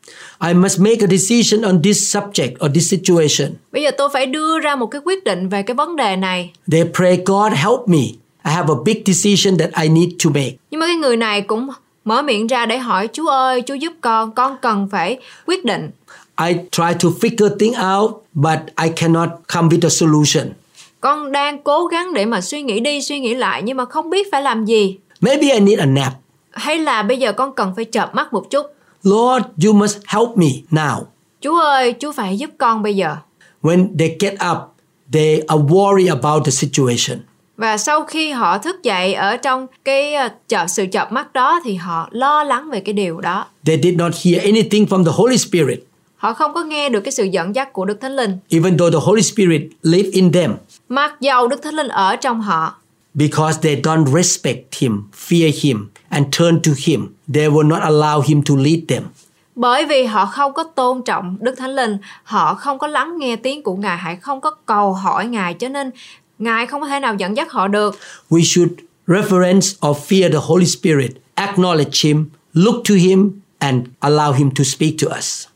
I 0.47 0.55
must 0.55 0.81
make 0.81 0.97
a 1.01 1.07
decision 1.07 1.63
on 1.63 1.83
this 1.83 2.17
subject 2.17 2.67
or 2.67 2.73
this 2.75 2.91
situation. 2.91 3.51
Bây 3.73 3.83
giờ 3.83 3.91
tôi 3.99 4.09
phải 4.13 4.27
đưa 4.27 4.59
ra 4.59 4.77
một 4.77 4.87
cái 4.87 5.01
quyết 5.05 5.25
định 5.25 5.49
về 5.49 5.63
cái 5.63 5.75
vấn 5.75 5.97
đề 5.97 6.17
này. 6.17 6.51
They 6.73 6.85
pray, 6.95 7.19
God, 7.27 7.53
help 7.53 7.81
me. 7.87 7.99
I 8.45 8.53
have 8.53 8.69
a 8.69 8.79
big 8.85 9.03
decision 9.07 9.59
that 9.59 9.71
I 9.83 9.89
need 9.89 10.09
to 10.25 10.31
make. 10.31 10.53
Nhưng 10.71 10.81
mà 10.81 10.87
cái 10.87 10.97
người 10.97 11.17
này 11.17 11.41
cũng 11.41 11.69
mở 12.05 12.23
miệng 12.23 12.47
ra 12.47 12.67
để 12.67 12.79
hỏi 12.79 13.09
Chúa 13.13 13.29
ơi, 13.29 13.63
Chúa 13.67 13.75
giúp 13.75 13.93
con, 14.01 14.33
con 14.33 14.57
cần 14.63 14.89
phải 14.93 15.19
quyết 15.47 15.65
định. 15.65 15.91
I 16.47 16.53
try 16.53 16.95
to 17.03 17.09
figure 17.21 17.57
things 17.59 17.79
out, 17.95 18.11
but 18.35 18.59
I 18.85 18.89
cannot 18.97 19.29
come 19.55 19.69
with 19.69 19.87
a 19.87 19.91
solution. 19.91 20.53
Con 21.01 21.33
đang 21.33 21.63
cố 21.63 21.87
gắng 21.87 22.15
để 22.15 22.27
mà 22.27 22.41
suy 22.41 22.63
nghĩ 22.63 22.81
đi, 22.81 23.03
suy 23.03 23.21
nghĩ 23.21 23.35
lại 23.35 23.63
nhưng 23.63 23.77
mà 23.77 23.85
không 23.85 24.11
biết 24.11 24.27
phải 24.33 24.43
làm 24.43 24.65
gì. 24.65 24.97
Maybe 25.21 25.53
I 25.53 25.61
need 25.61 25.79
a 25.79 25.87
nap. 25.87 26.13
Hay 26.53 26.79
là 26.79 27.03
bây 27.03 27.19
giờ 27.19 27.33
con 27.33 27.55
cần 27.55 27.73
phải 27.77 27.85
chợp 27.85 28.15
mắt 28.15 28.33
một 28.33 28.51
chút. 28.51 28.67
Lord, 29.03 29.45
you 29.67 29.73
must 29.75 29.99
help 30.07 30.29
me 30.37 30.47
now. 30.71 31.03
Chúa 31.41 31.61
ơi, 31.61 31.95
Chúa 32.01 32.13
phải 32.13 32.39
giúp 32.39 32.51
con 32.59 32.83
bây 32.83 32.97
giờ. 32.97 33.17
When 33.63 33.87
they 33.99 34.17
get 34.21 34.33
up, 34.53 34.59
they 35.13 35.41
are 35.49 35.63
worried 35.63 36.09
about 36.21 36.45
the 36.45 36.51
situation. 36.51 37.19
Và 37.57 37.77
sau 37.79 38.05
khi 38.05 38.31
họ 38.31 38.59
thức 38.59 38.83
dậy 38.83 39.15
ở 39.15 39.37
trong 39.37 39.67
cái 39.85 40.15
ờ, 40.15 40.29
chợp 40.49 40.67
sự 40.69 40.87
chợp 40.93 41.13
mắt 41.13 41.33
đó 41.33 41.61
thì 41.65 41.75
họ 41.75 42.09
lo 42.11 42.45
lắng 42.45 42.71
về 42.71 42.81
cái 42.81 42.93
điều 42.93 43.21
đó. 43.21 43.47
They 43.67 43.81
did 43.83 43.95
not 43.97 44.13
hear 44.25 44.43
anything 44.45 44.85
from 44.85 45.05
the 45.05 45.11
Holy 45.15 45.39
Spirit, 45.39 45.79
Họ 46.17 46.33
không 46.33 46.55
có 46.55 46.63
nghe 46.65 46.89
được 46.89 47.01
cái 47.01 47.13
sự 47.13 47.25
dẫn 47.25 47.55
dắt 47.55 47.73
của 47.73 47.85
Đức 47.85 48.01
Thánh 48.01 48.17
Linh. 48.17 48.39
even 48.49 48.79
though 48.79 48.93
the 48.93 48.99
Holy 49.03 49.23
Spirit 49.23 49.63
live 49.83 50.09
in 50.13 50.33
them, 50.33 50.55
Mặc 50.89 51.15
dầu 51.21 51.49
Đức 51.49 51.63
Thánh 51.63 51.75
Linh 51.75 51.89
ở 51.89 52.17
trong 52.17 52.41
họ, 52.41 52.75
because 53.15 53.59
they 53.63 53.77
don't 53.83 54.07
respect 54.17 54.75
Him, 54.79 55.03
fear 55.29 55.53
Him, 55.63 55.89
and 56.11 56.27
turn 56.39 56.61
to 56.63 56.73
Him. 56.87 57.09
They 57.35 57.49
will 57.49 57.69
not 57.69 57.81
allow 57.83 58.21
Him 58.21 58.43
to 58.43 58.55
lead 58.57 58.79
them. 58.89 59.03
bởi 59.55 59.87
vì 59.87 60.05
họ 60.05 60.27
không 60.27 60.53
có 60.53 60.65
tôn 60.65 61.03
trọng 61.03 61.37
Đức 61.41 61.55
Thánh 61.59 61.71
Linh, 61.71 61.99
họ 62.23 62.55
không 62.55 62.79
có 62.79 62.87
lắng 62.87 63.19
nghe 63.19 63.37
tiếng 63.37 63.63
của 63.63 63.77
Ngài, 63.77 63.99
họ 63.99 64.11
không 64.23 64.41
có 64.41 64.51
cầu 64.67 64.93
hỏi 64.93 65.27
Ngài 65.27 65.55
cho 65.55 65.69
nên 65.69 65.91
Ngài 66.39 66.67
không 66.67 66.81
có 66.81 66.89
thể 66.89 67.01
nào 67.01 67.15
dẫn 67.15 67.37
dắt 67.37 67.53
họ 67.53 67.69
được. 67.69 67.99
We 68.31 68.43
should 68.45 68.73
reverence 69.07 69.67
or 69.89 69.97
fear 70.09 70.33
the 70.33 70.39
Holy 70.43 70.67
Spirit, 70.67 71.11
acknowledge 71.37 72.09
Him, 72.09 72.31
look 72.55 72.77
to 72.89 72.95
Him, 72.95 73.31
and 73.59 73.87
allow 74.01 74.33
Him 74.33 74.51
to 74.51 74.65
speak 74.65 74.95
to 75.03 75.17
us. 75.19 75.47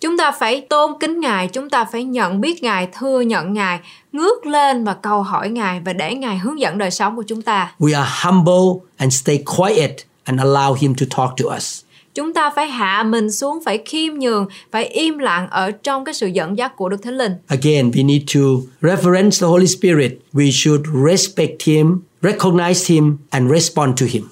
Chúng 0.00 0.16
ta 0.16 0.30
phải 0.30 0.60
tôn 0.60 0.92
kính 1.00 1.20
Ngài, 1.20 1.48
chúng 1.48 1.70
ta 1.70 1.84
phải 1.84 2.04
nhận 2.04 2.40
biết 2.40 2.62
Ngài, 2.62 2.88
thừa 2.98 3.20
nhận 3.20 3.52
Ngài, 3.52 3.80
ngước 4.12 4.46
lên 4.46 4.84
và 4.84 4.94
cầu 4.94 5.22
hỏi 5.22 5.48
Ngài 5.48 5.80
và 5.80 5.92
để 5.92 6.14
Ngài 6.14 6.38
hướng 6.38 6.60
dẫn 6.60 6.78
đời 6.78 6.90
sống 6.90 7.16
của 7.16 7.22
chúng 7.22 7.42
ta. 7.42 7.74
We 7.78 8.00
are 8.00 8.10
humble 8.22 8.88
and 8.96 9.14
stay 9.14 9.44
quiet 9.56 9.96
and 10.24 10.40
allow 10.40 10.74
Him 10.74 10.94
to 10.94 11.06
talk 11.16 11.30
to 11.36 11.56
us. 11.56 11.82
Chúng 12.14 12.34
ta 12.34 12.50
phải 12.56 12.66
hạ 12.66 13.02
mình 13.02 13.30
xuống, 13.30 13.58
phải 13.64 13.78
khiêm 13.84 14.14
nhường, 14.14 14.46
phải 14.72 14.84
im 14.84 15.18
lặng 15.18 15.48
ở 15.50 15.70
trong 15.70 16.04
cái 16.04 16.14
sự 16.14 16.26
dẫn 16.26 16.58
dắt 16.58 16.76
của 16.76 16.88
Đức 16.88 17.02
Thánh 17.02 17.18
Linh. 17.18 17.32
Again, 17.46 17.90
we 17.90 18.06
need 18.06 18.22
to 18.34 18.40
reverence 18.82 19.38
the 19.40 19.46
Holy 19.46 19.66
Spirit. 19.66 20.12
We 20.32 20.50
should 20.50 20.86
respect 21.10 21.62
Him, 21.62 22.00
recognize 22.22 22.94
Him, 22.94 23.16
and 23.30 23.52
respond 23.52 24.00
to 24.00 24.06
Him. 24.10 24.22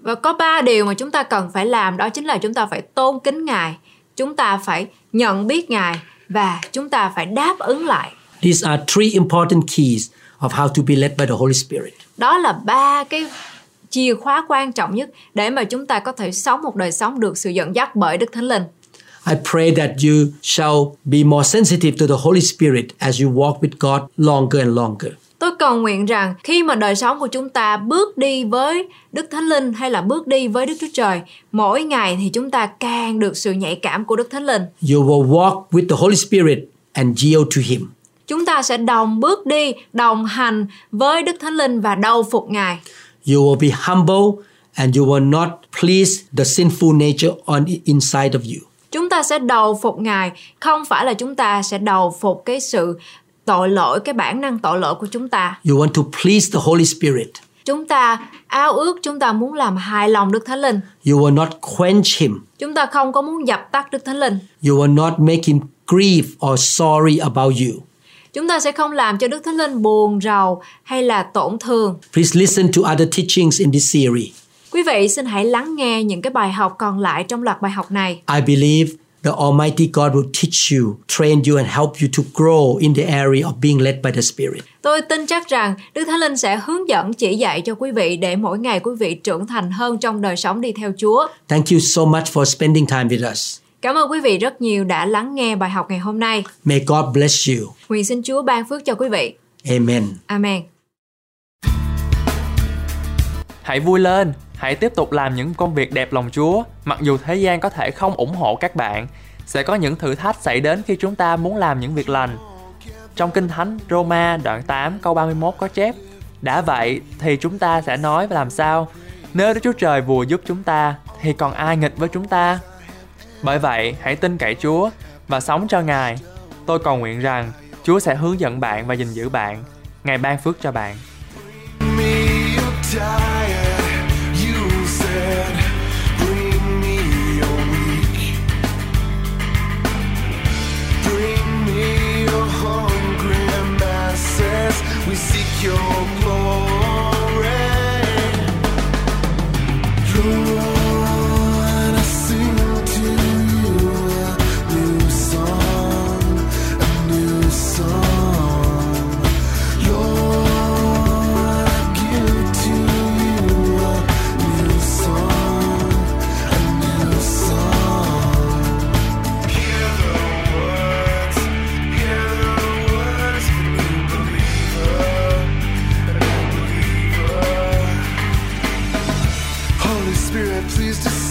Và 0.00 0.14
có 0.14 0.32
ba 0.32 0.60
điều 0.62 0.84
mà 0.84 0.94
chúng 0.94 1.10
ta 1.10 1.22
cần 1.22 1.50
phải 1.54 1.66
làm 1.66 1.96
đó 1.96 2.08
chính 2.08 2.24
là 2.24 2.38
chúng 2.38 2.54
ta 2.54 2.66
phải 2.66 2.82
tôn 2.82 3.18
kính 3.24 3.44
Ngài, 3.44 3.76
chúng 4.16 4.36
ta 4.36 4.60
phải 4.64 4.86
nhận 5.12 5.46
biết 5.46 5.70
Ngài 5.70 5.96
và 6.28 6.60
chúng 6.72 6.88
ta 6.88 7.12
phải 7.14 7.26
đáp 7.26 7.58
ứng 7.58 7.86
lại. 7.86 8.12
These 8.42 8.68
are 8.68 8.82
three 8.86 9.10
important 9.12 9.64
keys 9.76 10.10
of 10.40 10.48
how 10.48 10.68
to 10.68 10.82
be 10.86 10.94
led 10.96 11.12
by 11.18 11.26
the 11.26 11.34
Holy 11.38 11.54
Spirit. 11.54 11.94
Đó 12.16 12.38
là 12.38 12.52
ba 12.52 13.04
cái 13.04 13.26
chìa 13.90 14.14
khóa 14.14 14.44
quan 14.48 14.72
trọng 14.72 14.94
nhất 14.94 15.10
để 15.34 15.50
mà 15.50 15.64
chúng 15.64 15.86
ta 15.86 15.98
có 15.98 16.12
thể 16.12 16.32
sống 16.32 16.62
một 16.62 16.76
đời 16.76 16.92
sống 16.92 17.20
được 17.20 17.38
sự 17.38 17.50
dẫn 17.50 17.74
dắt 17.74 17.96
bởi 17.96 18.18
Đức 18.18 18.32
Thánh 18.32 18.44
Linh. 18.44 18.62
I 19.26 19.34
pray 19.50 19.74
that 19.76 19.90
you 20.04 20.32
shall 20.42 20.74
be 21.04 21.24
more 21.24 21.48
sensitive 21.48 21.96
to 21.98 22.06
the 22.06 22.22
Holy 22.22 22.40
Spirit 22.40 22.84
as 22.98 23.22
you 23.22 23.30
walk 23.30 23.60
with 23.60 23.70
God 23.78 24.02
longer 24.16 24.62
and 24.62 24.76
longer. 24.76 25.10
Tôi 25.38 25.50
cầu 25.58 25.76
nguyện 25.76 26.06
rằng 26.06 26.34
khi 26.44 26.62
mà 26.62 26.74
đời 26.74 26.96
sống 26.96 27.20
của 27.20 27.26
chúng 27.26 27.48
ta 27.48 27.76
bước 27.76 28.18
đi 28.18 28.44
với 28.44 28.88
Đức 29.12 29.26
Thánh 29.30 29.48
Linh 29.48 29.72
hay 29.72 29.90
là 29.90 30.00
bước 30.00 30.26
đi 30.26 30.48
với 30.48 30.66
Đức 30.66 30.74
Chúa 30.80 30.86
Trời, 30.92 31.20
mỗi 31.52 31.82
ngày 31.82 32.18
thì 32.20 32.28
chúng 32.28 32.50
ta 32.50 32.66
càng 32.66 33.18
được 33.18 33.36
sự 33.36 33.52
nhạy 33.52 33.74
cảm 33.74 34.04
của 34.04 34.16
Đức 34.16 34.30
Thánh 34.30 34.46
Linh. 34.46 34.62
You 34.62 35.02
will 35.04 35.28
walk 35.28 35.62
with 35.70 35.88
the 35.88 35.96
Holy 35.98 36.16
Spirit 36.16 36.58
and 36.92 37.24
yield 37.24 37.46
to 37.56 37.62
Him. 37.64 37.90
Chúng 38.26 38.44
ta 38.44 38.62
sẽ 38.62 38.76
đồng 38.76 39.20
bước 39.20 39.46
đi, 39.46 39.72
đồng 39.92 40.24
hành 40.24 40.66
với 40.92 41.22
Đức 41.22 41.36
Thánh 41.40 41.54
Linh 41.54 41.80
và 41.80 41.94
đầu 41.94 42.22
phục 42.22 42.50
Ngài. 42.50 42.78
You 43.28 43.36
will 43.36 43.58
be 43.60 43.68
humble 43.86 44.44
and 44.74 44.98
you 44.98 45.06
will 45.06 45.30
not 45.30 45.48
please 45.80 46.12
the 46.36 46.44
sinful 46.44 46.98
nature 46.98 47.34
on 47.44 47.64
inside 47.84 48.28
of 48.28 48.40
you. 48.40 48.68
Chúng 48.92 49.08
ta 49.08 49.22
sẽ 49.22 49.38
đầu 49.38 49.78
phục 49.82 49.98
Ngài, 49.98 50.30
không 50.60 50.84
phải 50.84 51.04
là 51.04 51.14
chúng 51.14 51.34
ta 51.34 51.62
sẽ 51.62 51.78
đầu 51.78 52.16
phục 52.20 52.42
cái 52.44 52.60
sự 52.60 52.98
tội 53.46 53.68
lỗi, 53.68 54.00
cái 54.00 54.12
bản 54.12 54.40
năng 54.40 54.58
tội 54.58 54.78
lỗi 54.78 54.94
của 54.94 55.06
chúng 55.10 55.28
ta. 55.28 55.58
You 55.70 55.76
want 55.76 55.88
to 55.88 56.02
please 56.22 56.48
the 56.52 56.58
Holy 56.62 56.84
Spirit. 56.84 57.30
Chúng 57.64 57.86
ta 57.86 58.26
ao 58.46 58.72
ước, 58.72 58.98
chúng 59.02 59.18
ta 59.18 59.32
muốn 59.32 59.54
làm 59.54 59.76
hài 59.76 60.08
lòng 60.08 60.32
Đức 60.32 60.46
Thánh 60.46 60.60
Linh. 60.60 60.80
You 61.06 61.18
will 61.18 61.34
not 61.34 61.48
quench 61.76 62.06
Him. 62.18 62.40
Chúng 62.58 62.74
ta 62.74 62.86
không 62.86 63.12
có 63.12 63.22
muốn 63.22 63.48
dập 63.48 63.68
tắt 63.72 63.90
Đức 63.90 64.04
Thánh 64.04 64.16
Linh. 64.16 64.38
You 64.68 64.76
will 64.76 64.94
not 64.94 65.12
make 65.18 65.42
Him 65.46 65.60
grieve 65.86 66.28
or 66.46 66.60
sorry 66.60 67.18
about 67.18 67.54
you. 67.54 67.82
Chúng 68.32 68.48
ta 68.48 68.60
sẽ 68.60 68.72
không 68.72 68.92
làm 68.92 69.18
cho 69.18 69.28
Đức 69.28 69.44
Thánh 69.44 69.56
Linh 69.56 69.82
buồn 69.82 70.20
rầu 70.20 70.62
hay 70.82 71.02
là 71.02 71.22
tổn 71.22 71.58
thương. 71.58 71.98
Please 72.12 72.40
listen 72.40 72.72
to 72.72 72.92
other 72.92 73.08
teachings 73.16 73.60
in 73.60 73.72
this 73.72 73.92
series. 73.92 74.28
Quý 74.70 74.82
vị 74.82 75.08
xin 75.08 75.26
hãy 75.26 75.44
lắng 75.44 75.74
nghe 75.76 76.04
những 76.04 76.22
cái 76.22 76.30
bài 76.30 76.52
học 76.52 76.74
còn 76.78 76.98
lại 76.98 77.24
trong 77.28 77.42
loạt 77.42 77.62
bài 77.62 77.72
học 77.72 77.90
này. 77.90 78.22
I 78.34 78.40
believe 78.40 78.90
the 79.26 79.32
Almighty 79.32 79.90
God 79.92 80.14
will 80.14 80.30
teach 80.32 80.72
you, 80.72 80.96
train 81.08 81.42
you, 81.48 81.56
and 81.58 81.68
help 81.68 81.92
you 82.02 82.08
to 82.16 82.22
grow 82.34 82.78
in 82.80 82.94
the 82.94 83.02
area 83.02 83.46
of 83.46 83.52
being 83.60 83.80
led 83.80 83.94
by 84.02 84.10
the 84.12 84.22
Spirit. 84.22 84.62
Tôi 84.82 85.00
tin 85.02 85.26
chắc 85.26 85.48
rằng 85.48 85.74
Đức 85.94 86.04
Thánh 86.04 86.20
Linh 86.20 86.36
sẽ 86.36 86.60
hướng 86.64 86.88
dẫn 86.88 87.12
chỉ 87.12 87.36
dạy 87.36 87.60
cho 87.60 87.74
quý 87.74 87.90
vị 87.90 88.16
để 88.16 88.36
mỗi 88.36 88.58
ngày 88.58 88.80
quý 88.80 88.92
vị 88.98 89.14
trưởng 89.14 89.46
thành 89.46 89.70
hơn 89.70 89.98
trong 89.98 90.20
đời 90.20 90.36
sống 90.36 90.60
đi 90.60 90.72
theo 90.72 90.92
Chúa. 90.98 91.28
Thank 91.48 91.66
you 91.72 91.78
so 91.78 92.04
much 92.04 92.24
for 92.32 92.44
spending 92.44 92.86
time 92.86 93.04
with 93.04 93.30
us. 93.30 93.58
Cảm 93.82 93.94
ơn 93.94 94.10
quý 94.10 94.20
vị 94.20 94.38
rất 94.38 94.60
nhiều 94.60 94.84
đã 94.84 95.06
lắng 95.06 95.34
nghe 95.34 95.56
bài 95.56 95.70
học 95.70 95.86
ngày 95.88 95.98
hôm 95.98 96.18
nay. 96.18 96.44
May 96.64 96.84
God 96.86 97.04
bless 97.14 97.48
you. 97.48 97.72
Nguyện 97.88 98.04
xin 98.04 98.22
Chúa 98.22 98.42
ban 98.42 98.68
phước 98.68 98.84
cho 98.84 98.94
quý 98.94 99.08
vị. 99.08 99.34
Amen. 99.68 100.04
Amen. 100.26 100.62
Hãy 103.62 103.80
vui 103.80 104.00
lên, 104.00 104.32
hãy 104.56 104.74
tiếp 104.74 104.92
tục 104.96 105.12
làm 105.12 105.34
những 105.34 105.54
công 105.54 105.74
việc 105.74 105.92
đẹp 105.92 106.12
lòng 106.12 106.30
Chúa, 106.32 106.62
mặc 106.84 106.98
dù 107.02 107.18
thế 107.24 107.34
gian 107.34 107.60
có 107.60 107.70
thể 107.70 107.90
không 107.90 108.14
ủng 108.14 108.34
hộ 108.34 108.56
các 108.56 108.76
bạn. 108.76 109.06
Sẽ 109.46 109.62
có 109.62 109.74
những 109.74 109.96
thử 109.96 110.14
thách 110.14 110.36
xảy 110.36 110.60
đến 110.60 110.82
khi 110.86 110.96
chúng 111.00 111.14
ta 111.14 111.36
muốn 111.36 111.56
làm 111.56 111.80
những 111.80 111.94
việc 111.94 112.08
lành. 112.08 112.38
Trong 113.16 113.30
Kinh 113.30 113.48
Thánh 113.48 113.78
Roma 113.90 114.36
đoạn 114.36 114.62
8 114.62 114.98
câu 114.98 115.14
31 115.14 115.54
có 115.58 115.68
chép 115.68 115.94
Đã 116.42 116.60
vậy 116.60 117.00
thì 117.18 117.36
chúng 117.36 117.58
ta 117.58 117.82
sẽ 117.82 117.96
nói 117.96 118.26
và 118.26 118.34
làm 118.34 118.50
sao? 118.50 118.88
Nếu 119.34 119.54
Đức 119.54 119.60
Chúa 119.62 119.72
Trời 119.72 120.00
vừa 120.00 120.22
giúp 120.22 120.40
chúng 120.46 120.62
ta 120.62 120.94
thì 121.20 121.32
còn 121.32 121.52
ai 121.52 121.76
nghịch 121.76 121.96
với 121.96 122.08
chúng 122.08 122.28
ta? 122.28 122.58
Bởi 123.42 123.58
vậy, 123.58 123.96
hãy 124.00 124.16
tin 124.16 124.38
cậy 124.38 124.54
Chúa 124.54 124.90
và 125.28 125.40
sống 125.40 125.68
cho 125.68 125.80
Ngài. 125.80 126.16
Tôi 126.66 126.78
cầu 126.78 126.96
nguyện 126.96 127.20
rằng 127.20 127.52
Chúa 127.82 127.98
sẽ 127.98 128.14
hướng 128.14 128.40
dẫn 128.40 128.60
bạn 128.60 128.86
và 128.86 128.94
gìn 128.94 129.08
giữ 129.08 129.28
bạn. 129.28 129.64
Ngài 130.04 130.18
ban 130.18 130.38
phước 130.38 130.56
cho 130.60 130.72
bạn. 130.72 130.96
me 131.80 133.75
hungry 144.16 144.26
masses. 144.40 144.82
We 145.08 145.14
seek 145.14 145.62
your 145.62 145.76
glory. 146.20 146.66
Lord, 150.14 150.55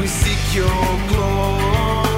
We 0.00 0.06
seek 0.06 0.54
your 0.54 0.66
glory. 1.08 2.09